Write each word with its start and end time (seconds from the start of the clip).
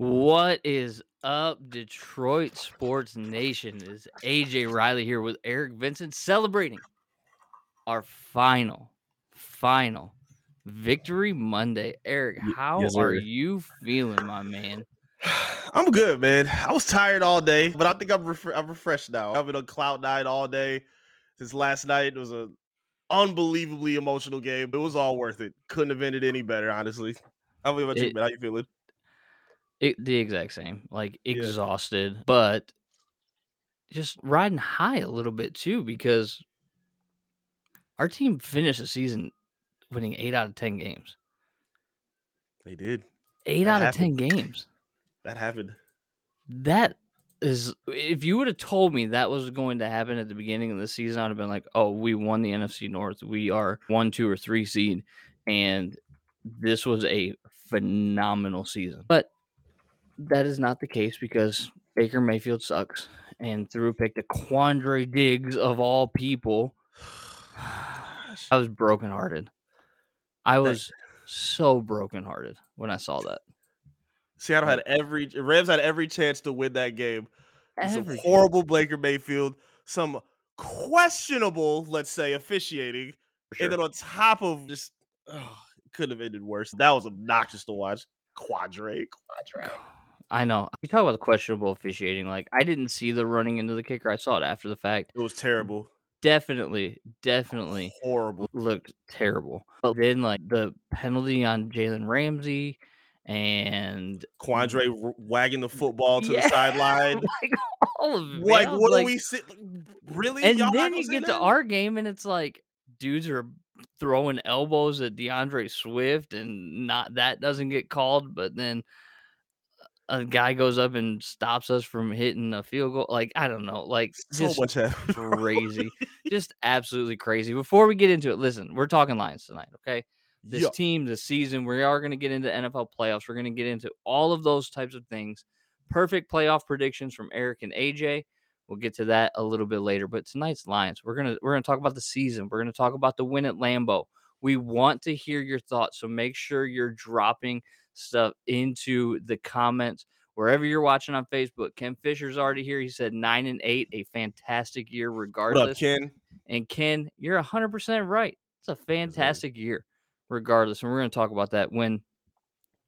What 0.00 0.62
is 0.64 1.02
up, 1.22 1.58
Detroit 1.68 2.56
Sports 2.56 3.16
Nation? 3.16 3.82
Is 3.82 4.08
AJ 4.22 4.72
Reilly 4.72 5.04
here 5.04 5.20
with 5.20 5.36
Eric 5.44 5.74
Vincent 5.74 6.14
celebrating 6.14 6.78
our 7.86 8.00
final, 8.00 8.90
final 9.34 10.14
victory 10.64 11.34
Monday. 11.34 11.96
Eric, 12.06 12.38
how 12.56 12.80
yes, 12.80 12.96
are 12.96 13.12
you 13.12 13.62
feeling, 13.84 14.24
my 14.24 14.42
man? 14.42 14.86
I'm 15.74 15.90
good, 15.90 16.18
man. 16.18 16.48
I 16.48 16.72
was 16.72 16.86
tired 16.86 17.22
all 17.22 17.42
day, 17.42 17.68
but 17.68 17.86
I 17.86 17.92
think 17.92 18.10
I'm 18.10 18.24
refre- 18.24 18.56
I'm 18.56 18.68
refreshed 18.68 19.10
now. 19.10 19.34
I've 19.34 19.44
been 19.44 19.56
on 19.56 19.66
cloud 19.66 20.00
nine 20.00 20.26
all 20.26 20.48
day 20.48 20.82
since 21.36 21.52
last 21.52 21.84
night. 21.84 22.14
It 22.16 22.18
was 22.18 22.32
a 22.32 22.48
unbelievably 23.10 23.96
emotional 23.96 24.40
game. 24.40 24.70
It 24.72 24.78
was 24.78 24.96
all 24.96 25.18
worth 25.18 25.42
it. 25.42 25.52
Couldn't 25.68 25.90
have 25.90 26.00
ended 26.00 26.24
any 26.24 26.40
better, 26.40 26.70
honestly. 26.70 27.16
How 27.66 27.78
about 27.78 27.98
you, 27.98 28.04
It- 28.04 28.14
man? 28.14 28.22
How 28.22 28.30
you 28.30 28.38
feeling? 28.38 28.66
It, 29.80 30.02
the 30.04 30.16
exact 30.16 30.52
same, 30.52 30.86
like 30.90 31.18
Yeah. 31.24 31.36
exhausted, 31.36 32.24
but 32.26 32.70
just 33.90 34.18
riding 34.22 34.58
high 34.58 34.98
a 34.98 35.08
little 35.08 35.32
bit 35.32 35.54
too 35.54 35.82
because 35.82 36.42
our 37.98 38.08
team 38.08 38.38
finished 38.38 38.78
the 38.78 38.86
season 38.86 39.32
winning 39.90 40.14
eight 40.18 40.34
out 40.34 40.46
of 40.46 40.54
10 40.54 40.78
games. 40.78 41.16
They 42.64 42.74
did. 42.76 43.04
Eight 43.46 43.64
That 43.64 43.82
out 43.82 43.88
of 43.88 43.94
10 43.94 44.14
games. 44.16 44.66
That 45.22 45.36
happened. 45.36 45.74
That 46.48 46.96
is, 47.42 47.74
if 47.86 48.24
you 48.24 48.38
would 48.38 48.46
have 48.46 48.56
told 48.56 48.94
me 48.94 49.04
that 49.06 49.28
was 49.30 49.50
going 49.50 49.80
to 49.80 49.88
happen 49.88 50.16
at 50.16 50.30
the 50.30 50.34
beginning 50.34 50.72
of 50.72 50.78
the 50.78 50.88
season, 50.88 51.20
I'd 51.20 51.28
have 51.28 51.36
been 51.36 51.50
like, 51.50 51.66
oh, 51.74 51.90
we 51.90 52.14
won 52.14 52.40
the 52.40 52.52
NFC 52.52 52.90
North. 52.90 53.22
We 53.22 53.50
are 53.50 53.78
one, 53.88 54.10
two, 54.10 54.26
or 54.26 54.38
three 54.38 54.64
seed. 54.64 55.04
And 55.46 55.94
this 56.42 56.86
was 56.86 57.04
a 57.04 57.34
phenomenal 57.68 58.64
season. 58.64 59.04
But 59.08 59.30
that 60.28 60.46
is 60.46 60.58
not 60.58 60.80
the 60.80 60.86
case 60.86 61.16
because 61.18 61.70
Baker 61.96 62.20
Mayfield 62.20 62.62
sucks 62.62 63.08
and 63.38 63.70
threw 63.70 63.88
a 63.88 63.94
pick 63.94 64.14
to 64.14 64.22
Quandre 64.22 65.10
Diggs 65.10 65.56
of 65.56 65.80
all 65.80 66.08
people. 66.08 66.74
I 68.50 68.56
was 68.56 68.68
brokenhearted. 68.68 69.50
I 70.44 70.58
was 70.58 70.90
so 71.26 71.80
brokenhearted 71.80 72.56
when 72.76 72.90
I 72.90 72.96
saw 72.96 73.20
that. 73.20 73.40
Seattle 74.38 74.68
had 74.68 74.82
every 74.86 75.28
Rams 75.36 75.68
had 75.68 75.80
every 75.80 76.08
chance 76.08 76.40
to 76.42 76.52
win 76.52 76.72
that 76.74 76.96
game. 76.96 77.28
Some 77.88 78.16
horrible 78.18 78.62
Baker 78.62 78.96
Mayfield, 78.96 79.54
some 79.84 80.20
questionable, 80.56 81.86
let's 81.88 82.10
say, 82.10 82.34
officiating, 82.34 83.14
for 83.48 83.62
and 83.62 83.72
then 83.72 83.80
on 83.80 83.90
top 83.92 84.42
of 84.42 84.66
just, 84.66 84.92
oh, 85.28 85.56
could 85.92 86.10
have 86.10 86.20
ended 86.20 86.42
worse. 86.42 86.70
That 86.72 86.90
was 86.90 87.06
obnoxious 87.06 87.64
to 87.64 87.72
watch. 87.72 88.06
Quadre, 88.36 89.06
quadre. 89.06 89.70
I 90.30 90.44
know. 90.44 90.68
You 90.82 90.88
talk 90.88 91.00
about 91.00 91.12
the 91.12 91.18
questionable 91.18 91.72
officiating. 91.72 92.28
Like 92.28 92.48
I 92.52 92.62
didn't 92.62 92.88
see 92.88 93.12
the 93.12 93.26
running 93.26 93.58
into 93.58 93.74
the 93.74 93.82
kicker. 93.82 94.10
I 94.10 94.16
saw 94.16 94.36
it 94.36 94.42
after 94.44 94.68
the 94.68 94.76
fact. 94.76 95.12
It 95.14 95.20
was 95.20 95.34
terrible. 95.34 95.90
Definitely, 96.22 96.98
definitely 97.22 97.92
Horrible. 98.02 98.48
looked 98.52 98.92
terrible. 99.08 99.66
But 99.82 99.96
then 99.96 100.20
like 100.22 100.46
the 100.46 100.74
penalty 100.92 101.44
on 101.44 101.70
Jalen 101.70 102.06
Ramsey 102.06 102.78
and 103.24 104.24
Quandre 104.40 105.14
wagging 105.18 105.60
the 105.60 105.68
mm, 105.68 105.72
football 105.72 106.20
to 106.20 106.32
Yeah, 106.32 106.42
the 106.42 106.48
sideline. 106.54 107.22
like 107.42 107.52
all 107.98 108.16
of 108.16 108.30
it. 108.34 108.40
like, 108.46 108.66
man. 108.66 108.68
I 108.68 108.72
was 108.72 108.80
what 108.80 108.90
like- 108.92 109.02
are 109.02 109.06
we 109.06 109.18
sit? 109.18 109.44
Really? 110.12 110.42
And 110.44 110.58
Y'all 110.58 110.72
then 110.72 110.94
you 110.94 111.08
get 111.08 111.24
to 111.26 111.34
our 111.38 111.62
game 111.62 111.96
and 111.98 112.06
it's 112.06 112.24
like 112.24 112.62
dudes 112.98 113.28
are 113.28 113.46
throwing 113.98 114.40
elbows 114.44 115.00
at 115.00 115.16
D'Andre 115.16 115.68
Swift 115.68 116.34
and 116.34 116.86
not 116.86 117.14
that 117.14 117.40
doesn't 117.40 117.70
get 117.70 117.88
called, 117.88 118.34
but 118.34 118.54
then 118.54 118.82
a 120.10 120.24
guy 120.24 120.52
goes 120.52 120.76
up 120.76 120.94
and 120.94 121.22
stops 121.22 121.70
us 121.70 121.84
from 121.84 122.10
hitting 122.10 122.52
a 122.52 122.62
field 122.62 122.92
goal. 122.92 123.06
Like, 123.08 123.30
I 123.36 123.46
don't 123.46 123.64
know. 123.64 123.84
Like 123.84 124.14
so 124.32 124.46
just 124.46 124.58
much 124.58 124.76
crazy. 125.14 125.88
just 126.30 126.52
absolutely 126.62 127.16
crazy. 127.16 127.54
Before 127.54 127.86
we 127.86 127.94
get 127.94 128.10
into 128.10 128.30
it, 128.30 128.38
listen, 128.38 128.74
we're 128.74 128.88
talking 128.88 129.16
Lions 129.16 129.46
tonight, 129.46 129.68
okay? 129.76 130.04
This 130.42 130.68
team, 130.70 131.04
this 131.04 131.22
season, 131.22 131.64
we 131.64 131.82
are 131.82 132.00
going 132.00 132.10
to 132.10 132.16
get 132.16 132.32
into 132.32 132.48
NFL 132.48 132.88
playoffs. 132.98 133.28
We're 133.28 133.34
going 133.34 133.44
to 133.44 133.50
get 133.50 133.68
into 133.68 133.90
all 134.04 134.32
of 134.32 134.42
those 134.42 134.68
types 134.68 134.94
of 134.94 135.06
things. 135.06 135.44
Perfect 135.90 136.30
playoff 136.30 136.66
predictions 136.66 137.14
from 137.14 137.30
Eric 137.32 137.62
and 137.62 137.72
AJ. 137.72 138.24
We'll 138.66 138.78
get 138.78 138.94
to 138.96 139.04
that 139.06 139.32
a 139.36 139.42
little 139.42 139.66
bit 139.66 139.80
later. 139.80 140.08
But 140.08 140.26
tonight's 140.26 140.66
Lions, 140.66 141.02
we're 141.02 141.16
gonna 141.16 141.36
we're 141.42 141.54
gonna 141.54 141.62
talk 141.62 141.80
about 141.80 141.96
the 141.96 142.00
season. 142.00 142.48
We're 142.48 142.60
gonna 142.60 142.72
talk 142.72 142.94
about 142.94 143.16
the 143.16 143.24
win 143.24 143.44
at 143.44 143.56
Lambeau. 143.56 144.04
We 144.40 144.56
want 144.56 145.02
to 145.02 145.14
hear 145.14 145.40
your 145.40 145.58
thoughts, 145.58 145.98
so 145.98 146.06
make 146.06 146.36
sure 146.36 146.64
you're 146.64 146.92
dropping 146.92 147.62
stuff 147.94 148.32
into 148.46 149.20
the 149.24 149.36
comments 149.38 150.06
wherever 150.34 150.64
you're 150.64 150.80
watching 150.80 151.14
on 151.14 151.26
Facebook. 151.32 151.74
Ken 151.76 151.96
Fisher's 152.02 152.38
already 152.38 152.62
here. 152.62 152.80
He 152.80 152.88
said 152.88 153.12
nine 153.12 153.46
and 153.46 153.60
eight, 153.62 153.88
a 153.92 154.04
fantastic 154.04 154.90
year, 154.90 155.12
What 155.12 155.18
regardless. 155.18 155.72
up, 155.72 155.76
Ken? 155.78 156.10
And 156.48 156.68
Ken, 156.68 157.08
you're 157.18 157.42
100% 157.42 158.08
right. 158.08 158.38
It's 158.60 158.68
a 158.68 158.76
fantastic 158.76 159.56
year, 159.56 159.84
regardless. 160.28 160.82
And 160.82 160.90
we're 160.90 160.98
going 161.00 161.10
to 161.10 161.14
talk 161.14 161.30
about 161.30 161.50
that 161.50 161.72
when 161.72 162.00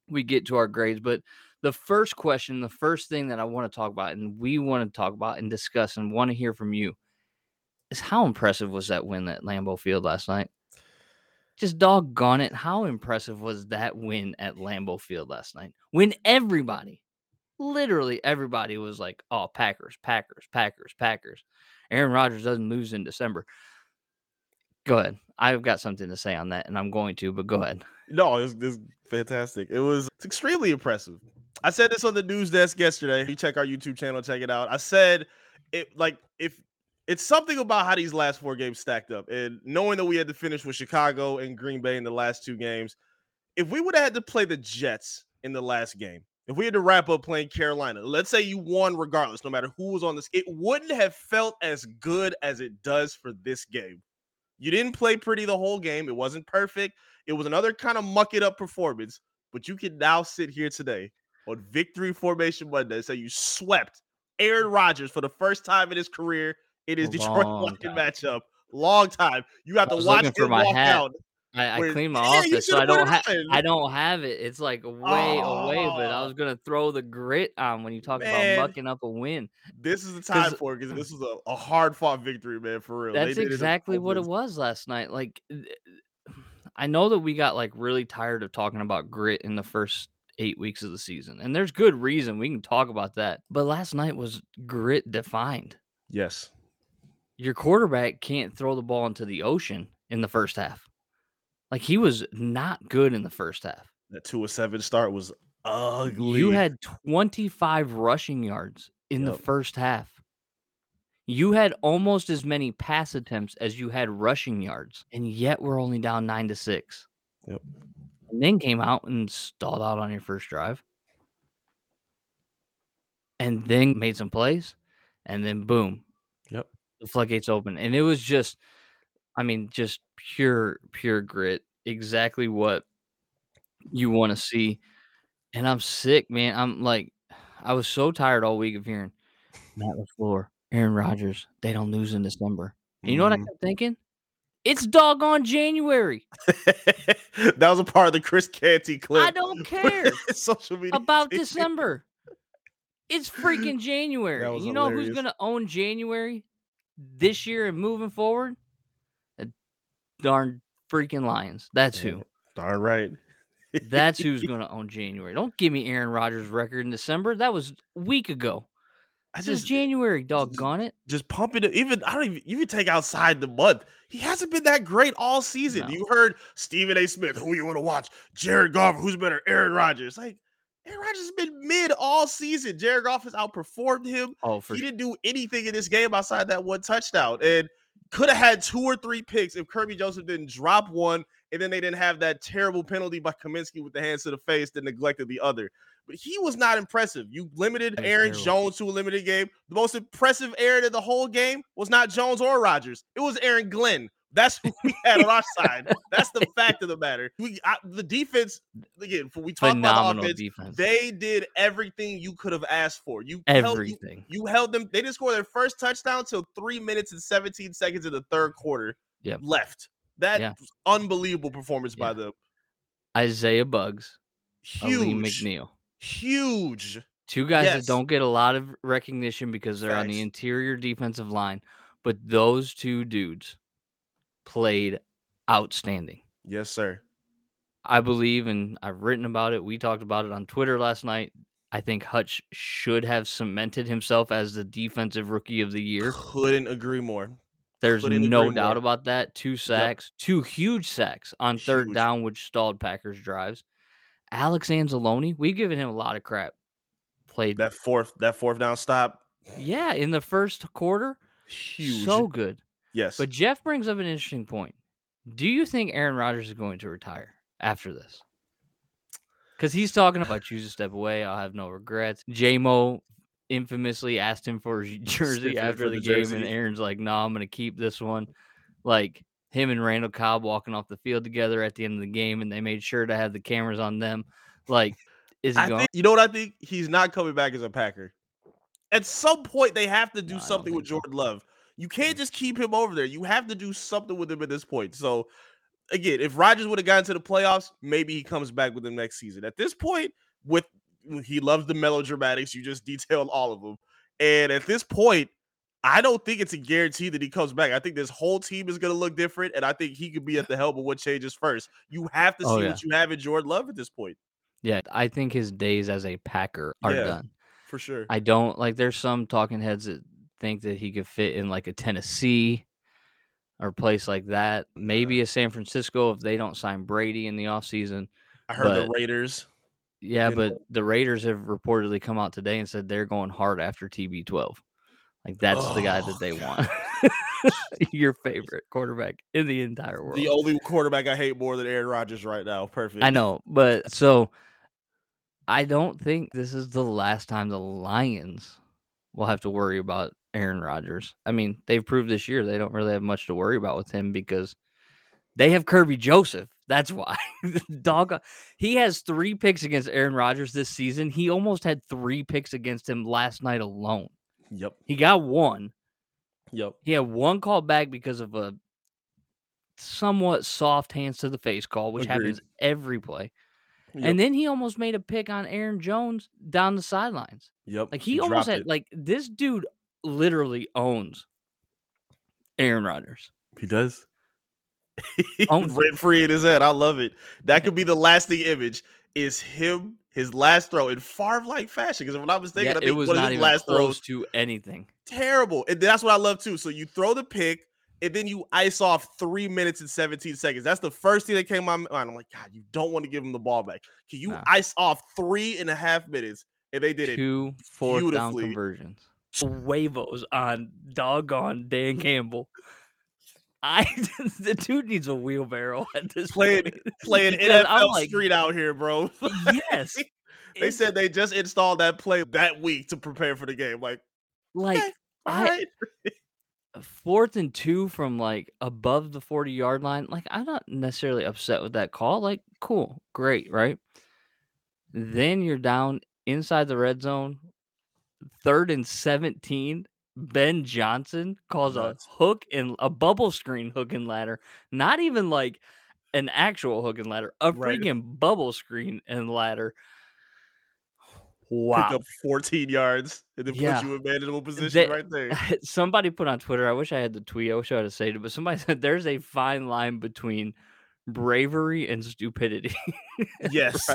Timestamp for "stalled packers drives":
252.45-253.63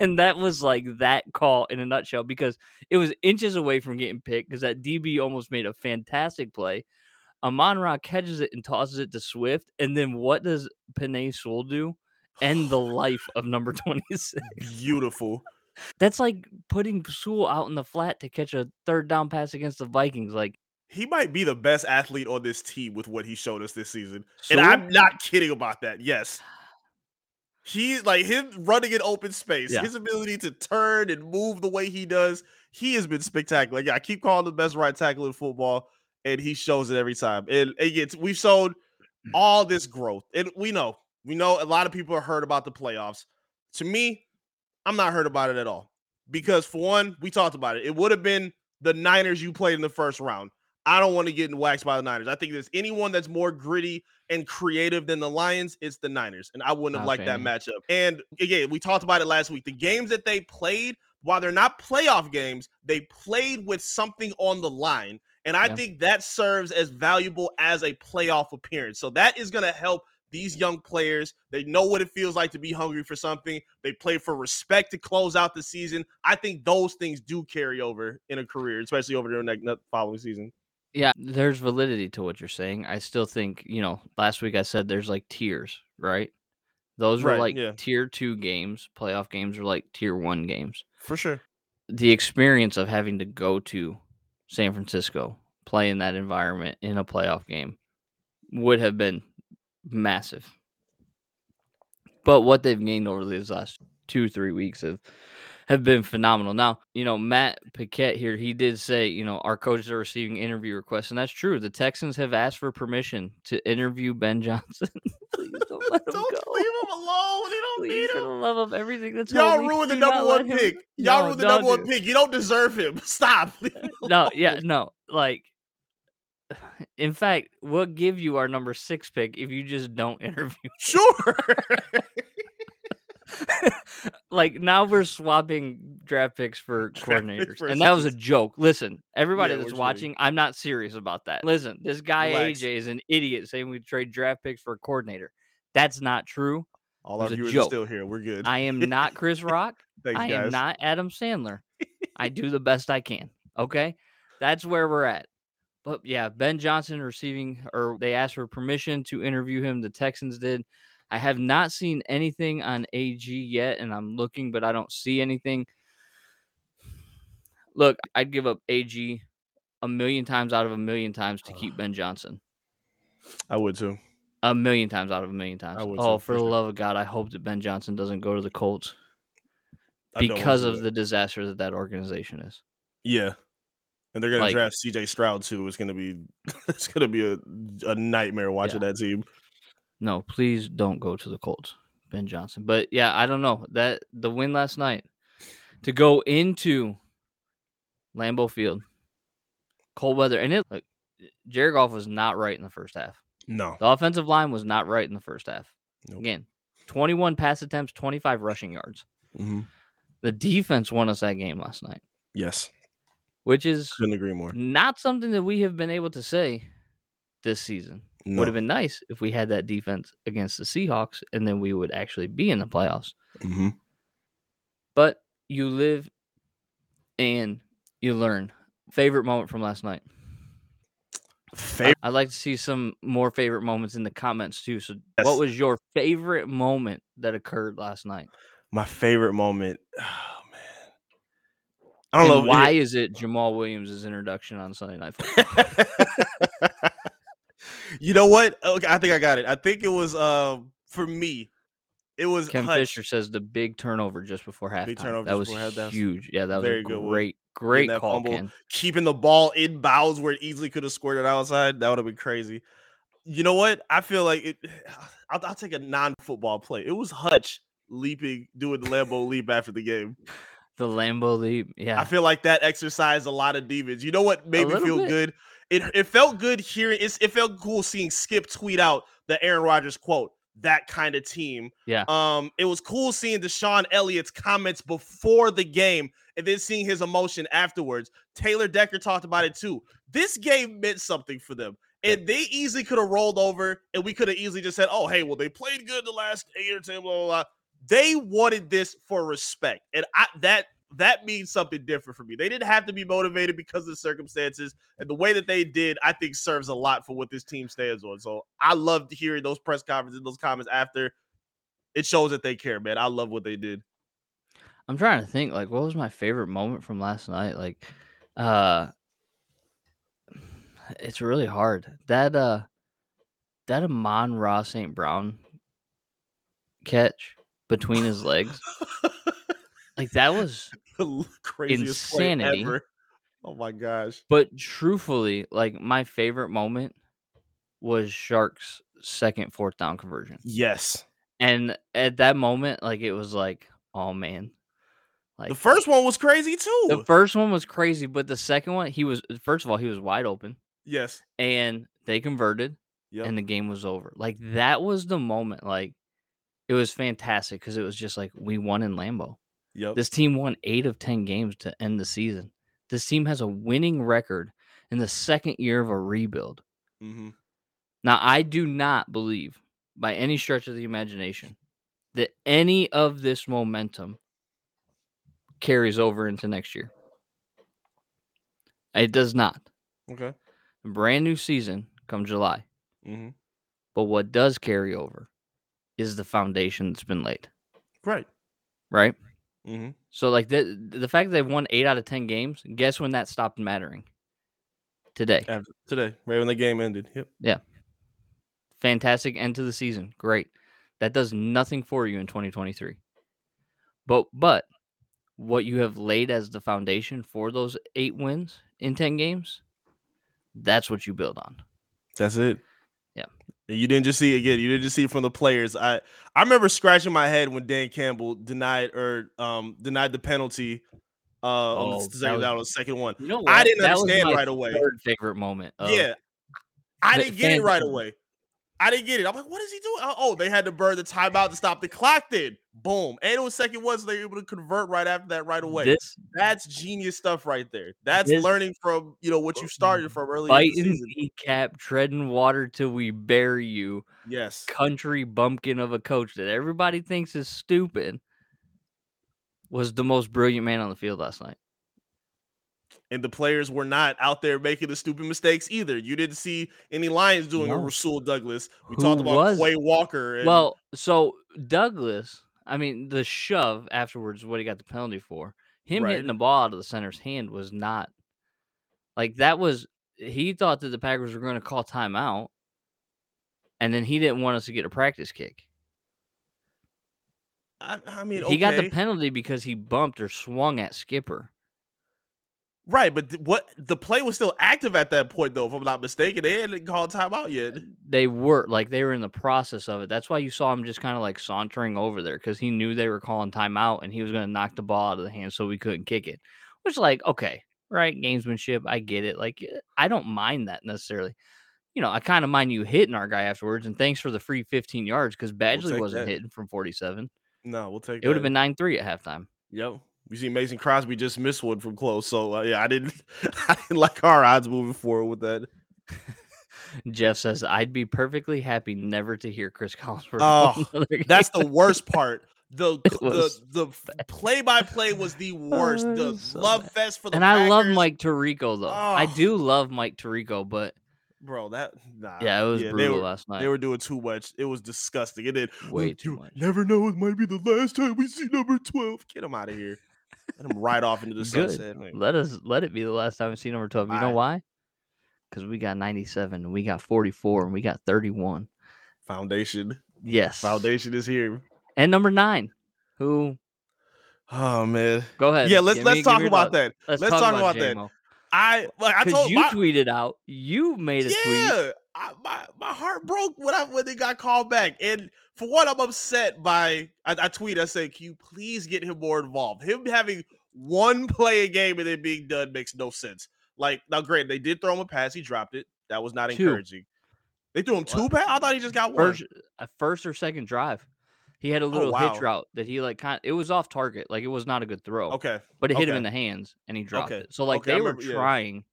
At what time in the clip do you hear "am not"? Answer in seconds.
148.60-149.14, 150.46-150.76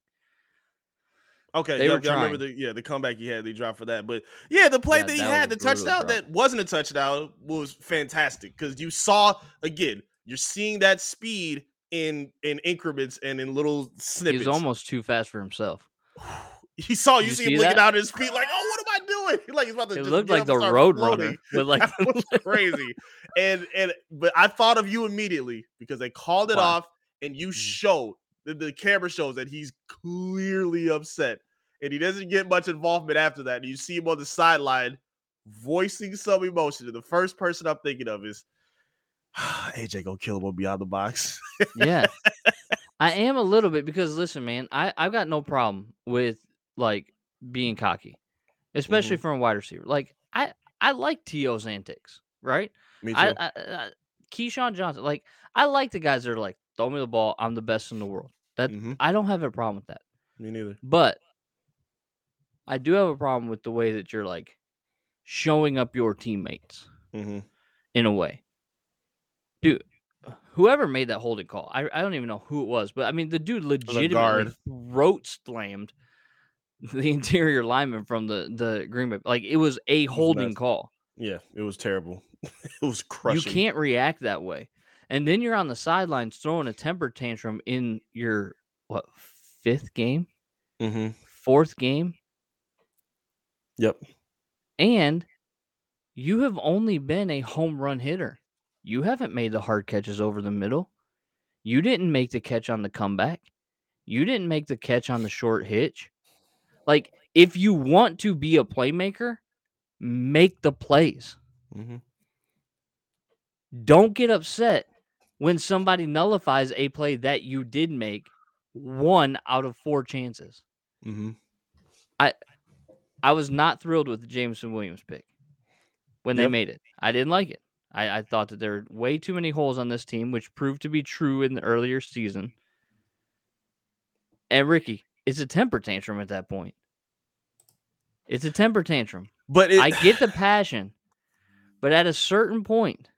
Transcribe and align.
okay. 1.54 1.78
They 1.78 1.88
yeah, 1.88 1.94
were 1.94 2.02
yeah, 2.04 2.12
I 2.12 2.16
remember 2.16 2.38
trying. 2.38 2.56
the 2.56 2.60
yeah 2.62 2.74
the 2.74 2.82
comeback 2.82 3.18
he 3.18 3.28
had. 3.28 3.46
They 3.46 3.54
dropped 3.54 3.78
for 3.78 3.86
that. 3.86 4.08
But 4.08 4.24
yeah, 4.50 4.68
the 4.70 4.80
play 4.80 5.00
Yeah, 5.00 5.04
that 5.06 5.14
he 5.14 5.20
that 5.20 5.30
had, 5.30 5.50
the 5.50 5.56
was 5.56 5.64
a 5.64 5.68
brutal 5.68 5.86
touchdown 5.86 6.08
drop. 6.08 6.08
that 6.26 6.30
wasn't 6.32 6.62
a 6.62 6.66
touchdown, 6.66 7.30
was 7.42 7.74
fantastic 7.74 8.58
because 8.58 8.80
you 8.80 8.90
saw 8.90 9.36
again. 9.64 10.02
You're 10.26 10.38
seeing 10.38 10.80
that 10.80 11.02
speed 11.02 11.66
in 11.92 12.32
in 12.42 12.58
increments 12.60 13.20
and 13.22 13.40
in 13.40 13.54
little 13.54 13.84
He 13.86 13.90
snippets. 14.00 14.40
was 14.40 14.48
almost 14.48 14.88
too 14.88 15.04
fast 15.04 15.30
for 15.30 15.40
himself. 15.40 15.82
He 16.78 16.94
saw 16.94 17.20
you 17.20 17.28
you 17.28 17.34
see 17.36 17.46
see 17.46 17.54
him 17.54 17.62
looking 17.62 17.78
out 17.78 17.94
his 17.94 18.12
feet 18.12 18.34
like, 18.34 18.48
oh, 18.52 18.70
what 18.70 18.85
Like 19.54 19.68
he's 19.68 19.76
about 19.76 19.90
to. 19.90 19.96
It 19.96 19.98
just 20.00 20.10
looked 20.10 20.30
like 20.30 20.46
the 20.46 20.58
road 20.58 20.98
runner 21.00 21.36
with 21.54 21.68
like 21.68 21.82
That 21.98 22.14
was 22.16 22.24
crazy. 22.44 22.94
And 23.38 23.68
and 23.76 23.94
but 24.12 24.32
I 24.36 24.48
thought 24.48 24.78
of 24.78 24.88
you 24.88 25.06
immediately 25.06 25.66
because 25.80 26.00
they 26.00 26.10
called 26.10 26.52
it 26.52 26.58
Why? 26.58 26.64
off 26.64 26.88
and 27.22 27.36
you 27.36 27.50
Mhm. 27.50 27.54
showed 27.54 28.16
the, 28.46 28.54
the 28.54 28.72
camera 28.72 29.10
shows 29.10 29.36
that 29.36 29.48
he's 29.48 29.74
clearly 29.88 30.90
upset 30.90 31.40
and 31.82 31.92
he 31.92 32.00
doesn't 32.00 32.30
get 32.30 32.48
much 32.48 32.68
involvement 32.68 33.18
after 33.18 33.44
that. 33.44 33.58
And 33.58 33.66
you 33.66 33.76
see 33.78 33.98
him 33.98 34.08
on 34.08 34.18
the 34.18 34.26
sideline 34.26 34.98
voicing 35.48 36.16
some 36.16 36.44
emotion. 36.44 36.86
And 36.88 36.96
the 36.96 37.02
first 37.02 37.38
person 37.38 37.68
I'm 37.68 37.78
thinking 37.84 38.08
of 38.08 38.26
is 38.26 38.44
AJ 39.38 40.04
gonna 40.06 40.18
kill 40.18 40.38
him 40.38 40.46
on 40.46 40.56
beyond 40.56 40.82
the 40.82 40.86
box. 40.86 41.40
yeah. 41.76 42.08
I 43.00 43.12
am 43.12 43.36
a 43.36 43.42
little 43.42 43.70
bit 43.70 43.86
because 43.86 44.16
listen, 44.18 44.46
man, 44.46 44.68
I 44.72 44.94
I've 44.98 45.12
got 45.12 45.28
no 45.28 45.42
problem 45.42 45.94
with 46.06 46.38
like 46.78 47.14
being 47.52 47.76
cocky, 47.76 48.16
especially 48.76 49.18
from 49.18 49.38
a 49.38 49.40
wide 49.40 49.54
receiver. 49.54 49.84
Like 49.86 50.16
I 50.34 50.54
I 50.82 50.92
like 50.92 51.26
To's 51.26 51.66
antics, 51.66 52.22
right? 52.42 52.72
Me 53.02 53.14
too. 53.14 53.20
I, 53.20 53.34
I, 53.38 53.52
I 53.56 53.90
Keyshawn 54.32 54.76
Johnson, 54.76 55.04
like 55.04 55.24
I 55.56 55.66
like 55.66 55.92
the 55.92 56.00
guys 56.00 56.24
that 56.24 56.32
are 56.32 56.40
like, 56.40 56.58
throw 56.76 56.90
me 56.90 57.00
the 57.00 57.08
ball, 57.08 57.36
I'm 57.40 57.56
the 57.56 57.62
best 57.62 57.92
in 57.92 58.00
the 58.00 58.06
world. 58.06 58.32
That 58.58 58.72
Mhm. 58.72 58.98
I 59.00 59.12
don't 59.12 59.28
have 59.28 59.44
a 59.44 59.52
problem 59.52 59.78
with 59.78 59.88
that. 59.88 60.02
Me 60.38 60.52
neither. 60.52 60.78
But 60.84 61.20
I 62.68 62.78
do 62.78 62.94
have 62.94 63.08
a 63.08 63.16
problem 63.18 63.50
with 63.50 63.64
the 63.64 63.72
way 63.72 63.94
that 63.94 64.12
you're 64.12 64.26
like 64.26 64.58
showing 65.24 65.78
up 65.78 65.96
your 65.96 66.14
teammates 66.14 66.88
hmm 67.12 67.40
in 67.94 68.06
a 68.06 68.12
way. 68.12 68.44
Dude, 69.62 69.84
whoever 70.52 70.88
made 70.88 71.08
that 71.08 71.20
holding 71.20 71.48
call, 71.48 71.72
I, 71.74 71.88
I 71.92 72.02
don't 72.02 72.14
even 72.14 72.28
know 72.28 72.44
who 72.48 72.62
it 72.62 72.68
was, 72.68 72.92
but 72.92 73.06
I 73.06 73.12
mean, 73.12 73.30
the 73.30 73.40
dude 73.40 73.64
legitimately 73.64 74.54
throat 74.66 75.26
slammed 75.28 75.94
the 76.94 77.12
interior 77.12 77.64
lineman 77.64 78.06
from 78.06 78.28
the, 78.28 78.50
the 78.54 78.88
Green 78.90 79.10
Bay. 79.10 79.20
Like, 79.26 79.44
it 79.44 79.58
was 79.58 79.80
a 79.88 80.06
holding 80.06 80.50
nuts. 80.50 80.58
call. 80.58 80.92
Yeah, 81.18 81.38
it 81.54 81.62
was 81.62 81.78
terrible. 81.78 82.24
it 82.44 82.52
was 82.86 83.04
crushing. 83.04 83.42
You 83.44 83.52
can't 83.52 83.76
react 83.78 84.22
that 84.22 84.42
way. 84.44 84.70
And 85.10 85.28
then 85.28 85.42
you're 85.42 85.56
on 85.56 85.68
the 85.68 85.76
sidelines 85.76 86.38
throwing 86.38 86.68
a 86.68 86.74
temper 86.74 87.10
tantrum 87.10 87.62
in 87.66 88.02
your, 88.14 88.56
what, 88.88 89.06
fifth 89.64 89.94
game, 89.94 90.28
Mm-hmm. 90.82 91.10
fourth 91.44 91.76
game? 91.78 92.14
Yep. 93.78 93.98
And 94.80 95.26
you 96.16 96.42
have 96.42 96.60
only 96.62 96.98
been 96.98 97.30
a 97.30 97.42
home 97.42 97.80
run 97.80 98.00
hitter. 98.00 98.40
You 98.84 99.02
haven't 99.04 99.34
made 99.34 99.52
the 99.52 99.62
hard 99.62 99.88
catches 99.88 100.20
over 100.22 100.42
the 100.42 100.52
middle. 100.52 100.90
You 101.64 101.82
didn't 101.82 102.12
make 102.12 102.32
the 102.32 102.40
catch 102.40 102.70
on 102.70 102.82
the 102.82 102.90
comeback. 102.90 103.42
You 104.06 104.24
didn't 104.26 104.48
make 104.48 104.68
the 104.68 104.78
catch 104.78 105.10
on 105.10 105.24
the 105.24 105.30
short 105.30 105.66
hitch. 105.66 106.10
Like, 106.86 107.14
if 107.34 107.58
you 107.58 107.74
want 107.74 108.20
to 108.20 108.36
be 108.36 108.58
a 108.58 108.64
playmaker, 108.64 109.38
make 110.00 110.62
the 110.62 110.72
plays. 110.72 111.38
Mm-hmm. 111.76 111.98
Don't 113.84 114.14
get 114.14 114.30
upset 114.30 114.88
when 115.38 115.58
somebody 115.58 116.06
nullifies 116.06 116.72
a 116.76 116.90
play 116.90 117.18
that 117.18 117.44
you 117.44 117.64
did 117.64 117.92
make 117.92 118.28
one 118.74 119.38
out 119.48 119.66
of 119.66 119.76
four 119.78 120.04
chances. 120.04 120.64
Mm-hmm. 121.06 121.32
I 123.24 123.32
was 123.32 123.50
not 123.50 123.82
thrilled 123.82 124.08
with 124.08 124.22
the 124.22 124.28
Jameson 124.28 124.72
Williams 124.72 125.02
pick 125.08 125.26
when 126.22 126.36
they 126.36 126.48
made 126.48 126.70
it. 126.70 126.80
I 127.00 127.12
didn't 127.12 127.32
like 127.32 127.50
it. 127.50 127.60
I, 127.92 128.20
I 128.20 128.22
thought 128.22 128.50
that 128.50 128.60
there 128.60 128.72
were 128.72 128.86
way 128.90 129.18
too 129.18 129.34
many 129.34 129.50
holes 129.50 129.80
on 129.80 129.90
this 129.90 130.06
team, 130.06 130.32
which 130.32 130.54
proved 130.54 130.84
to 130.84 130.90
be 130.90 131.02
true 131.02 131.42
in 131.42 131.56
the 131.56 131.64
earlier 131.64 132.02
season. 132.02 132.54
And 134.52 134.70
Ricky, 134.70 135.06
it's 135.26 135.40
a 135.40 135.46
temper 135.46 135.80
tantrum 135.80 136.20
at 136.20 136.30
that 136.30 136.50
point. 136.50 136.76
It's 138.28 138.46
a 138.46 138.52
temper 138.52 138.84
tantrum. 138.84 139.30
But 139.48 139.72
it, 139.72 139.80
I 139.80 139.92
get 139.92 140.20
the 140.20 140.28
passion, 140.28 140.92
but 141.82 141.92
at 141.92 142.08
a 142.08 142.14
certain 142.14 142.64
point, 142.64 143.10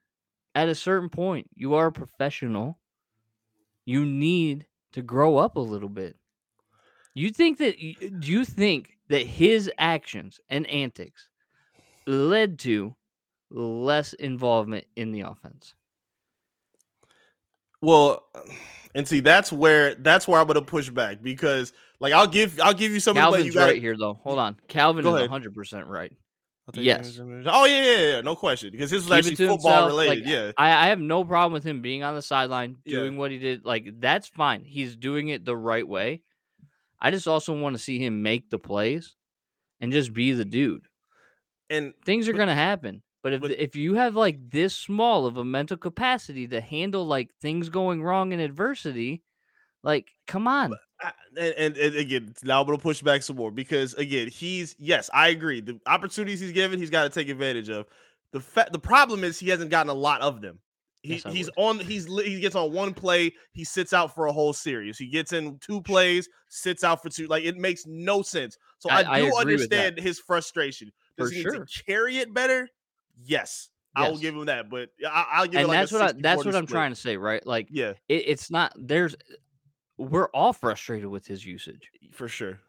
at 0.54 0.68
a 0.68 0.74
certain 0.74 1.08
point, 1.08 1.48
you 1.54 1.74
are 1.74 1.86
a 1.86 1.92
professional. 1.92 2.78
You 3.86 4.04
need 4.04 4.66
to 4.92 5.02
grow 5.02 5.38
up 5.38 5.56
a 5.56 5.60
little 5.60 5.88
bit. 5.88 6.16
You 7.14 7.30
think 7.30 7.58
that 7.58 7.78
do 7.78 8.30
you 8.30 8.44
think 8.44 8.98
that 9.08 9.26
his 9.26 9.70
actions 9.78 10.38
and 10.50 10.66
antics 10.66 11.28
led 12.06 12.58
to 12.60 12.94
less 13.50 14.12
involvement 14.12 14.84
in 14.96 15.12
the 15.12 15.22
offense? 15.22 15.74
well, 17.80 18.24
and 18.94 19.06
see 19.06 19.20
that's 19.20 19.52
where 19.52 19.94
that's 19.96 20.26
where 20.26 20.40
I'm 20.40 20.46
gonna 20.46 20.62
push 20.62 20.90
back 20.90 21.22
because 21.22 21.72
like 22.00 22.12
I'll 22.12 22.26
give 22.26 22.60
I'll 22.60 22.74
give 22.74 22.92
you 22.92 23.00
some 23.00 23.16
of 23.16 23.16
the 23.16 23.20
Calvin's 23.30 23.46
you 23.46 23.52
gotta, 23.52 23.72
right 23.72 23.80
here 23.82 23.96
though. 23.96 24.14
Hold 24.22 24.38
on. 24.38 24.56
Calvin 24.68 25.02
Go 25.04 25.16
is 25.16 25.28
100% 25.28 25.86
right. 25.86 26.12
I'll 26.74 26.82
Yes. 26.82 27.18
Oh 27.18 27.64
yeah, 27.64 27.82
yeah, 27.82 27.98
yeah, 28.16 28.20
no 28.20 28.36
question 28.36 28.70
because 28.70 28.90
this 28.90 28.98
was 28.98 29.06
Keep 29.06 29.14
actually 29.30 29.36
football 29.48 29.56
himself, 29.56 29.88
related. 29.88 30.24
like, 30.24 30.30
yeah, 30.30 30.52
I, 30.58 30.84
I 30.84 30.88
have 30.88 31.00
no 31.00 31.24
problem 31.24 31.54
with 31.54 31.64
him 31.64 31.80
being 31.80 32.02
on 32.02 32.14
the 32.14 32.20
sideline 32.22 32.76
Yeah. 32.84 32.98
doing 32.98 33.16
what 33.16 33.30
he 33.30 33.38
did. 33.38 33.64
Like 33.64 33.88
that's 34.00 34.28
fine. 34.28 34.64
He's 34.64 34.94
doing 34.94 35.28
it 35.28 35.44
the 35.46 35.56
right 35.56 35.86
way. 35.86 36.22
I 37.00 37.10
just 37.10 37.26
also 37.26 37.58
want 37.58 37.74
to 37.76 37.82
see 37.82 37.98
him 37.98 38.22
make 38.22 38.50
the 38.50 38.58
plays 38.58 39.14
and 39.80 39.92
just 39.92 40.12
be 40.12 40.32
the 40.32 40.44
dude. 40.44 40.86
and 41.70 41.94
Things 42.04 42.28
are 42.28 42.32
But- 42.32 42.38
gonna 42.38 42.54
happen. 42.54 43.02
But 43.22 43.32
if 43.32 43.40
but- 43.40 43.50
if 43.52 43.74
you 43.74 43.94
have 43.94 44.14
like 44.14 44.50
this 44.50 44.74
small 44.76 45.24
of 45.26 45.38
a 45.38 45.44
mental 45.44 45.76
capacity 45.78 46.46
to 46.48 46.60
handle 46.60 47.06
like 47.06 47.30
things 47.40 47.68
going 47.70 48.02
wrong 48.02 48.32
in 48.32 48.40
adversity, 48.40 49.22
like 49.82 50.10
come 50.26 50.46
on. 50.46 50.74
I- 51.00 51.12
and, 51.36 51.76
and, 51.76 51.94
again, 51.96 52.34
now 52.42 52.60
I'm 52.60 52.66
gonna 52.66 52.78
push 52.78 53.02
back 53.02 53.22
some 53.22 53.36
more 53.36 53.50
because 53.50 53.94
again, 53.94 54.28
he's 54.28 54.74
yes, 54.78 55.08
I 55.14 55.28
agree. 55.28 55.60
The 55.60 55.78
opportunities 55.86 56.40
he's 56.40 56.52
given, 56.52 56.78
he's 56.78 56.90
got 56.90 57.04
to 57.04 57.10
take 57.10 57.28
advantage 57.28 57.68
of. 57.68 57.86
The 58.32 58.40
fa- 58.40 58.68
the 58.72 58.78
problem 58.78 59.24
is 59.24 59.38
he 59.38 59.48
hasn't 59.48 59.70
gotten 59.70 59.90
a 59.90 59.94
lot 59.94 60.20
of 60.20 60.40
them. 60.40 60.58
He, 61.02 61.14
Yes, 61.14 61.22
he's 61.32 61.46
would. 61.56 61.64
on 61.64 61.78
he's 61.78 62.06
he 62.06 62.40
gets 62.40 62.56
on 62.56 62.72
one 62.72 62.92
play, 62.92 63.32
he 63.52 63.62
sits 63.64 63.92
out 63.92 64.14
for 64.14 64.26
a 64.26 64.32
whole 64.32 64.52
series. 64.52 64.98
He 64.98 65.06
gets 65.06 65.32
in 65.32 65.58
two 65.60 65.80
plays, 65.80 66.28
sits 66.48 66.82
out 66.82 67.00
for 67.02 67.08
two. 67.08 67.28
Like 67.28 67.44
it 67.44 67.56
makes 67.56 67.86
no 67.86 68.20
sense. 68.22 68.58
So 68.80 68.90
I, 68.90 69.02
I- 69.02 69.12
I 69.12 69.20
do 69.20 69.26
that. 69.30 69.36
understand 69.36 69.98
his 69.98 70.18
frustration. 70.18 70.90
Does 71.16 71.28
For 71.28 71.34
he 71.36 71.42
sure. 71.42 71.52
need 71.52 71.68
to 71.68 71.84
carry 71.84 72.18
it 72.18 72.34
better? 72.34 72.68
Yes, 73.24 73.70
I 73.94 74.08
will 74.08 74.18
give 74.18 74.34
him 74.34 74.46
that. 74.46 74.68
But 74.68 74.90
I, 75.08 75.26
I'll 75.32 75.46
give 75.46 75.54
it 75.54 75.58
And 75.60 75.68
like 75.68 75.78
that's 75.78 75.92
a 75.92 75.94
what 75.94 76.02
I, 76.02 76.06
60, 76.08 76.22
that's 76.22 76.34
40 76.42 76.48
what 76.48 76.56
I'm 76.56 76.66
trying 76.66 76.90
to 76.90 76.96
say, 77.00 77.16
right? 77.16 77.46
Like 77.46 77.68
Yeah, 77.70 77.90
it, 78.08 78.24
it's 78.26 78.50
not 78.50 78.72
there's 78.76 79.14
we're 79.98 80.28
all 80.28 80.52
frustrated 80.52 81.08
with 81.08 81.26
his 81.26 81.44
usage. 81.44 81.90
for 82.12 82.28
sure. 82.28 82.60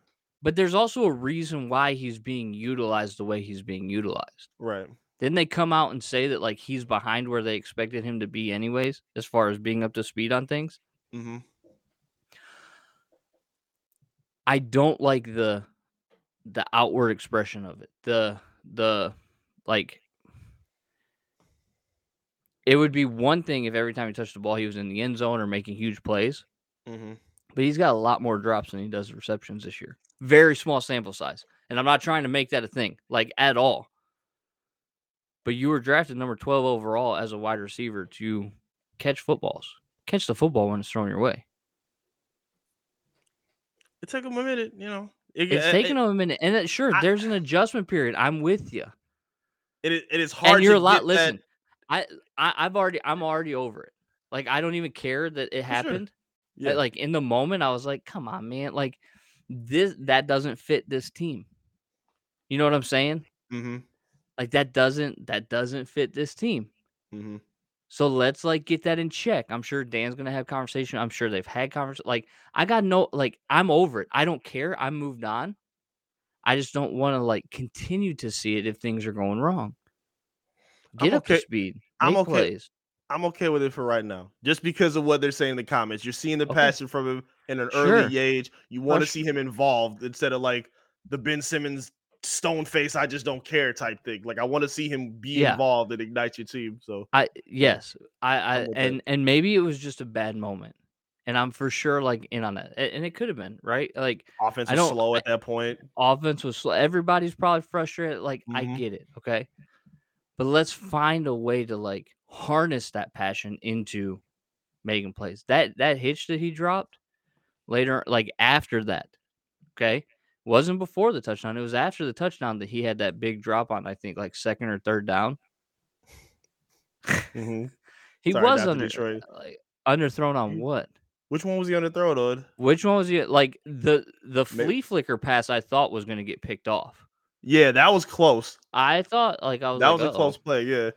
But 0.41 0.55
there's 0.55 0.73
also 0.73 1.03
a 1.03 1.11
reason 1.11 1.69
why 1.69 1.93
he's 1.93 2.17
being 2.17 2.53
utilized 2.53 3.17
the 3.17 3.25
way 3.25 3.41
he's 3.41 3.61
being 3.61 3.89
utilized. 3.89 4.47
Right. 4.57 4.87
Didn't 5.19 5.35
they 5.35 5.45
come 5.45 5.73
out 5.73 5.91
and 5.91 6.01
say 6.01 6.27
that 6.29 6.41
like 6.41 6.57
he's 6.57 6.85
behind 6.85 7.27
where 7.27 7.43
they 7.43 7.55
expected 7.55 8.05
him 8.05 8.21
to 8.21 8.27
be 8.27 8.51
anyways, 8.51 9.01
as 9.17 9.25
far 9.25 9.49
as 9.49 9.57
being 9.57 9.83
up 9.83 9.93
to 9.93 10.03
speed 10.03 10.31
on 10.31 10.47
things? 10.47 10.79
Mm-hmm. 11.13 11.37
I 14.47 14.59
don't 14.59 14.99
like 14.99 15.25
the 15.25 15.63
the 16.45 16.65
outward 16.73 17.11
expression 17.11 17.65
of 17.65 17.81
it. 17.81 17.89
The 18.03 18.39
the 18.73 19.13
like 19.67 20.01
it 22.65 22.77
would 22.77 22.91
be 22.91 23.05
one 23.05 23.43
thing 23.43 23.65
if 23.65 23.73
every 23.73 23.93
time 23.93 24.07
he 24.07 24.13
touched 24.13 24.35
the 24.35 24.39
ball 24.39 24.55
he 24.55 24.65
was 24.65 24.77
in 24.77 24.89
the 24.89 25.01
end 25.01 25.17
zone 25.17 25.41
or 25.41 25.47
making 25.47 25.75
huge 25.75 26.01
plays, 26.01 26.45
Mm-hmm. 26.89 27.13
but 27.55 27.63
he's 27.63 27.77
got 27.77 27.91
a 27.91 27.97
lot 27.97 28.21
more 28.21 28.37
drops 28.39 28.71
than 28.71 28.79
he 28.81 28.87
does 28.87 29.13
receptions 29.13 29.63
this 29.63 29.79
year. 29.79 29.97
Very 30.21 30.55
small 30.55 30.81
sample 30.81 31.13
size. 31.13 31.45
And 31.69 31.77
I'm 31.77 31.85
not 31.85 32.01
trying 32.01 32.23
to 32.23 32.29
make 32.29 32.49
that 32.49 32.63
a 32.63 32.67
thing, 32.67 32.97
like 33.09 33.31
at 33.37 33.57
all. 33.57 33.87
But 35.45 35.55
you 35.55 35.69
were 35.69 35.79
drafted 35.79 36.17
number 36.17 36.35
12 36.35 36.65
overall 36.65 37.15
as 37.15 37.31
a 37.31 37.37
wide 37.37 37.59
receiver 37.59 38.05
to 38.05 38.51
catch 38.97 39.21
footballs. 39.21 39.73
Catch 40.07 40.27
the 40.27 40.35
football 40.35 40.69
when 40.69 40.79
it's 40.79 40.89
thrown 40.89 41.07
your 41.09 41.19
way. 41.19 41.45
It 44.01 44.09
took 44.09 44.23
him 44.25 44.37
a 44.37 44.43
minute, 44.43 44.73
you 44.77 44.87
know. 44.87 45.09
It, 45.35 45.51
It's 45.51 45.65
it- 45.67 45.71
taking 45.71 45.97
it, 45.97 45.99
him 46.01 46.09
a 46.09 46.13
minute, 46.13 46.39
and 46.41 46.55
it, 46.55 46.69
sure, 46.69 46.93
I- 46.93 47.01
there's 47.01 47.23
an 47.23 47.33
adjustment 47.33 47.87
period. 47.87 48.15
I'm 48.15 48.41
with 48.41 48.73
you, 48.73 48.85
it, 49.83 49.91
it 50.11 50.19
is 50.19 50.31
hard. 50.31 50.55
and 50.55 50.63
you're 50.63 50.73
a 50.75 50.79
lot. 50.79 50.93
get 50.93 50.99
that- 51.01 51.05
Listen, 51.07 51.39
I, 51.89 52.05
I, 52.37 52.53
I've 52.57 52.75
already, 52.75 52.99
I'm 53.03 53.21
already 53.23 53.55
over 53.55 53.83
it. 53.83 53.93
Like 54.31 54.47
I 54.47 54.61
don't 54.61 54.75
even 54.75 54.91
care 54.91 55.29
that 55.29 55.49
it 55.57 55.63
sure. 55.63 56.07
Yeah, 56.59 56.73
Like 56.73 56.97
in 56.97 57.11
the 57.11 57.21
moment, 57.21 57.63
I 57.63 57.71
was 57.71 57.85
like, 57.85 58.05
"Come 58.05 58.27
on, 58.27 58.49
man! 58.49 58.73
Like 58.73 58.97
this, 59.49 59.95
that 60.01 60.27
doesn't 60.27 60.59
fit 60.59 60.87
this 60.89 61.09
team." 61.09 61.45
You 62.49 62.57
know 62.57 62.63
what 62.65 62.73
I'm 62.73 62.83
saying? 62.83 63.25
mm-hmm, 63.51 63.77
Like 64.37 64.51
that 64.51 64.73
doesn't, 64.73 65.27
that 65.27 65.49
doesn't 65.49 65.87
fit 65.87 66.13
this 66.13 66.33
team. 66.35 66.69
mm-hmm. 67.13 67.37
So 67.89 68.07
let's 68.07 68.43
like 68.43 68.65
get 68.65 68.83
that 68.83 68.99
in 68.99 69.09
check. 69.09 69.47
I'm 69.49 69.63
sure 69.63 69.83
Dan's 69.83 70.15
gonna 70.15 70.31
have 70.31 70.45
conversation. 70.45 70.99
I'm 70.99 71.09
sure 71.09 71.29
they've 71.29 71.45
had 71.45 71.71
conversation. 71.71 72.07
Like 72.07 72.27
I 72.53 72.65
got 72.65 72.83
no 72.83 73.09
like 73.11 73.39
I'm 73.49 73.71
over 73.71 74.01
it. 74.01 74.07
I 74.11 74.25
don't 74.25 74.43
care. 74.43 74.79
I'm 74.79 74.95
moved 74.95 75.23
on. 75.23 75.55
I 76.43 76.55
just 76.55 76.73
don't 76.73 76.93
want 76.93 77.15
to 77.15 77.19
like 77.23 77.45
continue 77.51 78.13
to 78.15 78.29
see 78.31 78.57
it 78.57 78.67
if 78.67 78.77
things 78.77 79.05
are 79.07 79.11
going 79.11 79.39
wrong. 79.39 79.75
Get 80.97 81.13
up 81.13 81.25
to 81.27 81.33
okay- 81.33 81.41
speed. 81.41 81.77
I'm 81.99 82.15
okay. 82.17 82.29
plays. 82.31 82.69
I'm 83.09 83.25
okay 83.25 83.49
with 83.49 83.63
it 83.63 83.73
for 83.73 83.83
right 83.83 84.05
now, 84.05 84.31
just 84.43 84.61
because 84.61 84.95
of 84.95 85.03
what 85.03 85.19
they're 85.21 85.31
saying 85.31 85.51
in 85.51 85.57
the 85.57 85.63
comments. 85.63 86.05
You're 86.05 86.13
seeing 86.13 86.37
the 86.37 86.45
Okay. 86.45 86.53
passion 86.53 86.87
from 86.87 87.07
him 87.07 87.23
in 87.47 87.59
an 87.59 87.69
Sure. 87.71 87.85
early 88.03 88.17
age. 88.17 88.51
You 88.69 88.81
want 88.81 89.01
to 89.01 89.07
see 89.07 89.23
him 89.23 89.37
involved 89.37 90.03
instead 90.03 90.31
of 90.33 90.41
like 90.41 90.71
the 91.09 91.17
Ben 91.17 91.41
Simmons 91.41 91.91
stone 92.21 92.65
face. 92.65 92.95
I 92.95 93.07
just 93.07 93.25
don't 93.25 93.43
care 93.43 93.73
type 93.73 94.03
thing. 94.03 94.21
Like 94.23 94.37
I 94.39 94.43
want 94.43 94.61
to 94.63 94.69
see 94.69 94.89
him 94.89 95.11
be 95.13 95.39
Yeah. 95.39 95.53
involved 95.53 95.91
and 95.91 96.01
ignite 96.01 96.37
your 96.37 96.45
team. 96.45 96.79
So 96.83 97.07
I 97.13 97.29
yes. 97.45 97.95
I 98.21 98.37
I 98.37 98.59
that. 98.61 98.69
and 98.75 99.01
and 99.07 99.25
maybe 99.25 99.55
it 99.55 99.59
was 99.61 99.79
just 99.79 100.01
a 100.01 100.05
bad 100.05 100.35
moment. 100.35 100.75
And 101.25 101.37
I'm 101.37 101.51
for 101.51 101.69
sure 101.69 102.01
like 102.01 102.27
in 102.31 102.43
on 102.43 102.57
it. 102.57 102.73
And 102.77 103.05
it 103.05 103.15
could 103.15 103.27
have 103.29 103.37
been, 103.37 103.59
right? 103.63 103.91
Like 103.95 104.25
offense 104.41 104.69
I 104.69 104.75
was 104.75 104.89
slow 104.89 105.15
at 105.15 105.25
that 105.25 105.41
point. 105.41 105.79
offense 105.97 106.43
was 106.43 106.57
slow. 106.57 106.73
Everybody's 106.73 107.35
probably 107.35 107.61
frustrated. 107.61 108.19
Like 108.19 108.43
I 108.53 108.65
Mhm. 108.65 108.77
get 108.77 108.93
it, 108.93 109.07
okay. 109.17 109.47
But 110.37 110.45
let's 110.45 110.71
find 110.73 111.25
a 111.27 111.35
way 111.35 111.65
to 111.65 111.77
like 111.77 112.11
harness 112.29 112.91
that 112.91 113.13
passion 113.13 113.57
into 113.61 114.21
making 114.83 115.13
plays. 115.13 115.43
That 115.47 115.77
that 115.77 115.97
hitch 115.97 116.27
that 116.27 116.39
he 116.39 116.51
dropped 116.51 116.97
later, 117.67 118.03
like 118.07 118.31
after 118.39 118.83
that, 118.85 119.07
okay, 119.77 120.05
wasn't 120.45 120.79
before 120.79 121.11
the 121.13 121.21
touchdown. 121.21 121.57
It 121.57 121.61
was 121.61 121.73
after 121.73 122.05
the 122.05 122.13
touchdown 122.13 122.59
that 122.59 122.69
he 122.69 122.83
had 122.83 122.99
that 122.99 123.19
big 123.19 123.41
drop 123.41 123.71
on. 123.71 123.85
I 123.87 123.95
think 123.95 124.17
like 124.17 124.35
second 124.35 124.69
or 124.69 124.79
third 124.79 125.05
down. 125.05 125.37
hmm 127.33 127.65
He 128.21 128.33
Sorry, 128.33 128.43
was 128.43 128.67
under 128.67 128.87
Detroit. 128.87 129.23
like 129.33 129.59
underthrown 129.87 130.35
on 130.35 130.59
what? 130.59 130.89
Which 131.29 131.45
one 131.45 131.57
was 131.57 131.67
he 131.69 131.73
underthrown 131.73 131.77
on 131.77 131.83
the 131.83 131.89
throw, 131.91 132.15
dude? 132.35 132.45
Which 132.57 132.83
one 132.83 132.97
was 132.97 133.07
he? 133.07 133.23
Like 133.23 133.59
the 133.65 134.05
the 134.23 134.45
flea 134.45 134.81
flicker 134.81 135.17
pass, 135.17 135.49
I 135.49 135.61
thought 135.61 135.91
was 135.91 136.03
going 136.05 136.17
to 136.17 136.23
get 136.25 136.41
picked 136.41 136.67
off. 136.67 137.05
Yeah, 137.41 137.71
that 137.71 137.93
was 137.93 138.03
close. 138.05 138.57
I 138.73 139.03
thought 139.03 139.41
like 139.41 139.63
I 139.63 139.71
was 139.71 139.79
That 139.79 139.87
like, 139.89 139.99
was 139.99 140.01
a 140.03 140.09
"Uh-oh." 140.09 140.15
close 140.17 140.37
play. 140.37 140.63
Yeah. 140.63 140.89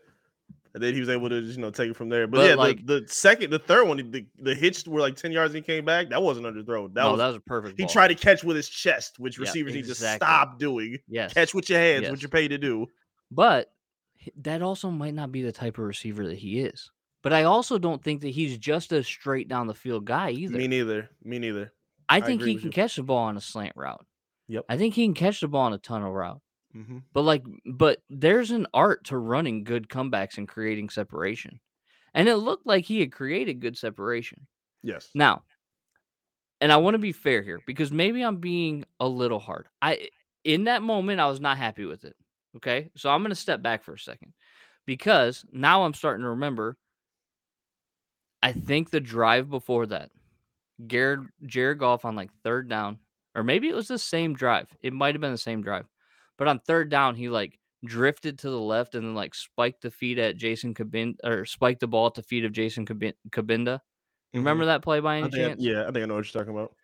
And 0.75 0.83
then 0.83 0.95
he 0.95 1.01
was 1.01 1.11
able 1.11 1.29
to 1.29 1.43
just, 1.43 1.57
you 1.57 1.63
know, 1.63 1.71
take 1.71 1.91
it 1.91 1.97
from 1.97 2.09
there. 2.09 2.27
But, 2.27 2.39
But, 2.39 2.49
yeah, 2.49 2.55
like- 2.55 2.87
the, 2.87 3.01
the 3.01 3.09
second, 3.09 3.51
the 3.51 3.59
third 3.59 3.87
one, 3.87 3.99
the, 4.11 4.25
the 4.39 4.55
hitch 4.55 4.87
were 4.87 5.01
like 5.01 5.17
10 5.17 5.31
yards 5.31 5.55
and 5.55 5.63
he 5.65 5.67
came 5.67 5.85
back. 5.85 6.09
That 6.09 6.23
wasn't 6.23 6.47
underthrown. 6.47 6.95
That 6.95 7.03
no, 7.03 7.11
was 7.11 7.19
that 7.19 7.27
was 7.27 7.37
a 7.37 7.41
perfect. 7.41 7.79
he 7.79 7.85
ball. 7.85 7.93
tried 7.93 8.09
to 8.09 8.15
catch 8.15 8.43
with 8.43 8.57
his 8.57 8.69
chest, 8.69 9.19
which 9.19 9.39
Yeah, 9.39 9.43
receivers 9.43 9.75
need 9.75 9.85
to 9.87 9.95
stop 9.95 10.59
doing. 10.59 10.99
yes, 11.09 11.35
Catch 11.35 11.53
with 11.55 11.69
your 11.69 11.79
hands, 11.79 12.09
what 12.09 12.23
you're 12.23 12.29
paid 12.31 12.49
to 12.49 12.59
do. 12.59 12.87
But 13.31 13.71
that 14.39 14.63
also 14.63 14.91
might 14.91 15.15
not 15.15 15.31
be 15.33 15.43
the 15.43 15.53
type 15.53 15.77
of 15.79 15.85
receiver 15.85 16.27
that 16.29 16.39
he 16.39 16.61
is. 16.61 16.91
But 17.23 17.33
I 17.33 17.45
also 17.45 17.79
don't 17.79 18.03
think 18.03 18.23
that 18.23 18.29
he's 18.31 18.57
just 18.59 18.93
a 18.93 19.05
straight 19.05 19.49
down 19.49 19.67
the 19.67 19.75
field 19.75 20.05
guy 20.07 20.31
either. 20.31 20.57
Me 20.57 20.69
neither. 20.69 21.09
Me 21.23 21.39
neither. 21.39 21.73
I 22.09 22.17
I 22.17 22.21
think 22.21 22.43
he 22.43 22.55
can 22.57 22.65
you. 22.67 22.71
catch 22.71 22.97
the 22.97 23.03
ball 23.03 23.25
on 23.25 23.37
a 23.37 23.41
slant 23.41 23.75
route. 23.77 24.05
Yep. 24.49 24.65
I 24.69 24.77
think 24.77 24.95
he 24.95 25.05
can 25.05 25.15
catch 25.15 25.41
the 25.41 25.49
ball 25.49 25.63
on 25.67 25.73
a 25.73 25.79
tunnel 25.79 26.13
route. 26.13 26.41
Hmm 26.73 26.99
But 27.13 27.23
like, 27.23 27.45
but 27.67 28.03
there's 28.09 28.51
an 28.51 28.67
art 28.73 29.05
to 29.05 29.19
running 29.19 29.65
good 29.65 29.89
comebacks 29.89 30.39
and 30.39 30.49
creating 30.49 30.91
separation. 30.91 31.61
And 32.15 32.29
it 32.29 32.37
looked 32.37 32.67
like 32.67 32.85
he 32.85 33.01
had 33.01 33.13
created 33.13 33.61
good 33.61 33.79
separation. 33.79 34.47
Yes. 34.83 35.09
Now, 35.15 35.45
and 36.61 36.73
I 36.73 36.77
want 36.77 36.95
to 36.95 36.99
be 36.99 37.13
fair 37.13 37.43
here 37.43 37.61
because 37.67 37.91
maybe 37.91 38.23
I'm 38.23 38.37
being 38.37 38.85
a 39.01 39.09
little 39.09 39.39
hard. 39.39 39.67
I 39.81 40.09
in 40.45 40.65
that 40.65 40.83
moment 40.83 41.21
I 41.21 41.27
was 41.29 41.41
not 41.41 41.59
happy 41.59 41.85
with 41.85 42.05
it. 42.05 42.17
Okay? 42.57 42.91
So 42.97 43.11
I'm 43.11 43.23
going 43.23 43.31
to 43.31 43.37
step 43.37 43.63
back 43.63 43.83
for 43.85 43.95
a 43.95 43.99
second 43.99 44.33
because 44.87 45.45
now 45.53 45.85
I'm 45.85 45.95
starting 45.95 46.23
to 46.25 46.31
remember 46.31 46.77
I 48.43 48.53
think 48.53 48.91
the 48.91 49.01
drive 49.01 49.49
before 49.51 49.87
that 49.87 50.11
Jared 50.87 51.29
Jared 51.47 51.79
Goff 51.79 52.05
on 52.05 52.17
like 52.17 52.33
third 52.45 52.69
down 52.69 52.99
or 53.35 53.43
maybe 53.43 53.69
it 53.69 53.75
was 53.75 53.89
the 53.89 53.99
same 53.99 54.35
drive. 54.35 54.69
It 54.83 54.93
might 54.93 55.15
have 55.15 55.21
been 55.23 55.33
the 55.33 55.39
same 55.39 55.63
drive. 55.63 55.87
But 56.43 56.49
on 56.49 56.59
third 56.59 56.91
down 56.91 57.15
he 57.15 57.29
like 57.29 57.57
drifted 57.85 58.37
to 58.41 58.51
the 58.51 58.59
left 58.59 58.97
and 58.97 59.07
then 59.07 59.15
like 59.15 59.33
spiked 59.33 59.83
the 59.83 59.93
feet 59.93 60.19
at 60.19 60.37
Jason 60.37 60.75
Cabinda 60.75 61.15
or 61.23 61.45
spiked 61.47 61.79
the 61.79 61.87
ball 61.87 62.07
at 62.09 62.15
the 62.15 62.23
feet 62.25 62.45
of 62.45 62.51
Jason 62.51 62.85
Cabin- 62.85 63.15
Cabinda. 63.31 63.79
You 64.33 64.41
remember 64.41 64.65
that 64.65 64.83
play 64.83 64.99
by 64.99 65.19
any 65.19 65.31
think 65.31 65.35
I- 65.35 65.49
chance? 65.51 65.61
yeah, 65.63 65.83
I 65.83 65.93
think 65.93 65.99
I 65.99 66.07
know 66.07 66.15
what 66.17 66.35
you're 66.35 66.43
talking 66.43 66.53
about. 66.59 66.75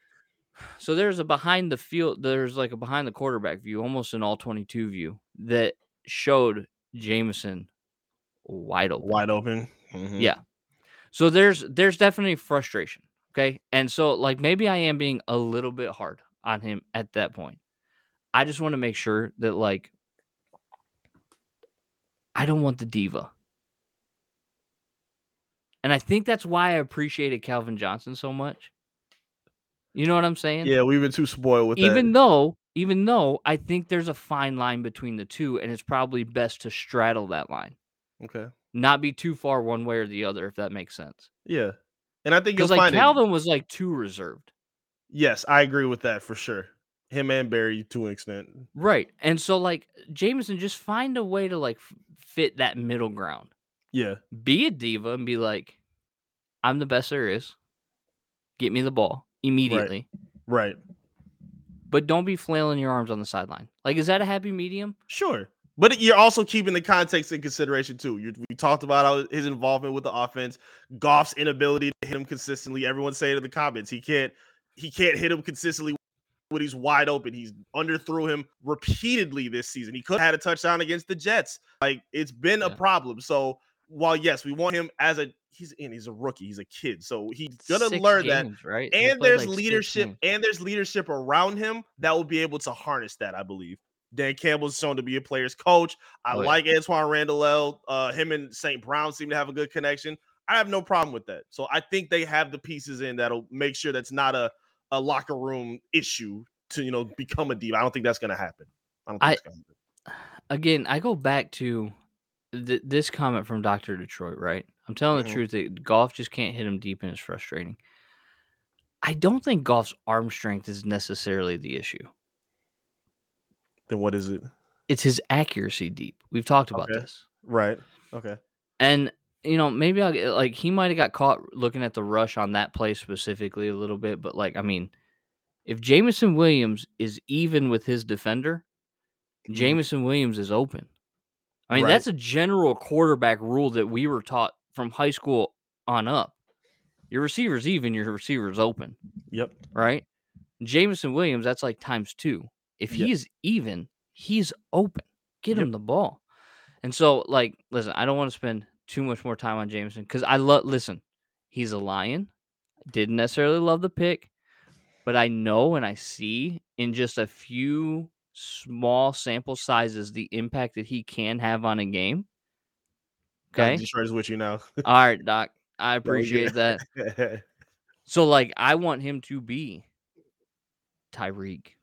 So 0.79 0.95
there's 0.95 1.19
a 1.19 1.25
behind 1.25 1.73
the 1.73 1.77
field, 1.77 2.23
there's 2.23 2.57
like 2.57 2.71
a 2.71 2.77
behind 2.77 3.09
the 3.09 3.13
quarterback 3.13 3.61
view, 3.63 3.83
almost 3.83 4.15
an 4.15 4.23
all 4.23 4.37
22 4.37 4.91
view 4.91 5.19
that 5.41 5.75
showed 6.07 6.69
Jameson 6.95 7.67
wide 8.45 8.93
open. 8.93 9.09
Wide 9.09 9.31
open. 9.31 9.69
Mhm. 9.93 10.21
Yeah. 10.21 10.37
So 11.11 11.31
there's 11.31 11.65
there's 11.69 11.97
definitely 11.97 12.37
frustration. 12.37 13.03
Okay. 13.33 13.61
And 13.73 13.91
so 13.91 14.15
like 14.15 14.39
maybe 14.39 14.69
I 14.69 14.77
am 14.77 14.99
being 14.99 15.21
a 15.27 15.37
little 15.37 15.73
bit 15.73 15.91
hard 15.91 16.21
on 16.45 16.61
him 16.61 16.83
at 16.95 17.13
that 17.15 17.35
point. 17.35 17.59
I 18.35 18.45
just 18.45 18.61
want 18.61 18.73
to 18.75 18.77
make 18.79 18.97
sure 18.97 19.33
that 19.39 19.53
like 19.55 19.91
I 22.35 22.47
don't 22.47 22.63
want 22.63 22.79
the 22.79 22.87
diva. 22.87 23.31
And 25.83 25.93
I 25.93 25.99
think 25.99 26.27
that's 26.27 26.45
why 26.45 26.71
I 26.71 26.73
appreciated 26.75 27.43
Calvin 27.43 27.77
Johnson 27.77 28.15
so 28.17 28.33
much. 28.33 28.71
You 29.95 30.07
know 30.07 30.15
what 30.15 30.25
I'm 30.25 30.37
saying? 30.37 30.67
Yeah, 30.67 30.83
we've 30.83 31.01
been 31.01 31.13
too 31.13 31.27
spoiled 31.27 31.69
with 31.69 31.79
even 31.79 32.13
that. 32.13 32.19
though 32.19 32.57
even 32.75 33.05
though 33.05 33.41
I 33.45 33.57
think 33.57 33.89
there's 33.89 34.09
a 34.09 34.15
fine 34.15 34.57
line 34.57 34.83
between 34.83 35.17
the 35.17 35.25
two, 35.25 35.59
and 35.59 35.73
it's 35.73 35.83
probably 35.83 36.23
best 36.23 36.63
to 36.63 36.71
straddle 36.71 37.27
that 37.29 37.51
line, 37.51 37.75
Okay. 38.25 38.47
not 38.73 39.01
be 39.01 39.13
too 39.13 39.35
far 39.35 39.61
one 39.63 39.85
way 39.85 39.97
or 39.97 40.07
the 40.07 40.25
other, 40.27 40.47
if 40.47 40.55
that 40.57 40.71
makes 40.71 40.95
sense. 40.95 41.31
Yeah. 41.45 41.73
And 42.25 42.33
I 42.35 42.41
think 42.41 42.59
you'll 42.59 42.69
like 42.69 42.79
find 42.79 42.95
it. 42.95 42.99
Calvin 42.99 43.31
was 43.33 43.47
like 43.47 43.67
too 43.67 43.93
reserved, 43.93 44.53
Yes, 45.11 45.45
I 45.49 45.63
agree 45.63 45.87
with 45.87 46.03
that 46.03 46.23
for 46.23 46.35
sure. 46.37 46.67
Him 47.11 47.31
and 47.31 47.49
Barry 47.51 47.85
to 47.91 48.07
an 48.07 48.13
extent. 48.13 48.49
right? 48.75 49.09
And 49.21 49.41
so 49.41 49.59
like 49.59 49.89
Jameson, 50.13 50.59
just 50.59 50.77
find 50.77 51.17
a 51.17 51.25
way 51.25 51.49
to 51.49 51.57
like 51.59 51.79
fit 52.21 52.59
that 52.59 52.77
middle 52.77 53.09
ground. 53.09 53.49
Yeah. 53.93 54.17
Be 54.43 54.67
a 54.67 54.71
diva 54.71 55.15
and 55.15 55.25
be 55.25 55.37
like, 55.39 55.79
I'm 56.63 56.79
the 56.79 56.87
best 56.87 57.11
there 57.11 57.29
is. 57.29 57.55
Get 58.59 58.73
me 58.73 58.83
the 58.83 58.91
ball 58.91 59.25
immediately, 59.43 60.09
Right. 60.47 60.75
but 61.89 62.07
don't 62.07 62.25
be 62.25 62.37
flailing 62.37 62.79
your 62.79 62.91
arms 62.91 63.11
on 63.11 63.21
the 63.21 63.25
sideline. 63.27 63.69
Like, 63.85 63.97
is 63.97 64.09
that 64.09 64.21
a 64.21 64.25
happy 64.25 64.51
medium? 64.53 64.97
Sure. 65.07 65.49
But 65.79 66.01
you're 66.01 66.17
also 66.17 66.45
keeping 66.45 66.75
the 66.75 66.81
context 66.81 67.31
in 67.31 67.41
consideration 67.41 67.97
too. 67.97 68.19
You 68.19 68.35
we 68.51 68.57
talked 68.57 68.83
about 68.83 69.31
his 69.33 69.47
involvement 69.47 69.95
with 69.95 70.03
the 70.03 70.13
offense, 70.13 70.59
Goff's 70.99 71.35
inability 71.35 71.93
to 72.03 72.09
hit 72.09 72.17
him 72.17 72.25
consistently. 72.25 72.85
Everyone's 72.85 73.17
saying 73.17 73.37
in 73.37 73.43
the 73.45 73.49
comments 73.49 73.89
he 73.89 74.01
can't 74.01 74.33
he 74.75 74.91
can't 74.91 75.17
hit 75.17 75.31
him 75.31 75.41
consistently 75.41 75.95
when 76.51 76.63
he's 76.63 76.75
wide 76.75 77.09
open. 77.09 77.35
He's 77.35 77.53
underthrew 77.75 78.31
him 78.31 78.45
repeatedly 78.65 79.49
this 79.49 79.69
season. 79.69 79.95
He 79.95 80.03
could 80.03 80.19
have 80.21 80.27
had 80.27 80.35
a 80.35 80.39
touchdown 80.39 80.81
against 80.81 81.09
the 81.09 81.15
Jets. 81.15 81.61
Like 81.81 82.03
it's 82.13 82.33
been 82.33 82.63
a 82.63 82.71
problem. 82.71 83.21
So 83.21 83.59
while 83.89 84.17
yes, 84.17 84.45
we 84.45 84.53
want 84.53 84.75
him 84.75 84.91
as 84.99 85.19
a 85.19 85.33
he's 85.51 85.73
in, 85.73 85.93
he's 85.93 86.07
a 86.07 86.13
rookie, 86.13 86.47
he's 86.47 86.59
a 86.59 86.65
kid. 86.65 87.03
So 87.03 87.31
he's 87.35 87.57
gonna 87.69 87.89
Six 87.89 88.01
learn 88.03 88.27
that 88.29 88.47
right? 88.65 88.93
And 88.95 89.21
there's 89.21 89.47
like, 89.47 89.57
leadership 89.57 90.15
and 90.23 90.43
there's 90.43 90.61
leadership 90.61 91.09
around 91.09 91.57
him 91.57 91.83
that 91.99 92.13
will 92.15 92.25
be 92.25 92.39
able 92.41 92.59
to 92.61 92.73
harness 92.73 93.17
that 93.17 93.35
i 93.35 93.43
believe 93.43 93.79
dan 94.15 94.35
campbell's 94.35 94.79
shown 94.79 94.97
to 94.97 95.03
be 95.03 95.17
a 95.17 95.21
player's 95.21 95.55
coach 95.55 95.97
i 96.25 96.35
Oh, 96.35 96.41
yeah. 96.41 96.47
like 96.47 96.67
antoine 96.67 97.09
randall 97.11 97.83
uh 97.89 98.13
him 98.13 98.33
and 98.33 98.55
st 98.55 98.83
brown 98.83 99.13
seem 99.13 99.29
to 99.31 99.37
have 99.37 99.49
a 99.49 99.53
good 99.53 99.71
connection 99.71 100.17
i 100.49 100.57
have 100.57 100.69
no 100.69 100.81
problem 100.81 101.13
with 101.13 101.27
that 101.27 101.43
so 101.51 101.67
i 101.71 101.81
think 101.81 102.09
they 102.09 102.25
have 102.25 102.51
the 102.51 102.59
pieces 102.59 103.01
in 103.03 103.17
that'll 103.17 103.47
make 103.51 103.77
sure 103.77 103.93
that's 103.93 104.13
not 104.13 104.35
a, 104.35 104.51
a 104.93 105.01
locker 105.01 105.37
room 105.37 105.79
issue 105.93 106.45
to 106.71 106.83
you 106.83 106.91
know 106.91 107.05
become 107.17 107.51
a 107.51 107.55
diva 107.55 107.77
i 107.77 107.81
don't 107.81 107.93
think 107.93 108.05
that's 108.05 108.19
gonna 108.19 108.35
happen 108.37 108.67
i 109.07 109.13
don't 109.13 109.21
think 109.21 109.41
I- 109.41 109.45
gonna 109.45 109.57
happen. 109.57 110.25
again, 110.51 110.87
I 110.87 110.99
go 111.01 111.15
back 111.15 111.51
to 111.53 111.93
th- 112.53 112.81
this 112.85 113.11
comment 113.11 113.47
from 113.47 113.61
Doctor 113.61 113.97
Detroit. 113.97 114.39
Right, 114.39 114.65
I'm 114.89 114.95
telling 114.95 115.23
Mhm. 115.23 115.27
the 115.29 115.33
truth 115.35 115.51
that 115.51 115.83
Goff 115.83 116.15
just 116.15 116.31
can't 116.31 116.55
hit 116.57 116.67
him 116.67 116.79
deep 116.79 117.03
and 117.03 117.13
it's 117.13 117.21
frustrating. 117.21 117.77
I 119.03 119.13
don't 119.15 119.45
think 119.45 119.65
Goff's 119.65 119.93
arm 120.07 120.31
strength 120.31 120.69
is 120.69 120.85
necessarily 120.87 121.57
the 121.59 121.77
issue. 121.77 122.07
then 123.89 123.99
what 124.01 124.15
is 124.15 124.29
it 124.29 124.43
It's 124.89 125.03
his 125.03 125.21
accuracy 125.31 125.89
deep. 125.91 126.23
We've 126.31 126.45
talked 126.45 126.71
about 126.71 126.91
Okay. 126.91 127.01
this, 127.01 127.25
right 127.45 127.79
okay 128.13 128.37
and 128.81 129.13
you 129.45 129.57
know 129.57 129.71
maybe 129.71 130.03
I'll 130.03 130.13
get 130.13 130.31
like 130.31 130.55
he 130.55 130.71
might 130.71 130.89
have 130.89 130.97
got 130.97 131.13
caught 131.13 131.41
looking 131.55 131.83
at 131.83 131.95
the 131.95 132.03
rush 132.05 132.37
on 132.37 132.53
that 132.53 132.75
play 132.75 132.95
specifically 132.95 133.69
a 133.69 133.75
little 133.75 133.99
bit, 133.99 134.21
but 134.21 134.35
like 134.35 134.57
I 134.57 134.63
mean, 134.63 134.91
If 135.65 135.81
Jameson 135.81 136.35
Williams 136.35 136.87
is 136.99 137.21
even 137.29 137.69
with 137.69 137.85
his 137.85 138.05
defender, 138.05 138.65
mm-hmm. 139.49 139.55
Jameson 139.55 140.03
Williams 140.03 140.39
is 140.39 140.51
open. 140.51 140.87
I 141.71 141.75
mean, 141.75 141.85
Right. 141.85 141.91
that's 141.91 142.07
a 142.07 142.13
general 142.15 142.75
quarterback 142.75 143.41
rule 143.41 143.71
that 143.73 143.87
we 143.87 144.07
were 144.07 144.23
taught 144.23 144.55
from 144.75 144.91
high 144.91 145.11
school 145.11 145.55
on 145.87 146.09
up. 146.09 146.35
Your 147.11 147.21
receiver's 147.23 147.69
even, 147.69 147.93
your 147.95 148.11
receiver's 148.11 148.59
open, 148.59 148.97
Yep. 149.31 149.53
right? 149.75 150.05
Jameson 150.63 151.13
Williams, 151.13 151.45
that's 151.45 151.63
like 151.63 151.79
times 151.79 152.15
two. 152.15 152.49
If 152.79 152.95
Yep. 152.97 153.07
he's 153.07 153.27
even, 153.43 153.89
he's 154.13 154.53
open. 154.73 155.05
Get 155.43 155.59
him 155.59 155.71
the 155.71 155.79
ball. 155.79 156.21
And 156.83 156.95
so, 156.95 157.25
like, 157.29 157.59
listen, 157.71 157.93
I 157.93 158.07
don't 158.07 158.17
want 158.17 158.31
to 158.31 158.35
spend 158.37 158.65
too 158.89 159.03
much 159.03 159.25
more 159.25 159.37
time 159.37 159.59
on 159.59 159.69
Jameson 159.69 160.03
because 160.03 160.23
I 160.23 160.37
love, 160.37 160.65
listen, 160.65 161.01
he's 161.49 161.73
a 161.73 161.79
lion. 161.79 162.29
Didn't 162.91 163.17
necessarily 163.17 163.59
love 163.59 163.83
the 163.83 163.91
pick, 163.91 164.31
but 165.05 165.15
I 165.15 165.29
know 165.29 165.77
and 165.77 165.85
I 165.85 165.95
see 165.95 166.63
in 166.79 166.95
just 166.95 167.19
a 167.19 167.27
few 167.27 168.11
small 168.33 169.13
sample 169.13 169.57
sizes 169.57 170.13
the 170.13 170.29
impact 170.33 170.77
that 170.77 170.87
he 170.87 171.03
can 171.03 171.39
have 171.39 171.65
on 171.65 171.79
a 171.79 171.85
game. 171.85 172.25
Okay. 173.53 173.75
Okay. 173.75 173.77
Detroit 173.77 174.07
is 174.07 174.13
with 174.13 174.29
you 174.29 174.37
now. 174.37 174.61
All 174.85 174.95
right, 174.95 175.23
Doc. 175.23 175.51
I 175.79 175.97
appreciate 175.97 176.55
that. 176.55 176.81
So, 178.09 178.25
like, 178.25 178.55
I 178.57 178.77
want 178.77 179.03
him 179.03 179.21
to 179.23 179.39
be 179.39 179.85
Tyreek, 181.13 181.75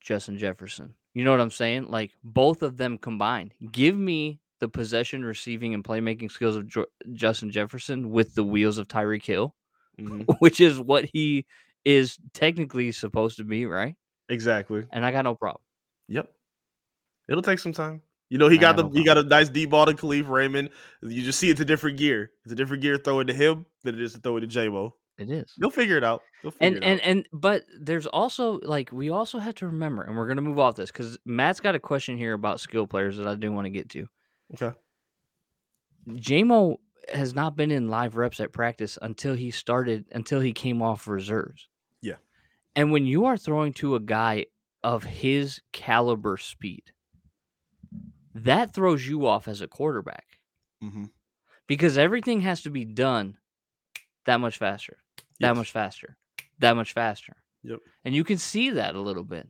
Justin 0.00 0.38
Jefferson. 0.38 0.94
You 1.14 1.22
know 1.22 1.30
what 1.30 1.40
I'm 1.40 1.52
saying? 1.52 1.86
Like, 1.88 2.10
both 2.24 2.62
of 2.64 2.76
them 2.76 2.98
combined. 2.98 3.54
Give 3.70 3.96
me 3.96 4.40
the 4.60 4.68
possession, 4.68 5.24
receiving, 5.24 5.74
and 5.74 5.84
playmaking 5.84 6.30
skills 6.30 6.56
of 6.56 6.66
jo- 6.66 6.86
Justin 7.12 7.50
Jefferson 7.50 8.10
with 8.10 8.34
the 8.34 8.44
wheels 8.44 8.78
of 8.78 8.88
Tyreek 8.88 9.24
Hill, 9.24 9.54
Mhm. 10.00 10.24
which 10.40 10.60
is 10.60 10.78
what 10.80 11.04
he 11.12 11.46
is 11.84 12.18
technically 12.34 12.92
supposed 12.92 13.36
to 13.38 13.44
be, 13.44 13.66
right? 13.66 13.94
Exactly. 14.28 14.84
And 14.92 15.04
I 15.04 15.12
got 15.12 15.22
no 15.22 15.34
problem. 15.34 15.62
Yep. 16.08 16.30
It'll 17.28 17.42
take 17.42 17.58
some 17.58 17.72
time. 17.72 18.02
You 18.28 18.38
know, 18.38 18.48
he 18.48 18.58
I 18.58 18.60
got 18.60 18.76
the 18.76 18.82
no 18.84 18.88
he 18.90 19.04
got 19.04 19.18
a 19.18 19.22
nice 19.22 19.48
deep 19.48 19.70
ball 19.70 19.86
to 19.86 19.92
Kalif 19.92 20.28
Raymond. 20.28 20.70
You 21.02 21.22
just 21.22 21.38
see 21.38 21.48
it's 21.48 21.60
a 21.60 21.64
different 21.64 21.96
gear. 21.96 22.32
It's 22.44 22.52
a 22.52 22.56
different 22.56 22.82
gear 22.82 22.98
throwing 22.98 23.28
to 23.28 23.32
him 23.32 23.66
than 23.84 23.94
it 23.94 24.00
is 24.00 24.14
to 24.14 24.18
throw 24.18 24.36
it 24.36 24.40
to 24.40 24.46
J-Mo. 24.48 24.94
It 25.18 25.30
is. 25.30 25.52
You'll 25.56 25.70
figure 25.70 25.96
it 25.96 26.02
out. 26.04 26.22
Figure 26.42 26.56
and 26.60 26.76
it 26.76 26.82
and 26.82 27.00
out. 27.00 27.06
and 27.06 27.28
but 27.32 27.64
there's 27.80 28.06
also 28.06 28.58
like 28.62 28.90
we 28.92 29.10
also 29.10 29.38
have 29.38 29.54
to 29.56 29.66
remember 29.66 30.02
and 30.02 30.16
we're 30.16 30.26
going 30.26 30.36
to 30.36 30.42
move 30.42 30.58
off 30.58 30.74
this 30.76 30.90
because 30.90 31.16
matt's 31.24 31.60
got 31.60 31.74
a 31.76 31.80
question 31.80 32.18
here 32.18 32.34
about 32.34 32.60
skill 32.60 32.86
players 32.86 33.16
that 33.16 33.26
i 33.26 33.34
do 33.34 33.50
want 33.50 33.64
to 33.64 33.70
get 33.70 33.88
to 33.88 34.06
Okay. 34.54 34.76
jmo 36.08 36.76
has 37.12 37.34
not 37.34 37.56
been 37.56 37.70
in 37.70 37.88
live 37.88 38.16
reps 38.16 38.40
at 38.40 38.52
practice 38.52 38.98
until 39.02 39.34
he 39.34 39.50
started 39.50 40.04
until 40.12 40.40
he 40.40 40.52
came 40.52 40.82
off 40.82 41.06
reserves 41.08 41.68
Yeah. 42.02 42.16
and 42.74 42.90
when 42.92 43.06
you 43.06 43.24
are 43.26 43.36
throwing 43.36 43.72
to 43.74 43.94
a 43.96 44.00
guy 44.00 44.46
of 44.84 45.02
his 45.04 45.60
caliber 45.72 46.36
speed 46.36 46.82
that 48.34 48.72
throws 48.74 49.06
you 49.06 49.26
off 49.26 49.48
as 49.48 49.60
a 49.60 49.68
quarterback 49.68 50.24
Mm-hmm. 50.84 51.04
because 51.66 51.96
everything 51.96 52.42
has 52.42 52.62
to 52.62 52.70
be 52.70 52.84
done 52.84 53.38
that 54.26 54.40
much 54.40 54.58
faster, 54.58 54.98
that 55.40 55.48
Yes. 55.48 55.56
much 55.56 55.70
faster, 55.72 56.16
that 56.58 56.74
much 56.76 56.92
faster. 56.92 57.34
Yep. 57.62 57.78
And 58.04 58.14
you 58.14 58.24
can 58.24 58.36
see 58.38 58.70
that 58.70 58.94
a 58.94 59.00
little 59.00 59.24
bit. 59.24 59.48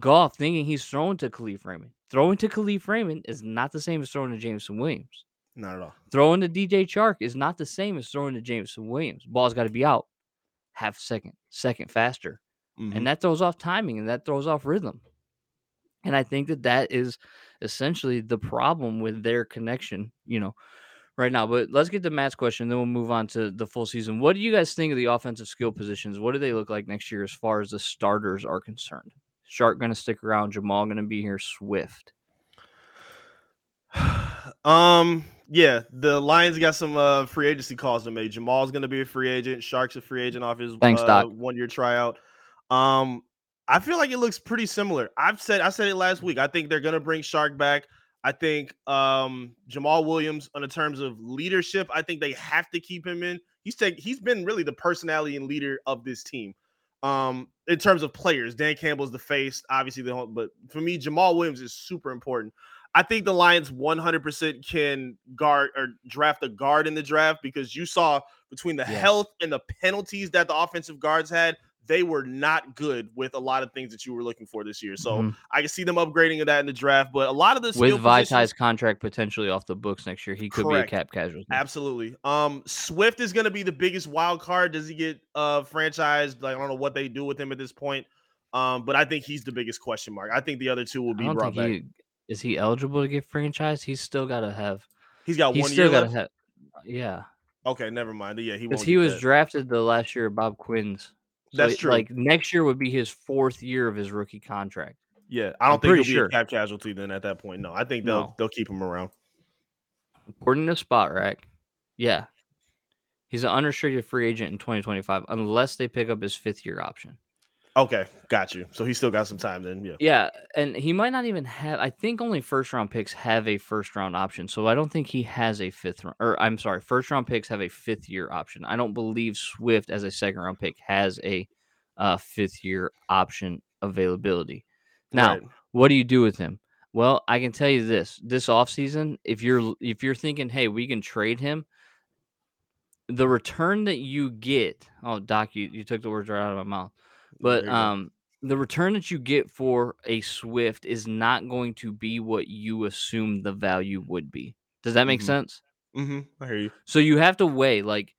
Goff 0.00 0.34
thinking 0.36 0.64
he's 0.66 0.84
throwing 0.84 1.16
to 1.18 1.30
Kalif 1.30 1.64
Raymond. 1.64 1.92
Throwing 2.12 2.36
to 2.36 2.48
Kalif 2.48 2.86
Raymond 2.88 3.24
is 3.26 3.42
not 3.42 3.72
the 3.72 3.80
same 3.80 4.02
as 4.02 4.10
throwing 4.10 4.32
to 4.32 4.38
Jameson 4.38 4.76
Williams. 4.78 5.24
Not 5.56 5.76
at 5.76 5.82
all. 5.82 5.94
Throwing 6.10 6.42
to 6.42 6.48
DJ 6.48 6.84
Chark 6.86 7.16
is 7.20 7.34
not 7.34 7.56
the 7.56 7.64
same 7.66 7.96
as 7.96 8.08
throwing 8.10 8.34
to 8.34 8.42
Jameson 8.42 8.86
Williams. 8.86 9.24
Ball's 9.24 9.54
got 9.54 9.64
to 9.64 9.70
be 9.70 9.84
out 9.84 10.06
half 10.74 10.98
second, 10.98 11.32
second 11.48 11.90
faster. 11.90 12.40
Mhm. 12.78 12.96
And 12.96 13.06
that 13.06 13.22
throws 13.22 13.40
off 13.40 13.56
timing 13.56 13.98
and 13.98 14.08
that 14.10 14.26
throws 14.26 14.46
off 14.46 14.66
rhythm. 14.66 15.00
And 16.04 16.14
I 16.14 16.22
think 16.22 16.48
that 16.48 16.64
that 16.64 16.92
is 16.92 17.16
essentially 17.62 18.20
the 18.20 18.38
problem 18.38 19.00
with 19.00 19.22
their 19.22 19.44
connection, 19.44 20.12
you 20.26 20.40
know, 20.40 20.54
right 21.16 21.32
now. 21.32 21.46
But 21.46 21.70
let's 21.70 21.88
get 21.88 22.02
to 22.02 22.10
Matt's 22.10 22.34
question, 22.34 22.68
then 22.68 22.76
we'll 22.78 22.86
move 22.86 23.10
on 23.10 23.26
to 23.28 23.50
the 23.50 23.66
full 23.66 23.86
season. 23.86 24.20
What 24.20 24.34
do 24.34 24.40
you 24.40 24.52
guys 24.52 24.74
think 24.74 24.90
of 24.92 24.96
the 24.96 25.06
offensive 25.06 25.48
skill 25.48 25.72
positions? 25.72 26.18
What 26.18 26.32
do 26.32 26.38
they 26.38 26.52
look 26.52 26.68
like 26.70 26.88
next 26.88 27.10
year 27.10 27.22
as 27.22 27.32
far 27.32 27.60
as 27.60 27.70
the 27.70 27.78
starters 27.78 28.44
are 28.44 28.60
concerned? 28.60 29.12
Chark 29.52 29.78
going 29.78 29.90
to 29.90 29.94
stick 29.94 30.24
around. 30.24 30.54
Jamaal 30.54 30.86
going 30.86 30.96
to 30.96 31.02
be 31.02 31.20
here. 31.20 31.38
Swift. 31.38 32.12
um, 34.64 35.24
yeah, 35.54 35.82
the 35.92 36.18
Lions 36.18 36.58
got 36.58 36.74
some 36.74 36.96
uh 36.96 37.26
free 37.26 37.46
agency 37.46 37.76
calls 37.76 38.04
to 38.04 38.10
make. 38.10 38.32
Jamaal's 38.32 38.70
gonna 38.70 38.88
be 38.88 39.02
a 39.02 39.04
free 39.04 39.28
agent. 39.28 39.60
Chark's 39.60 39.96
a 39.96 40.00
free 40.00 40.22
agent 40.22 40.42
off 40.42 40.58
his 40.58 40.74
Thanks, 40.80 41.02
uh, 41.02 41.24
one 41.24 41.56
year 41.56 41.66
tryout. 41.66 42.18
Um, 42.70 43.22
I 43.68 43.78
feel 43.78 43.98
like 43.98 44.10
it 44.10 44.18
looks 44.18 44.38
pretty 44.38 44.64
similar. 44.64 45.10
I've 45.18 45.42
said 45.42 45.60
I 45.60 45.68
said 45.68 45.88
it 45.88 45.96
last 45.96 46.22
week. 46.22 46.38
I 46.38 46.46
think 46.46 46.70
they're 46.70 46.80
gonna 46.80 47.00
bring 47.00 47.20
Chark 47.20 47.58
back. 47.58 47.84
I 48.24 48.32
think 48.32 48.74
um 48.86 49.54
Jamaal 49.70 50.06
Williams, 50.06 50.48
on 50.54 50.62
the 50.62 50.68
terms 50.68 51.00
of 51.00 51.20
leadership, 51.20 51.86
I 51.92 52.00
think 52.00 52.22
they 52.22 52.32
have 52.32 52.70
to 52.70 52.80
keep 52.80 53.06
him 53.06 53.22
in. 53.22 53.38
He's 53.62 53.76
take 53.76 54.00
he's 54.00 54.20
been 54.20 54.46
really 54.46 54.62
the 54.62 54.72
personality 54.72 55.36
and 55.36 55.46
leader 55.46 55.80
of 55.86 56.02
this 56.02 56.22
team. 56.22 56.54
Um, 57.02 57.48
in 57.68 57.78
terms 57.78 58.02
of 58.02 58.12
players, 58.12 58.54
Dan 58.54 58.76
Campbell's 58.76 59.10
the 59.10 59.18
face, 59.18 59.62
obviously 59.70 60.02
the 60.02 60.14
whole, 60.14 60.26
but 60.26 60.50
for 60.68 60.80
me, 60.80 60.98
Jamaal 60.98 61.36
Williams 61.36 61.60
is 61.60 61.72
super 61.72 62.10
important. 62.10 62.52
I 62.94 63.02
think 63.02 63.24
the 63.24 63.32
Lions 63.34 63.70
100% 63.72 64.66
can 64.68 65.16
guard 65.34 65.70
or 65.76 65.88
draft 66.08 66.44
a 66.44 66.48
guard 66.48 66.86
in 66.86 66.94
the 66.94 67.02
draft 67.02 67.40
because 67.42 67.74
you 67.74 67.86
saw 67.86 68.20
between 68.50 68.76
the 68.76 68.84
Yes. 68.86 69.00
health 69.00 69.28
and 69.40 69.50
the 69.50 69.60
penalties 69.80 70.30
that 70.32 70.46
the 70.46 70.54
offensive 70.56 71.00
guards 71.00 71.30
had, 71.30 71.56
they 71.86 72.02
were 72.04 72.22
not 72.22 72.76
good 72.76 73.08
with 73.16 73.34
a 73.34 73.38
lot 73.38 73.62
of 73.64 73.72
things 73.72 73.90
that 73.92 74.06
you 74.06 74.14
were 74.14 74.22
looking 74.22 74.46
for 74.46 74.62
this 74.62 74.82
year. 74.82 74.96
So 74.96 75.18
Mhm. 75.22 75.36
I 75.50 75.60
can 75.60 75.68
see 75.68 75.82
them 75.82 75.96
upgrading 75.96 76.44
that 76.46 76.60
in 76.60 76.66
the 76.66 76.72
draft, 76.72 77.10
but 77.12 77.28
a 77.28 77.32
lot 77.32 77.56
of 77.56 77.62
the 77.62 77.78
with 77.78 77.94
Vaitai's 78.00 78.28
positions- 78.28 78.52
contract 78.52 79.00
potentially 79.00 79.48
off 79.48 79.66
the 79.66 79.74
books 79.74 80.06
next 80.06 80.26
year, 80.26 80.36
he 80.36 80.48
could 80.48 80.64
Correct. 80.64 80.90
be 80.90 80.96
a 80.96 80.98
cap 80.98 81.10
casualty. 81.10 81.46
Absolutely. 81.50 82.14
Um, 82.22 82.62
Swift 82.66 83.18
is 83.20 83.32
going 83.32 83.44
to 83.44 83.50
be 83.50 83.62
the 83.64 83.72
biggest 83.72 84.06
wild 84.06 84.40
card. 84.40 84.72
Does 84.72 84.86
he 84.86 84.94
get 84.94 85.20
uh 85.34 85.62
franchised? 85.62 86.40
Like 86.40 86.54
I 86.56 86.58
don't 86.58 86.68
know 86.68 86.74
what 86.76 86.94
they 86.94 87.08
do 87.08 87.24
with 87.24 87.38
him 87.40 87.50
at 87.52 87.58
this 87.58 87.72
point. 87.72 88.06
Um, 88.54 88.84
but 88.84 88.94
I 88.94 89.04
think 89.04 89.24
he's 89.24 89.44
the 89.44 89.52
biggest 89.52 89.80
question 89.80 90.12
mark. 90.14 90.30
I 90.32 90.40
think 90.40 90.60
the 90.60 90.68
other 90.68 90.84
two 90.84 91.02
will 91.02 91.14
be 91.14 91.24
brought 91.28 91.54
back. 91.54 91.68
he 91.68 91.82
is 92.28 92.40
he 92.40 92.56
eligible 92.58 93.02
to 93.02 93.08
get 93.08 93.28
franchised. 93.30 93.82
He's 93.82 94.00
still 94.00 94.26
got 94.26 94.40
to 94.40 94.52
have. 94.52 94.86
He's 95.26 95.36
got 95.36 95.54
He's 95.54 95.62
one 95.62 95.70
still 95.72 95.90
year 95.90 95.92
got 96.00 96.00
to 96.00 96.06
left. 96.14 96.14
have. 96.76 96.86
Yeah. 96.86 97.22
Okay, 97.64 97.90
never 97.90 98.12
mind. 98.12 98.38
Yeah, 98.40 98.56
he 98.56 98.66
Because 98.66 98.82
he 98.84 98.96
was 98.96 99.14
that. 99.14 99.20
drafted 99.20 99.68
the 99.68 99.80
last 99.80 100.14
year 100.16 100.26
of 100.26 100.34
Bob 100.34 100.56
Quinn's. 100.58 101.12
So, 101.52 101.58
That's 101.58 101.74
it- 101.74 101.78
true. 101.80 101.90
Like 101.90 102.10
next 102.10 102.52
year 102.52 102.64
would 102.64 102.78
be 102.78 102.90
his 102.90 103.08
fourth 103.10 103.62
year 103.62 103.86
of 103.88 103.94
his 103.94 104.10
rookie 104.10 104.40
contract. 104.40 104.96
Yeah, 105.28 105.52
I 105.60 105.66
don't 105.68 105.74
I'm 105.74 105.80
think 105.80 105.94
he'll 105.96 106.04
pretty 106.04 106.12
be 106.14 106.20
a 106.20 106.28
cap 106.28 106.48
casualty 106.48 106.92
then 106.92 107.10
at 107.10 107.22
that 107.22 107.38
point. 107.38 107.60
No, 107.60 107.72
I 107.72 107.84
think 107.84 108.04
they'll 108.04 108.20
No. 108.20 108.34
they'll 108.38 108.48
keep 108.48 108.68
him 108.68 108.82
around. 108.82 109.10
According 110.28 110.66
to 110.66 110.72
Spotrac, 110.74 111.38
yeah, 111.96 112.26
he's 113.28 113.44
an 113.44 113.50
unrestricted 113.50 114.04
free 114.04 114.28
agent 114.28 114.52
in 114.52 114.58
2025 114.58 115.24
unless 115.28 115.76
they 115.76 115.88
pick 115.88 116.08
up 116.10 116.22
his 116.22 116.34
fifth 116.34 116.64
year 116.64 116.80
option. 116.80 117.16
Okay, 117.74 118.04
got 118.28 118.54
you. 118.54 118.66
So 118.72 118.84
he 118.84 118.92
still 118.92 119.10
got 119.10 119.26
some 119.26 119.38
time 119.38 119.62
then. 119.62 119.82
Yeah. 119.82 119.96
Yeah, 119.98 120.30
and 120.54 120.76
he 120.76 120.92
might 120.92 121.10
not 121.10 121.24
even 121.24 121.46
have. 121.46 121.80
I 121.80 121.88
think 121.88 122.20
only 122.20 122.42
first 122.42 122.72
round 122.74 122.90
picks 122.90 123.14
have 123.14 123.48
a 123.48 123.56
first 123.56 123.96
round 123.96 124.14
option, 124.14 124.46
so 124.46 124.66
I 124.66 124.74
don't 124.74 124.92
think 124.92 125.06
he 125.06 125.22
has 125.22 125.62
a 125.62 125.70
fifth 125.70 126.04
round. 126.04 126.16
Or 126.20 126.38
I'm 126.38 126.58
sorry, 126.58 126.82
first 126.82 127.10
round 127.10 127.26
picks 127.26 127.48
have 127.48 127.62
a 127.62 127.68
fifth 127.68 128.10
year 128.10 128.30
option. 128.30 128.66
I 128.66 128.76
don't 128.76 128.92
believe 128.92 129.38
Swift 129.38 129.88
as 129.88 130.02
a 130.04 130.10
second 130.10 130.40
round 130.40 130.60
pick 130.60 130.76
has 130.86 131.18
a 131.24 131.48
uh, 131.96 132.18
fifth 132.18 132.62
year 132.62 132.92
option 133.08 133.62
availability. 133.80 134.66
Now, 135.10 135.34
Right. 135.34 135.42
what 135.72 135.88
do 135.88 135.94
you 135.94 136.04
do 136.04 136.20
with 136.20 136.36
him? 136.36 136.60
Well, 136.92 137.24
I 137.26 137.40
can 137.40 137.52
tell 137.52 137.70
you 137.70 137.86
this: 137.86 138.20
this 138.22 138.48
offseason, 138.48 139.16
if 139.24 139.42
you're 139.42 139.74
if 139.80 140.02
you're 140.02 140.14
thinking, 140.14 140.50
hey, 140.50 140.68
we 140.68 140.86
can 140.86 141.00
trade 141.00 141.40
him, 141.40 141.64
the 143.08 143.26
return 143.26 143.84
that 143.84 143.98
you 143.98 144.30
get. 144.30 144.86
Oh, 145.02 145.20
Doc, 145.20 145.56
you, 145.56 145.70
you 145.72 145.84
took 145.84 146.02
the 146.02 146.10
words 146.10 146.28
right 146.28 146.38
out 146.42 146.52
of 146.52 146.66
my 146.66 146.76
mouth. 146.76 146.92
But 147.42 147.68
um, 147.68 148.12
the 148.40 148.56
return 148.56 148.94
that 148.94 149.10
you 149.10 149.18
get 149.18 149.50
for 149.50 149.96
a 150.06 150.20
Swift 150.22 150.86
is 150.86 151.06
not 151.06 151.48
going 151.48 151.74
to 151.74 151.92
be 151.92 152.20
what 152.20 152.48
you 152.48 152.84
assume 152.86 153.42
the 153.42 153.52
value 153.52 154.00
would 154.06 154.30
be. 154.30 154.54
Does 154.82 154.94
that 154.94 155.04
make 155.04 155.20
Mhm. 155.20 155.24
sense? 155.26 155.62
Mhm, 155.94 156.26
I 156.40 156.46
hear 156.46 156.56
you. 156.58 156.70
So 156.86 156.98
you 156.98 157.18
have 157.18 157.36
to 157.38 157.46
weigh 157.46 157.82
like, 157.82 158.14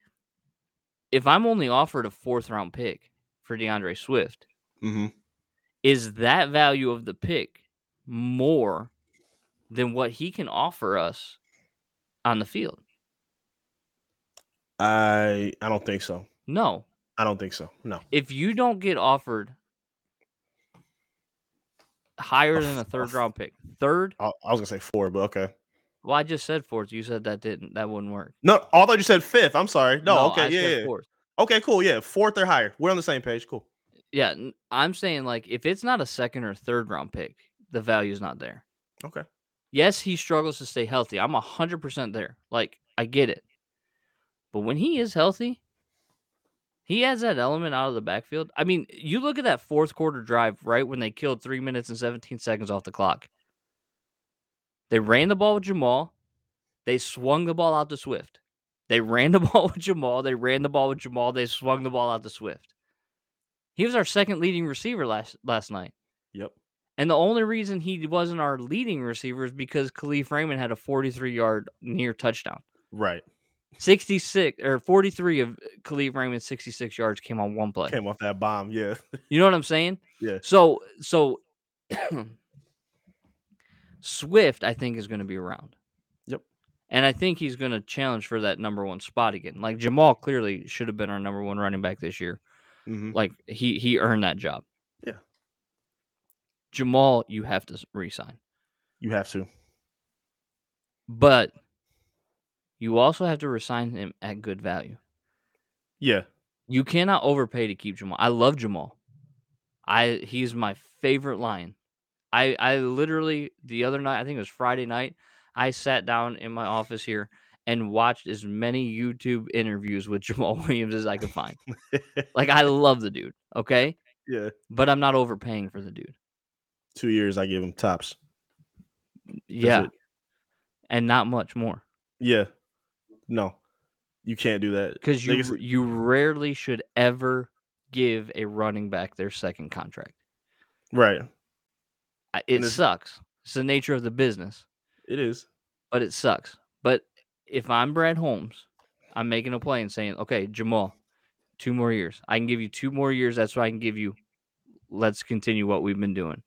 if 1.12 1.28
I'm 1.28 1.46
only 1.46 1.70
offered 1.70 2.06
a 2.06 2.12
fourth 2.12 2.50
round 2.50 2.74
pick 2.74 3.12
for 3.44 3.56
D'Andre 3.58 3.96
Swift, 3.96 4.46
hmm 4.82 5.08
is 5.84 6.14
that 6.14 6.50
value 6.50 6.92
of 6.92 7.06
the 7.06 7.14
pick 7.14 7.64
more 8.06 8.90
than 9.70 9.94
what 9.94 10.12
he 10.12 10.32
can 10.32 10.48
offer 10.48 10.98
us 10.98 11.38
on 12.26 12.40
the 12.40 12.46
field? 12.46 12.82
I 14.80 15.54
I 15.62 15.70
don't 15.70 15.86
think 15.86 16.02
so. 16.02 16.28
No. 16.48 16.86
I 17.18 17.24
don't 17.24 17.40
think 17.40 17.54
so. 17.54 17.70
No. 17.84 18.00
If 18.12 18.32
you 18.32 18.54
don't 18.54 18.80
get 18.80 18.98
offered 18.98 19.54
higher 22.20 22.62
than 22.62 22.78
a 22.78 22.84
third 22.84 23.14
round 23.14 23.36
pick, 23.36 23.54
third, 23.80 24.16
I, 24.20 24.32
I 24.44 24.52
was 24.52 24.60
gonna 24.60 24.66
say 24.66 24.80
four, 24.80 25.10
but 25.10 25.20
okay. 25.22 25.54
well, 26.04 26.16
I 26.16 26.24
just 26.24 26.46
said 26.46 26.66
fourth. 26.66 26.92
You 26.92 27.04
said 27.04 27.24
that 27.26 27.42
didn't, 27.42 27.76
that 27.76 27.90
wouldn't 27.90 28.12
work. 28.12 28.34
No, 28.44 28.66
I 28.74 28.86
thought 28.86 28.98
you 28.98 29.04
said 29.04 29.24
fifth. 29.24 29.56
I'm 29.56 29.68
sorry. 29.68 30.02
No, 30.02 30.18
I 30.18 30.26
okay, 30.32 30.50
yeah, 30.50 30.62
said 30.62 30.80
yeah. 30.80 30.86
fourth. 30.86 31.06
Okay, 31.40 31.62
cool. 31.62 31.84
Yeah, 31.84 32.00
fourth 32.00 32.38
or 32.38 32.46
higher. 32.46 32.74
We're 32.80 32.92
on 32.92 32.98
the 32.98 33.04
same 33.04 33.22
page. 33.22 33.48
Cool. 33.48 33.66
Yeah, 34.12 34.34
I'm 34.72 34.94
saying 34.94 35.26
like 35.26 35.48
if 35.48 35.66
it's 35.66 35.84
not 35.84 36.02
a 36.02 36.06
second 36.06 36.44
or 36.44 36.54
third 36.54 36.90
round 36.90 37.12
pick, 37.12 37.36
the 37.72 37.82
value 37.82 38.14
is 38.14 38.22
not 38.22 38.40
there. 38.40 38.64
Okay. 39.04 39.24
Yes, 39.74 40.00
he 40.00 40.16
struggles 40.16 40.60
to 40.60 40.68
stay 40.68 40.86
healthy. 40.86 41.20
I'm 41.20 41.34
100% 41.34 42.14
there. 42.14 42.38
Like, 42.52 42.78
I 42.96 43.06
get 43.06 43.32
it. 43.32 43.44
But 44.54 44.60
when 44.60 44.78
he 44.78 45.00
is 45.00 45.16
healthy, 45.16 45.63
he 46.84 47.02
has 47.02 47.22
that 47.22 47.38
element 47.38 47.74
out 47.74 47.90
of 47.90 47.96
the 47.96 48.02
backfield. 48.02 48.52
I 48.58 48.66
mean, 48.66 48.86
you 48.90 49.20
look 49.20 49.38
at 49.38 49.46
that 49.46 49.62
fourth 49.62 49.96
quarter 49.96 50.22
drive, 50.22 50.58
right? 50.66 50.88
When 50.88 51.00
they 51.00 51.12
killed 51.12 51.42
three 51.42 51.60
minutes 51.60 51.90
and 51.90 51.98
17 51.98 52.40
seconds 52.40 52.70
off 52.70 52.84
the 52.84 52.92
clock. 52.92 53.28
They 54.90 55.00
ran 55.00 55.30
the 55.30 55.36
ball 55.36 55.56
with 55.56 55.64
Jamaal. 55.64 56.10
They 56.86 56.98
swung 56.98 57.46
the 57.46 57.56
ball 57.56 57.74
out 57.74 57.90
to 57.90 57.98
Swift. 57.98 58.40
They 58.90 59.00
ran 59.00 59.32
the 59.32 59.40
ball 59.54 59.72
with 59.74 59.78
Jamaal. 59.84 60.24
They 60.24 60.36
ran 60.36 60.62
the 60.62 60.70
ball 60.70 60.90
with 60.90 61.00
Jamaal. 61.00 61.34
They 61.34 61.46
swung 61.46 61.84
the 61.84 61.90
ball 61.90 62.12
out 62.12 62.24
to 62.24 62.30
Swift. 62.30 62.74
He 63.76 63.86
was 63.86 63.96
our 63.96 64.06
second 64.06 64.40
leading 64.40 64.68
receiver 64.68 65.08
last 65.08 65.36
last 65.44 65.72
night. 65.72 65.94
Yep. 66.34 66.52
And 67.00 67.10
the 67.10 67.18
only 67.18 67.44
reason 67.44 67.80
he 67.80 68.06
wasn't 68.06 68.40
our 68.40 68.60
leading 68.60 69.02
receiver 69.02 69.46
is 69.46 69.52
because 69.52 69.90
Kalif 69.90 70.30
Raymond 70.30 70.60
had 70.60 70.72
a 70.72 70.76
43 70.76 71.34
yard 71.34 71.70
near 71.82 72.14
touchdown. 72.14 72.62
Right. 72.92 73.24
66 73.78 74.64
or 74.64 74.80
43 74.80 75.40
of 75.42 75.60
Kalif 75.84 76.16
Raymond's 76.16 76.46
66 76.46 76.98
yards 76.98 77.20
came 77.20 77.40
on 77.40 77.56
one 77.56 77.72
play. 77.72 77.90
Came 77.90 78.08
off 78.08 78.18
that 78.20 78.40
bomb. 78.40 78.72
Yeah. 78.72 78.96
You 79.30 79.40
know 79.40 79.46
what 79.46 79.54
I'm 79.54 79.64
saying? 79.64 79.98
Yeah. 80.20 80.38
So, 80.42 80.80
so 81.02 81.42
Swift, 84.02 84.64
I 84.64 84.74
think, 84.74 84.98
is 84.98 85.08
going 85.08 85.20
to 85.20 85.26
be 85.26 85.38
around. 85.38 85.76
Yep. 86.28 86.42
And 86.90 87.06
I 87.06 87.14
think 87.14 87.40
he's 87.40 87.56
going 87.56 87.72
to 87.72 87.82
challenge 87.82 88.28
for 88.28 88.42
that 88.42 88.60
number 88.60 88.86
one 88.86 89.00
spot 89.00 89.34
again. 89.34 89.56
Like 89.60 89.78
Jamaal 89.78 90.20
clearly 90.20 90.68
should 90.68 90.88
have 90.88 90.98
been 90.98 91.10
our 91.10 91.20
number 91.20 91.42
one 91.42 91.58
running 91.58 91.82
back 91.82 92.00
this 92.00 92.20
year. 92.20 92.40
Mhm. 92.88 93.14
Like 93.14 93.32
he 93.48 93.80
he 93.80 93.98
earned 94.00 94.24
that 94.24 94.38
job. 94.38 94.64
Yeah. 95.06 95.14
Jamaal, 96.76 97.24
you 97.28 97.44
have 97.44 97.66
to 97.68 97.84
resign. 97.94 98.38
You 99.00 99.12
have 99.12 99.30
to. 99.32 99.48
But 101.08 101.52
you 102.84 102.98
also 102.98 103.26
have 103.26 103.40
to 103.40 103.48
resign 103.48 103.92
him 103.92 104.14
at 104.22 104.42
good 104.42 104.62
value. 104.62 104.98
Yeah. 106.02 106.24
You 106.68 106.84
cannot 106.84 107.24
overpay 107.24 107.68
to 107.68 107.76
keep 107.76 107.98
Jamaal. 107.98 108.18
I 108.20 108.28
love 108.28 108.58
Jamaal. 108.58 108.92
I 109.88 110.20
he's 110.22 110.54
my 110.54 110.76
favorite 111.02 111.40
lion. 111.40 111.76
I 112.34 112.58
I 112.60 112.80
literally 112.80 113.52
the 113.64 113.86
other 113.86 114.02
night, 114.02 114.20
I 114.20 114.26
think 114.26 114.36
it 114.36 114.40
was 114.40 114.50
Friday 114.50 114.86
night, 114.86 115.16
I 115.56 115.72
sat 115.72 116.06
down 116.06 116.36
in 116.36 116.52
my 116.52 116.66
office 116.66 117.06
here 117.06 117.30
and 117.66 117.90
watched 117.90 118.28
as 118.28 118.44
many 118.44 118.94
YouTube 118.94 119.48
interviews 119.54 120.10
with 120.10 120.22
Jamaal 120.28 120.68
Williams 120.68 120.94
as 120.94 121.06
I 121.06 121.16
could 121.16 121.32
find. 121.32 121.56
like 122.36 122.50
I 122.50 122.62
love 122.64 123.00
the 123.00 123.12
dude, 123.12 123.34
okay? 123.56 123.96
yeah. 124.28 124.50
But 124.70 124.90
I'm 124.90 125.00
not 125.00 125.16
overpaying 125.16 125.70
for 125.70 125.80
the 125.80 125.92
dude. 125.92 126.14
Two 126.96 127.08
years, 127.08 127.38
I 127.38 127.46
give 127.46 127.64
him 127.64 127.72
tops. 127.72 128.18
Yeah. 129.48 129.86
it. 129.86 129.92
And 130.90 131.08
not 131.08 131.28
much 131.28 131.56
more. 131.56 131.82
Yeah. 132.20 132.46
No, 133.34 133.56
you 134.24 134.36
can't 134.36 134.62
do 134.62 134.72
that 134.74 134.94
Because 134.94 135.26
you 135.26 135.34
Niggas- 135.34 135.60
you 135.60 135.84
rarely 135.84 136.54
should 136.54 136.84
ever 136.96 137.50
give 137.92 138.32
a 138.36 138.46
running 138.46 138.92
back 138.92 139.16
their 139.16 139.32
second 139.32 139.72
contract. 139.72 140.14
Right. 140.92 141.22
It 142.48 142.64
sucks. 142.66 143.20
It's 143.44 143.56
the 143.56 143.64
nature 143.64 143.96
of 143.96 144.04
the 144.04 144.12
business. 144.12 144.66
It 145.08 145.20
is. 145.20 145.48
but 145.92 146.02
it 146.04 146.14
sucks. 146.14 146.58
But 146.84 147.02
if 147.48 147.70
I'm 147.70 147.94
Brad 147.94 148.18
Holmes, 148.18 148.68
I'm 149.16 149.30
making 149.30 149.54
a 149.54 149.60
play 149.60 149.82
and 149.82 149.92
saying, 149.92 150.16
okay, 150.18 150.46
Jamaal, 150.48 150.94
two 151.58 151.74
more 151.74 151.92
years. 151.92 152.22
I 152.28 152.38
can 152.38 152.48
give 152.48 152.62
you 152.62 152.70
two 152.70 152.92
more 152.92 153.12
years. 153.12 153.36
That's 153.36 153.56
what 153.56 153.64
I 153.64 153.70
can 153.70 153.80
give 153.80 153.98
you. 153.98 154.16
Let's 154.90 155.24
continue 155.24 155.66
what 155.68 155.82
we've 155.84 156.00
been 156.00 156.14
doing. 156.14 156.42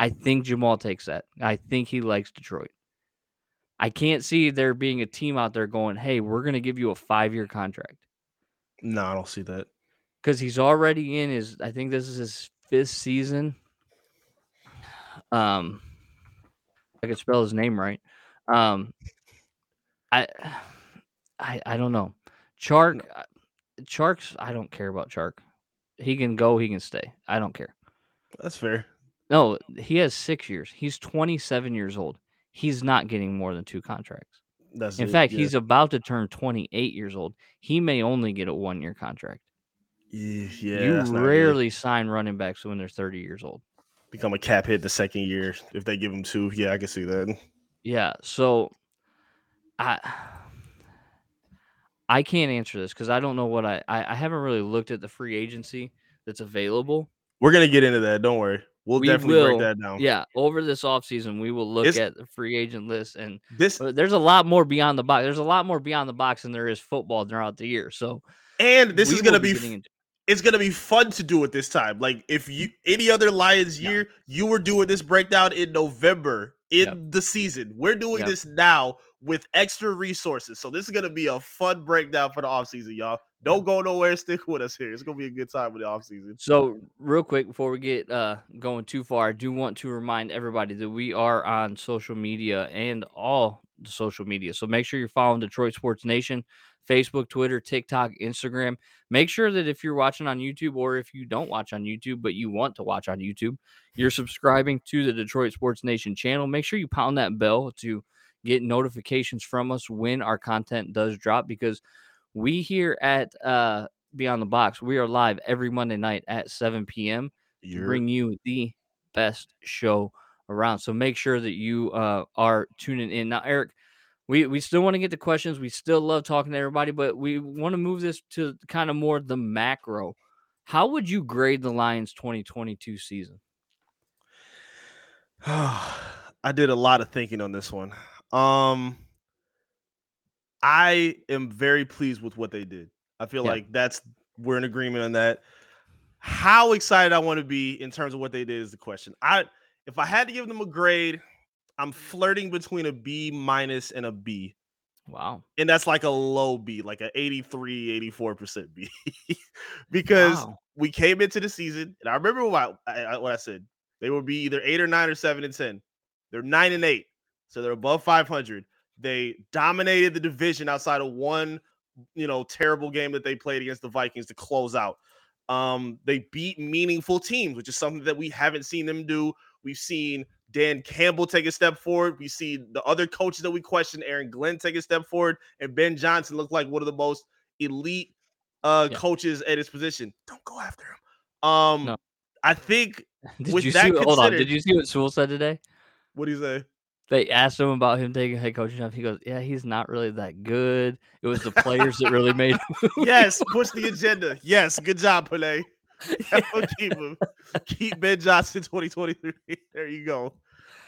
I 0.00 0.08
think 0.10 0.46
Jamaal 0.46 0.80
takes 0.80 1.04
that. 1.06 1.26
I 1.40 1.56
think 1.56 1.88
he 1.88 2.00
likes 2.00 2.30
Detroit. 2.30 2.70
I 3.80 3.90
can't 3.90 4.24
see 4.24 4.50
there 4.50 4.74
being 4.74 5.02
a 5.02 5.06
team 5.06 5.38
out 5.38 5.52
there 5.54 5.66
going, 5.66 5.96
hey, 5.96 6.20
we're 6.20 6.42
going 6.42 6.54
to 6.54 6.60
give 6.60 6.78
you 6.78 6.90
a 6.90 6.94
five 6.96 7.32
year 7.34 7.46
contract 7.46 7.96
No, 8.82 9.04
I 9.04 9.14
don't 9.14 9.28
see 9.28 9.42
that. 9.42 9.66
because 10.22 10.40
he's 10.40 10.58
already 10.58 11.20
in 11.20 11.30
his, 11.30 11.56
I 11.62 11.70
think 11.70 11.90
this 11.90 12.08
is 12.08 12.16
his 12.16 12.50
fifth 12.68 12.90
season. 12.90 13.54
Um, 15.30 15.80
I 17.02 17.06
could 17.06 17.18
spell 17.18 17.42
his 17.42 17.52
name 17.54 17.78
right. 17.78 18.00
Um, 18.48 18.92
I, 20.10 20.26
I, 21.38 21.60
I 21.64 21.76
don't 21.76 21.92
know. 21.92 22.14
Chark, 22.60 23.02
uh, 23.14 23.22
Chark's. 23.82 24.34
I 24.38 24.52
don't 24.52 24.70
care 24.70 24.88
about 24.88 25.10
Chark. 25.10 25.32
He 25.98 26.16
can 26.16 26.34
go. 26.36 26.58
He 26.58 26.68
can 26.68 26.80
stay. 26.80 27.12
I 27.28 27.38
don't 27.38 27.54
care. 27.54 27.74
That's 28.40 28.56
fair. 28.56 28.86
No, 29.30 29.58
he 29.76 29.98
has 29.98 30.14
six 30.14 30.48
years. 30.48 30.72
He's 30.74 30.98
27 30.98 31.74
years 31.74 31.96
old. 31.98 32.16
He's 32.58 32.82
not 32.82 33.06
getting 33.06 33.36
more 33.36 33.54
than 33.54 33.64
two 33.64 33.80
contracts. 33.80 34.40
That's 34.74 34.98
In 34.98 35.08
it, 35.08 35.12
fact, 35.12 35.32
yeah. 35.32 35.38
he's 35.38 35.54
about 35.54 35.92
to 35.92 36.00
turn 36.00 36.26
28 36.26 36.92
years 36.92 37.14
old. 37.14 37.34
He 37.60 37.78
may 37.78 38.02
only 38.02 38.32
get 38.32 38.48
a 38.48 38.54
one 38.54 38.82
year 38.82 38.94
contract. 38.94 39.40
Yeah, 40.10 40.48
you 40.60 41.00
rarely 41.02 41.70
sign 41.70 42.08
running 42.08 42.36
backs 42.36 42.64
when 42.64 42.76
they're 42.78 42.88
30 42.88 43.18
years 43.20 43.44
old. 43.44 43.62
become 44.10 44.32
a 44.34 44.38
cap 44.38 44.66
hit 44.66 44.82
the 44.82 44.88
second 44.88 45.22
year 45.22 45.54
if 45.72 45.84
they 45.84 45.96
give 45.96 46.12
him 46.12 46.24
two. 46.24 46.50
Yeah, 46.54 46.72
I 46.72 46.78
can 46.78 46.88
see 46.88 47.04
that. 47.04 47.36
Yeah. 47.84 48.14
So 48.22 48.72
I 49.78 50.00
I 52.08 52.22
can't 52.24 52.50
answer 52.50 52.80
this 52.80 52.92
because 52.92 53.08
I 53.10 53.20
don't 53.20 53.36
know 53.36 53.46
what 53.46 53.64
I, 53.66 53.82
I 53.86 54.12
I 54.12 54.14
haven't 54.14 54.38
really 54.40 54.62
looked 54.62 54.90
at 54.90 55.00
the 55.00 55.08
free 55.08 55.36
agency 55.36 55.92
that's 56.26 56.40
available. 56.40 57.08
We're 57.40 57.52
gonna 57.52 57.68
get 57.68 57.84
into 57.84 58.00
that. 58.00 58.22
Don't 58.22 58.38
worry. 58.38 58.60
We'll 58.88 59.00
We 59.00 59.06
definitely 59.08 59.34
will, 59.34 59.46
break 59.48 59.58
that 59.58 59.80
down. 59.82 60.00
Yeah, 60.00 60.24
over 60.34 60.62
this 60.64 60.80
offseason, 60.80 61.38
we 61.42 61.50
will 61.50 61.70
look 61.70 61.86
It's- 61.86 62.00
at 62.02 62.16
the 62.16 62.24
free 62.24 62.56
agent 62.56 62.88
list 62.88 63.16
and 63.16 63.38
This 63.58 63.76
there's 63.76 64.12
a 64.12 64.18
lot 64.18 64.46
more 64.46 64.64
beyond 64.64 64.98
the 64.98 65.04
box. 65.04 65.24
There's 65.24 65.36
a 65.36 65.42
lot 65.42 65.66
more 65.66 65.78
beyond 65.78 66.08
the 66.08 66.14
box 66.14 66.40
than 66.40 66.52
there 66.52 66.68
is 66.68 66.80
football 66.80 67.26
throughout 67.26 67.58
the 67.58 67.66
year. 67.68 67.90
So 67.90 68.22
and 68.58 68.92
this 68.92 69.12
is 69.12 69.20
gonna 69.20 69.40
be 69.40 69.50
f- 69.50 69.62
into- 69.62 69.90
it's 70.26 70.40
gonna 70.40 70.58
be 70.58 70.70
fun 70.70 71.10
to 71.12 71.22
do 71.22 71.44
it 71.44 71.52
this 71.52 71.68
time. 71.68 71.98
Like 71.98 72.24
if 72.28 72.48
you 72.48 72.68
mm. 72.68 72.72
any 72.86 73.10
other 73.10 73.30
Lions 73.30 73.78
Yeah. 73.78 73.90
year, 73.90 74.08
you 74.26 74.46
were 74.46 74.58
doing 74.58 74.88
this 74.88 75.02
breakdown 75.02 75.52
in 75.52 75.70
November 75.70 76.54
in 76.70 76.86
Yep. 76.86 76.98
the 77.10 77.20
season. 77.22 77.72
We're 77.76 77.94
doing 77.94 78.20
Yep. 78.20 78.28
this 78.28 78.46
now 78.46 78.96
with 79.22 79.46
extra 79.54 79.92
resources. 79.92 80.58
So 80.58 80.70
this 80.70 80.86
is 80.86 80.90
gonna 80.90 81.10
be 81.10 81.26
a 81.26 81.40
fun 81.40 81.84
breakdown 81.84 82.30
for 82.32 82.42
the 82.42 82.48
offseason, 82.48 82.96
y'all. 82.96 83.18
Don't 83.42 83.64
go 83.64 83.80
nowhere. 83.80 84.16
Stick 84.16 84.46
with 84.48 84.62
us 84.62 84.76
here. 84.76 84.92
It's 84.92 85.02
gonna 85.02 85.18
be 85.18 85.26
a 85.26 85.30
good 85.30 85.50
time 85.50 85.72
with 85.72 85.82
the 85.82 85.88
offseason. 85.88 86.40
So, 86.40 86.78
real 86.98 87.22
quick 87.22 87.46
before 87.46 87.70
we 87.70 87.78
get 87.78 88.10
uh, 88.10 88.36
going 88.58 88.84
too 88.84 89.04
far, 89.04 89.28
I 89.28 89.32
do 89.32 89.52
want 89.52 89.76
to 89.78 89.88
remind 89.88 90.32
everybody 90.32 90.74
that 90.74 90.90
we 90.90 91.12
are 91.12 91.44
on 91.44 91.76
social 91.76 92.16
media 92.16 92.66
and 92.66 93.04
all 93.14 93.62
the 93.80 93.90
social 93.90 94.24
media. 94.24 94.54
So 94.54 94.66
make 94.66 94.86
sure 94.86 94.98
you're 94.98 95.08
following 95.08 95.40
Detroit 95.40 95.74
Sports 95.74 96.04
Nation, 96.04 96.44
Facebook, 96.88 97.28
Twitter, 97.28 97.60
TikTok, 97.60 98.12
Instagram. 98.20 98.76
Make 99.10 99.28
sure 99.28 99.50
that 99.50 99.68
if 99.68 99.84
you're 99.84 99.94
watching 99.94 100.26
on 100.26 100.38
YouTube 100.38 100.76
or 100.76 100.96
if 100.96 101.14
you 101.14 101.24
don't 101.24 101.48
watch 101.48 101.72
on 101.72 101.84
YouTube 101.84 102.20
but 102.22 102.34
you 102.34 102.50
want 102.50 102.74
to 102.76 102.82
watch 102.82 103.08
on 103.08 103.18
YouTube, 103.18 103.56
you're 103.94 104.10
subscribing 104.10 104.80
to 104.86 105.04
the 105.04 105.12
Detroit 105.12 105.52
Sports 105.52 105.84
Nation 105.84 106.14
channel. 106.14 106.46
Make 106.46 106.64
sure 106.64 106.78
you 106.78 106.88
pound 106.88 107.18
that 107.18 107.38
bell 107.38 107.72
to 107.78 108.02
get 108.44 108.62
notifications 108.62 109.42
from 109.42 109.70
us 109.70 109.88
when 109.90 110.22
our 110.22 110.38
content 110.38 110.92
does 110.92 111.18
drop 111.18 111.46
because 111.48 111.82
we 112.34 112.62
here 112.62 112.96
at 113.00 113.32
uh 113.44 113.86
Beyond 114.16 114.40
the 114.40 114.46
Box, 114.46 114.80
we 114.80 114.98
are 114.98 115.06
live 115.06 115.38
every 115.46 115.70
Monday 115.70 115.96
night 115.96 116.24
at 116.28 116.50
7 116.50 116.86
p.m. 116.86 117.30
to 117.62 117.84
bring 117.84 118.08
you 118.08 118.38
the 118.44 118.72
best 119.14 119.52
show 119.60 120.12
around. 120.48 120.78
So 120.78 120.92
make 120.92 121.16
sure 121.16 121.38
that 121.38 121.52
you 121.52 121.90
uh, 121.92 122.24
are 122.36 122.68
tuning 122.78 123.10
in. 123.10 123.28
Now, 123.28 123.42
Eric, 123.44 123.70
we, 124.26 124.46
we 124.46 124.60
still 124.60 124.80
want 124.80 124.94
to 124.94 124.98
get 124.98 125.10
the 125.10 125.16
questions. 125.16 125.58
We 125.58 125.68
still 125.68 126.00
love 126.00 126.24
talking 126.24 126.52
to 126.52 126.58
everybody, 126.58 126.90
but 126.90 127.16
we 127.16 127.38
want 127.38 127.74
to 127.74 127.78
move 127.78 128.00
this 128.00 128.20
to 128.30 128.54
kind 128.66 128.90
of 128.90 128.96
more 128.96 129.20
the 129.20 129.36
macro. 129.36 130.16
How 130.64 130.88
would 130.88 131.08
you 131.08 131.24
grade 131.24 131.62
the 131.62 131.72
Lions 131.72 132.12
2022 132.14 132.98
season? 132.98 133.40
I 135.46 136.52
did 136.54 136.70
a 136.70 136.74
lot 136.74 137.00
of 137.00 137.10
thinking 137.10 137.40
on 137.40 137.52
this 137.52 137.72
one. 137.72 137.92
Um 138.32 138.96
I 140.62 141.16
am 141.28 141.50
very 141.50 141.84
pleased 141.84 142.20
with 142.20 142.36
what 142.36 142.50
they 142.50 142.64
did. 142.64 142.90
I 143.20 143.26
feel 143.26 143.44
Yeah. 143.44 143.50
like 143.52 143.72
that's 143.72 144.00
we're 144.38 144.56
in 144.56 144.64
agreement 144.64 145.04
on 145.04 145.12
that. 145.12 145.42
How 146.18 146.72
excited 146.72 147.12
I 147.12 147.18
want 147.20 147.38
to 147.38 147.44
be 147.44 147.80
in 147.80 147.90
terms 147.90 148.14
of 148.14 148.20
what 148.20 148.32
they 148.32 148.44
did 148.44 148.60
is 148.62 148.70
the 148.72 148.76
question. 148.76 149.14
I 149.22 149.44
if 149.86 149.98
I 149.98 150.04
had 150.04 150.26
to 150.28 150.34
give 150.34 150.48
them 150.48 150.60
a 150.60 150.66
grade, 150.66 151.20
I'm 151.78 151.92
flirting 151.92 152.50
between 152.50 152.86
a 152.86 152.92
B 152.92 153.30
minus 153.30 153.90
and 153.92 154.04
a 154.04 154.12
B. 154.12 154.56
Wow. 155.06 155.42
And 155.56 155.68
that's 155.68 155.86
like 155.86 156.04
a 156.04 156.10
low 156.10 156.58
B, 156.58 156.82
like 156.82 157.00
a 157.00 157.10
83, 157.18 158.10
84% 158.12 158.74
B. 158.74 158.90
because 159.90 160.44
Wow. 160.44 160.58
we 160.76 160.90
came 160.90 161.22
into 161.22 161.40
the 161.40 161.48
season, 161.48 161.96
and 162.02 162.10
I 162.10 162.14
remember 162.14 162.44
what 162.46 162.78
I, 162.86 163.16
what 163.16 163.32
I 163.32 163.36
said. 163.36 163.64
They 164.00 164.10
would 164.10 164.26
be 164.26 164.42
either 164.42 164.60
eight 164.62 164.80
or 164.80 164.86
nine 164.86 165.08
or 165.08 165.14
seven 165.14 165.44
and 165.44 165.54
ten. 165.54 165.80
They're 166.30 166.42
nine 166.42 166.72
and 166.72 166.84
eight, 166.84 167.06
so 167.48 167.62
they're 167.62 167.72
above 167.72 168.02
500. 168.04 168.64
They 169.00 169.36
dominated 169.52 170.14
the 170.14 170.20
division 170.20 170.68
outside 170.68 171.00
of 171.00 171.12
one, 171.12 171.60
you 172.14 172.26
know, 172.26 172.44
terrible 172.44 172.90
game 172.90 173.12
that 173.12 173.24
they 173.24 173.34
played 173.34 173.62
against 173.62 173.82
the 173.82 173.88
Vikings 173.88 174.26
to 174.26 174.34
close 174.34 174.74
out. 174.74 174.98
Um, 175.48 175.98
they 176.04 176.26
beat 176.30 176.58
meaningful 176.58 177.18
teams, 177.20 177.56
which 177.56 177.68
is 177.68 177.76
something 177.76 178.04
that 178.04 178.16
we 178.16 178.28
haven't 178.28 178.64
seen 178.66 178.84
them 178.86 179.06
do. 179.06 179.32
We've 179.64 179.78
seen 179.78 180.26
Dan 180.50 180.82
Campbell 180.82 181.26
take 181.26 181.46
a 181.46 181.52
step 181.52 181.78
forward. 181.78 182.18
We 182.18 182.28
see 182.28 182.56
the 182.72 182.82
other 182.84 183.06
coaches 183.06 183.42
that 183.42 183.50
we 183.50 183.60
questioned, 183.60 184.04
Aaron 184.06 184.30
Glenn 184.30 184.58
take 184.58 184.76
a 184.76 184.82
step 184.82 185.06
forward, 185.08 185.36
and 185.60 185.74
Ben 185.74 185.96
Johnson 185.96 186.36
look 186.36 186.50
like 186.50 186.68
one 186.68 186.82
of 186.82 186.86
the 186.86 186.92
most 186.92 187.24
elite 187.60 188.14
uh 188.64 188.88
Yeah. 188.90 188.98
coaches 188.98 189.40
at 189.42 189.56
his 189.58 189.68
position. 189.70 190.12
Don't 190.26 190.42
go 190.44 190.60
after 190.60 190.84
him. 190.84 191.48
Um, 191.48 191.84
No. 191.86 191.96
I 192.42 192.54
think 192.54 193.04
Did 193.42 193.64
you 193.64 193.70
see? 193.72 193.90
what- 193.92 194.04
Hold 194.04 194.18
on. 194.18 194.32
Did 194.32 194.48
you 194.50 194.60
see 194.60 194.74
what 194.74 194.86
Sewell 194.88 195.10
said 195.10 195.28
today? 195.28 195.58
what 196.14 196.26
do 196.26 196.32
you 196.32 196.40
say? 196.40 196.64
They 197.10 197.30
asked 197.30 197.58
him 197.58 197.70
about 197.70 197.98
him 197.98 198.12
taking 198.12 198.36
head 198.36 198.54
coaching 198.54 198.78
job. 198.78 198.92
He 198.92 199.00
goes, 199.02 199.18
"Yeah, 199.24 199.40
he's 199.40 199.64
not 199.64 199.88
really 199.88 200.10
that 200.10 200.42
good. 200.42 200.98
It 201.22 201.26
was 201.26 201.42
the 201.42 201.50
players 201.50 201.96
that 201.98 202.10
really 202.10 202.32
made 202.34 202.52
him." 202.52 202.90
Yes, 202.98 203.42
push 203.50 203.70
the 203.70 203.88
agenda. 203.88 204.38
Yes, 204.42 204.78
good 204.78 204.98
job, 204.98 205.30
Pele. 205.30 205.62
keep 206.78 206.94
him. 206.94 207.16
Keep 207.66 207.98
Ben 208.00 208.20
Johnson 208.20 208.62
2023. 208.62 209.32
There 209.74 209.88
you 209.88 210.04
go. 210.04 210.32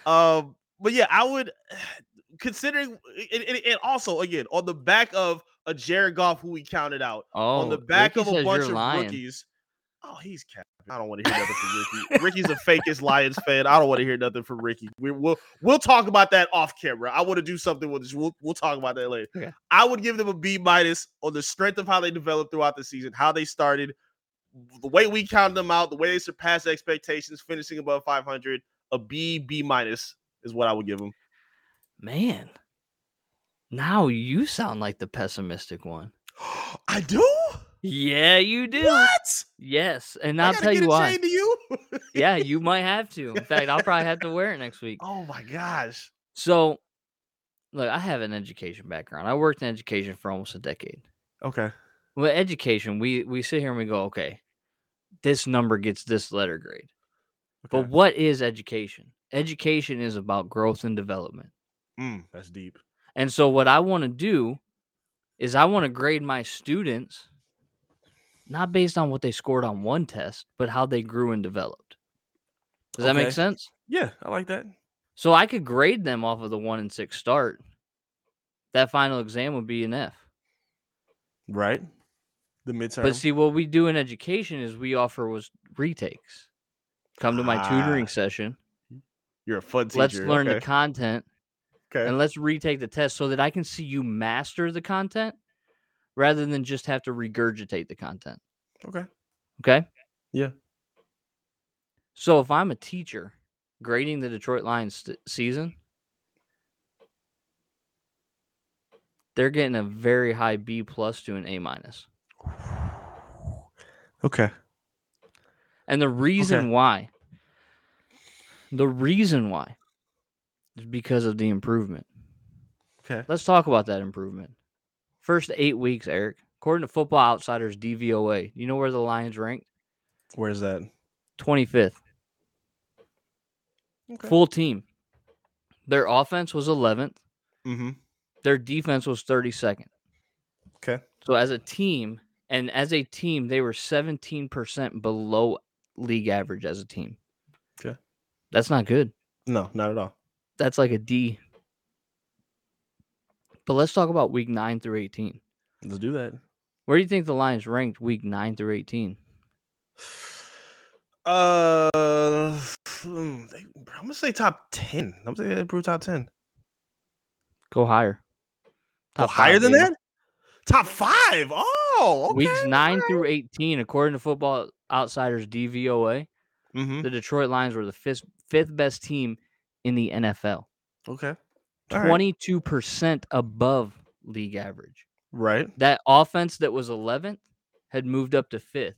Um, 0.07 0.55
but 0.79 0.93
yeah, 0.93 1.07
I 1.11 1.25
would 1.25 1.51
considering 2.39 2.99
and, 3.33 3.43
and- 3.45 3.61
and 3.67 3.79
also 3.83 4.21
again 4.21 4.47
on 4.53 4.65
the 4.67 4.75
back 4.75 5.11
of 5.15 5.43
a 5.67 5.75
Jared 5.75 6.15
Goff 6.17 6.41
who 6.41 6.51
we 6.51 6.63
counted 6.65 7.03
out 7.03 7.27
Oh, 7.35 7.61
on 7.61 7.69
the 7.71 7.79
back 7.79 8.17
Ricky 8.17 8.31
of 8.31 8.37
a 8.37 8.45
bunch 8.45 8.65
of 8.65 8.71
lying. 8.71 9.05
rookies. 9.05 9.45
Oh, 10.03 10.17
he's 10.23 10.45
capping. 10.45 10.67
I 10.91 10.99
don't 10.99 11.09
want 11.09 11.25
to 11.25 11.31
hear 11.31 11.39
nothing 11.39 11.55
from 11.55 11.79
Ricky. 11.79 12.25
Ricky's 12.25 12.51
a 12.51 12.57
fakest 12.69 13.01
Lions 13.01 13.39
fan. 13.47 13.67
I 13.67 13.79
don't 13.79 13.89
want 13.89 14.01
to 14.01 14.05
hear 14.05 14.17
nothing 14.17 14.43
from 14.43 14.61
Ricky. 14.61 14.89
We, 14.99 15.13
will 15.13 15.39
we'll 15.63 15.79
talk 15.79 16.09
about 16.09 16.33
that 16.33 16.49
off 16.53 16.75
camera. 16.81 17.13
I 17.13 17.23
want 17.23 17.37
to 17.37 17.43
do 17.43 17.57
something 17.57 17.91
with 17.91 18.03
this. 18.03 18.13
We'll 18.13 18.35
we'll 18.41 18.55
talk 18.55 18.77
about 18.77 18.97
that 18.97 19.09
later. 19.09 19.29
Okay. 19.37 19.53
I 19.71 19.85
would 19.85 20.03
give 20.03 20.17
them 20.17 20.27
a 20.27 20.35
B 20.35 20.59
minus 20.59 21.07
on 21.23 21.33
the 21.33 21.43
strength 21.43 21.79
of 21.79 21.87
how 21.87 22.01
they 22.01 22.11
developed 22.11 22.51
throughout 22.51 22.77
the 22.77 22.83
season, 22.83 23.13
how 23.15 23.31
they 23.31 23.45
started, 23.45 23.95
the 24.83 24.89
way 24.89 25.07
we 25.07 25.27
counted 25.27 25.55
them 25.55 25.71
out, 25.71 25.91
the 25.91 25.97
way 25.97 26.11
they 26.11 26.19
surpassed 26.19 26.67
expectations, 26.67 27.41
finishing 27.47 27.79
above 27.79 28.03
500. 28.05 28.61
A 28.93 28.99
B 28.99 29.39
B 29.39 29.63
minus 29.63 30.17
is 30.43 30.53
what 30.53 30.67
I 30.67 30.73
would 30.73 30.87
give 30.87 30.99
them. 30.99 31.13
Man, 32.01 32.51
now 33.71 34.09
you 34.09 34.47
sound 34.47 34.81
like 34.81 34.99
the 34.99 35.07
pessimistic 35.07 35.85
one. 35.85 36.11
I 36.89 37.01
do. 37.01 37.25
Yeah, 37.83 38.39
you 38.39 38.67
do. 38.67 38.85
What? 38.85 39.45
Yes, 39.59 40.17
and 40.23 40.41
I'll 40.41 40.53
tell 40.53 40.73
you 40.73 40.89
why. 40.89 41.13
chain 41.13 41.21
to 41.23 41.27
you. 41.27 41.57
yeah, 42.15 42.37
you 42.37 42.61
might 42.71 42.81
have 42.81 43.09
to. 43.11 43.35
In 43.35 43.45
fact, 43.45 43.69
I'll 43.69 43.83
probably 43.83 44.05
have 44.05 44.21
to 44.21 44.31
wear 44.31 44.53
it 44.53 44.59
next 44.59 44.83
week. 44.83 44.99
oh 45.03 45.25
my 45.25 45.43
gosh. 45.43 46.11
So, 46.35 46.81
look, 47.73 47.89
I 47.89 47.99
have 47.99 48.21
an 48.21 48.33
education 48.33 48.89
background. 48.89 49.29
I 49.29 49.35
worked 49.35 49.63
in 49.63 49.69
education 49.69 50.15
for 50.15 50.31
almost 50.31 50.55
a 50.55 50.59
decade. 50.59 51.01
Okay. 51.43 51.71
Well, 52.17 52.31
education, 52.31 52.99
we 52.99 53.25
we 53.25 53.43
sit 53.43 53.61
here 53.61 53.71
and 53.71 53.79
we 53.79 53.87
go, 53.87 54.05
okay, 54.05 54.41
this 55.23 55.47
number 55.47 55.79
gets 55.79 56.05
this 56.05 56.33
letter 56.33 56.59
grade. 56.59 56.89
But 57.71 57.89
what 57.89 58.15
is 58.15 58.43
education? 58.43 59.13
Education 59.33 60.01
is 60.01 60.17
about 60.17 60.49
growth 60.49 60.85
and 60.85 60.97
development. 60.97 61.51
Mm, 61.99 62.25
that's 62.33 62.51
deep. 62.51 62.79
And 63.15 63.33
so 63.33 63.49
what 63.49 63.69
I 63.69 63.81
want 63.81 64.03
to 64.03 64.09
do 64.09 64.59
is 65.39 65.55
I 65.55 65.65
want 65.67 65.85
to 65.85 65.89
grade 65.89 66.23
my 66.23 66.43
students 66.43 67.29
not 68.51 68.73
based 68.73 68.99
on 68.99 69.11
what 69.11 69.23
they 69.23 69.31
scored 69.31 69.65
on 69.65 69.83
one 69.83 70.05
test, 70.05 70.45
but 70.59 70.69
how 70.69 70.85
they 70.85 71.03
grew 71.03 71.33
and 71.33 71.43
developed. 71.43 71.97
Does 72.95 73.05
that 73.05 73.15
make 73.15 73.31
sense? 73.31 73.71
Yeah, 73.89 74.11
I 74.23 74.31
like 74.31 74.49
that. 74.49 74.67
So 75.15 75.33
I 75.33 75.47
could 75.47 75.65
grade 75.65 76.05
them 76.05 76.25
off 76.25 76.41
of 76.41 76.51
the 76.51 76.59
1 76.59 76.81
and 76.81 76.93
6 76.93 77.17
start. 77.17 77.63
That 78.75 78.91
final 78.91 79.21
exam 79.21 79.55
would 79.55 79.67
be 79.67 79.85
an 79.85 79.95
F. 79.95 80.15
Right. 81.49 81.81
The 82.67 82.73
midterm. 82.73 83.03
But 83.03 83.17
see 83.17 83.33
what 83.33 83.55
we 83.55 83.67
do 83.67 83.87
in 83.87 83.97
education 83.97 84.61
is 84.61 84.77
we 84.77 84.95
offer 84.95 85.29
was 85.29 85.51
retakes. 85.77 86.49
Come 87.21 87.37
to 87.37 87.43
my 87.43 87.57
tutoring 87.69 88.05
Ah, 88.05 88.09
session. 88.09 88.57
You're 89.47 89.59
a 89.59 89.63
fun 89.63 89.89
teacher. 89.89 89.99
Let's 89.99 90.19
learn 90.19 90.49
okay. 90.49 90.59
the 90.59 90.61
content 90.65 91.25
okay. 91.95 92.07
and 92.07 92.19
let's 92.19 92.37
retake 92.37 92.81
the 92.81 92.87
test 92.87 93.17
so 93.17 93.29
that 93.29 93.41
I 93.41 93.51
can 93.51 93.65
see 93.65 93.85
you 93.85 94.03
master 94.03 94.73
the 94.73 94.81
content 94.81 95.35
rather 96.17 96.47
than 96.47 96.65
just 96.65 96.87
have 96.87 97.03
to 97.03 97.13
regurgitate 97.13 97.89
the 97.89 97.97
content. 97.97 98.39
okay. 98.87 99.05
Okay. 99.63 99.87
Yeah. 100.33 100.51
So 102.15 102.41
if 102.41 102.51
I'm 102.51 102.71
a 102.71 102.75
teacher 102.75 103.33
grading 103.83 104.21
the 104.21 104.29
Detroit 104.29 104.65
Lions 104.65 104.97
st- 104.97 105.19
season, 105.27 105.75
they're 109.35 109.51
getting 109.51 109.77
a 109.77 109.83
very 109.83 110.33
high 110.33 110.57
B 110.57 110.83
plus 110.83 111.23
to 111.23 111.37
an 111.37 111.47
A 111.47 111.59
minus. 111.59 112.07
Okay. 114.23 114.51
And 115.89 116.03
the 116.03 116.11
reason 116.11 116.69
why, 116.69 117.09
the 118.71 118.87
reason 118.87 119.49
why 119.49 119.77
is 120.77 120.85
because 120.85 121.25
of 121.25 121.39
the 121.39 121.49
improvement. 121.49 122.07
Okay. 123.03 123.25
Let's 123.29 123.45
talk 123.45 123.67
about 123.67 123.87
that 123.87 124.03
improvement. 124.03 124.51
First 125.31 125.53
eight 125.57 125.79
weeks, 125.79 126.09
Eric. 126.09 126.39
According 126.61 126.89
to 126.89 126.93
Football 126.93 127.21
Outsiders 127.21 127.77
DVOA, 127.77 128.51
you 128.53 128.67
know 128.67 128.75
where 128.75 128.91
the 128.91 128.99
Lions 128.99 129.39
ranked? 129.39 129.65
Where's 130.35 130.59
that? 130.59 130.83
25th. 131.41 131.93
Okay. 134.13 134.29
Full 134.29 134.49
team. 134.49 134.83
Their 135.87 136.07
offense 136.07 136.53
was 136.53 136.67
11th. 136.67 137.15
Mm-hmm. 137.65 137.91
Their 138.43 138.59
defense 138.59 139.07
was 139.07 139.23
32nd. 139.23 139.85
Okay. 140.79 141.01
So 141.25 141.35
as 141.35 141.51
a 141.51 141.59
team, 141.59 142.21
and 142.49 142.69
as 142.69 142.93
a 142.93 143.05
team, 143.05 143.47
they 143.47 143.61
were 143.61 143.73
17% 143.73 145.01
below 145.01 145.59
league 145.97 146.27
average 146.27 146.65
as 146.65 146.81
a 146.81 146.85
team. 146.85 147.17
Okay. 147.79 147.97
That's 148.51 148.69
not 148.69 148.85
good. 148.85 149.13
No, 149.47 149.71
not 149.75 149.93
at 149.93 149.99
all. 149.99 150.17
That's 150.59 150.77
like 150.77 150.91
a 150.91 150.99
D. 150.99 151.39
But 153.71 153.75
let's 153.75 153.93
talk 153.93 154.09
about 154.09 154.33
week 154.33 154.49
9 154.49 154.81
through 154.81 154.99
18. 154.99 155.41
Let's 155.85 156.01
do 156.01 156.11
that. 156.15 156.33
Where 156.87 156.99
do 156.99 157.03
you 157.03 157.09
think 157.09 157.25
the 157.27 157.35
Lions 157.35 157.69
ranked 157.69 158.01
week 158.01 158.25
9 158.25 158.57
through 158.57 158.75
18? 158.75 159.17
Uh, 161.25 162.59
hmm, 163.03 163.45
I'm 163.95 164.01
gonna 164.01 164.15
say 164.15 164.33
top 164.33 164.63
ten. 164.73 165.15
I'm 165.19 165.35
gonna 165.35 165.49
say 165.49 165.55
they 165.55 165.61
improved 165.61 165.85
top 165.85 166.01
ten. 166.01 166.29
Go 167.73 167.87
higher. 167.87 168.21
Go 169.17 169.29
higher 169.29 169.61
than 169.61 169.71
that? 169.73 169.93
Top 170.67 170.87
five. 170.87 171.53
Oh, 171.53 172.29
okay. 172.31 172.37
Weeks 172.37 172.65
9 172.65 173.03
through 173.07 173.27
18, 173.27 173.79
according 173.79 174.15
to 174.15 174.19
Football 174.19 174.71
Outsiders 174.91 175.47
DVOA, 175.47 176.27
Mm-hmm. 176.75 177.03
the 177.03 177.11
Detroit 177.11 177.51
Lions 177.51 177.77
were 177.77 177.87
the 177.87 177.93
fifth, 177.93 178.23
fifth 178.49 178.75
best 178.75 179.05
team 179.05 179.37
in 179.85 179.95
the 179.95 180.11
NFL. 180.13 180.65
Okay. 181.07 181.37
All 181.93 182.01
right. 182.01 182.09
22% 182.09 183.25
above 183.31 183.93
league 184.25 184.55
average. 184.55 185.07
Right. 185.33 185.69
That 185.79 186.01
offense 186.07 186.59
that 186.59 186.73
was 186.73 186.89
11th 186.89 187.39
had 187.89 188.07
moved 188.07 188.35
up 188.35 188.51
to 188.51 188.59
5th. 188.61 188.95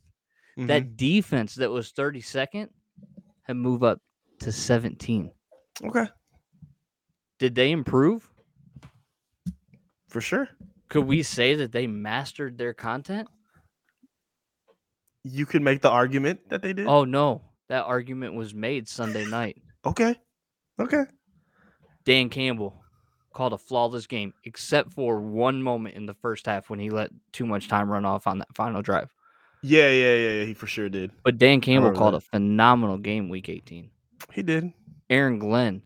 Mhm. 0.58 0.66
That 0.66 0.96
defense 0.96 1.54
that 1.56 1.70
was 1.70 1.92
32nd 1.92 2.68
had 3.44 3.56
moved 3.56 3.82
up 3.84 4.00
to 4.40 4.52
17. 4.52 5.30
okay. 5.84 6.06
Did 7.38 7.54
they 7.54 7.70
improve? 7.72 8.28
For 10.08 10.20
sure. 10.20 10.48
Could 10.88 11.06
we 11.06 11.22
say 11.22 11.54
that 11.56 11.72
they 11.72 11.86
mastered 11.86 12.58
their 12.58 12.74
content? 12.74 13.28
You 15.24 15.46
could 15.46 15.62
make 15.62 15.80
the 15.80 15.88
argument 15.90 16.48
that 16.50 16.62
they 16.62 16.72
did. 16.72 16.86
Oh 16.86 17.04
no, 17.04 17.42
that 17.68 17.84
argument 17.84 18.34
was 18.34 18.52
made 18.54 18.88
Sunday 18.88 19.24
night. 19.24 19.62
Okay. 19.84 20.14
Okay. 20.78 21.04
Dan 22.04 22.28
Campbell 22.28 22.81
called 23.32 23.52
a 23.52 23.58
flawless 23.58 24.06
game, 24.06 24.32
except 24.44 24.92
for 24.92 25.20
one 25.20 25.62
moment 25.62 25.94
in 25.94 26.06
the 26.06 26.14
first 26.14 26.46
half 26.46 26.70
when 26.70 26.78
he 26.78 26.90
let 26.90 27.10
too 27.32 27.46
much 27.46 27.68
time 27.68 27.90
run 27.90 28.04
off 28.04 28.26
on 28.26 28.38
that 28.38 28.54
final 28.54 28.82
drive. 28.82 29.10
Yeah, 29.62 29.88
yeah, 29.90 30.14
yeah, 30.14 30.30
yeah. 30.40 30.44
He 30.44 30.54
for 30.54 30.66
sure 30.66 30.88
did. 30.88 31.12
But 31.22 31.38
Dan 31.38 31.60
Campbell 31.60 31.92
called 31.92 32.14
that. 32.14 32.18
a 32.18 32.20
phenomenal 32.20 32.98
game 32.98 33.28
week 33.28 33.48
18. 33.48 33.90
He 34.32 34.42
did. 34.42 34.72
Aaron 35.08 35.38
Glenn 35.38 35.82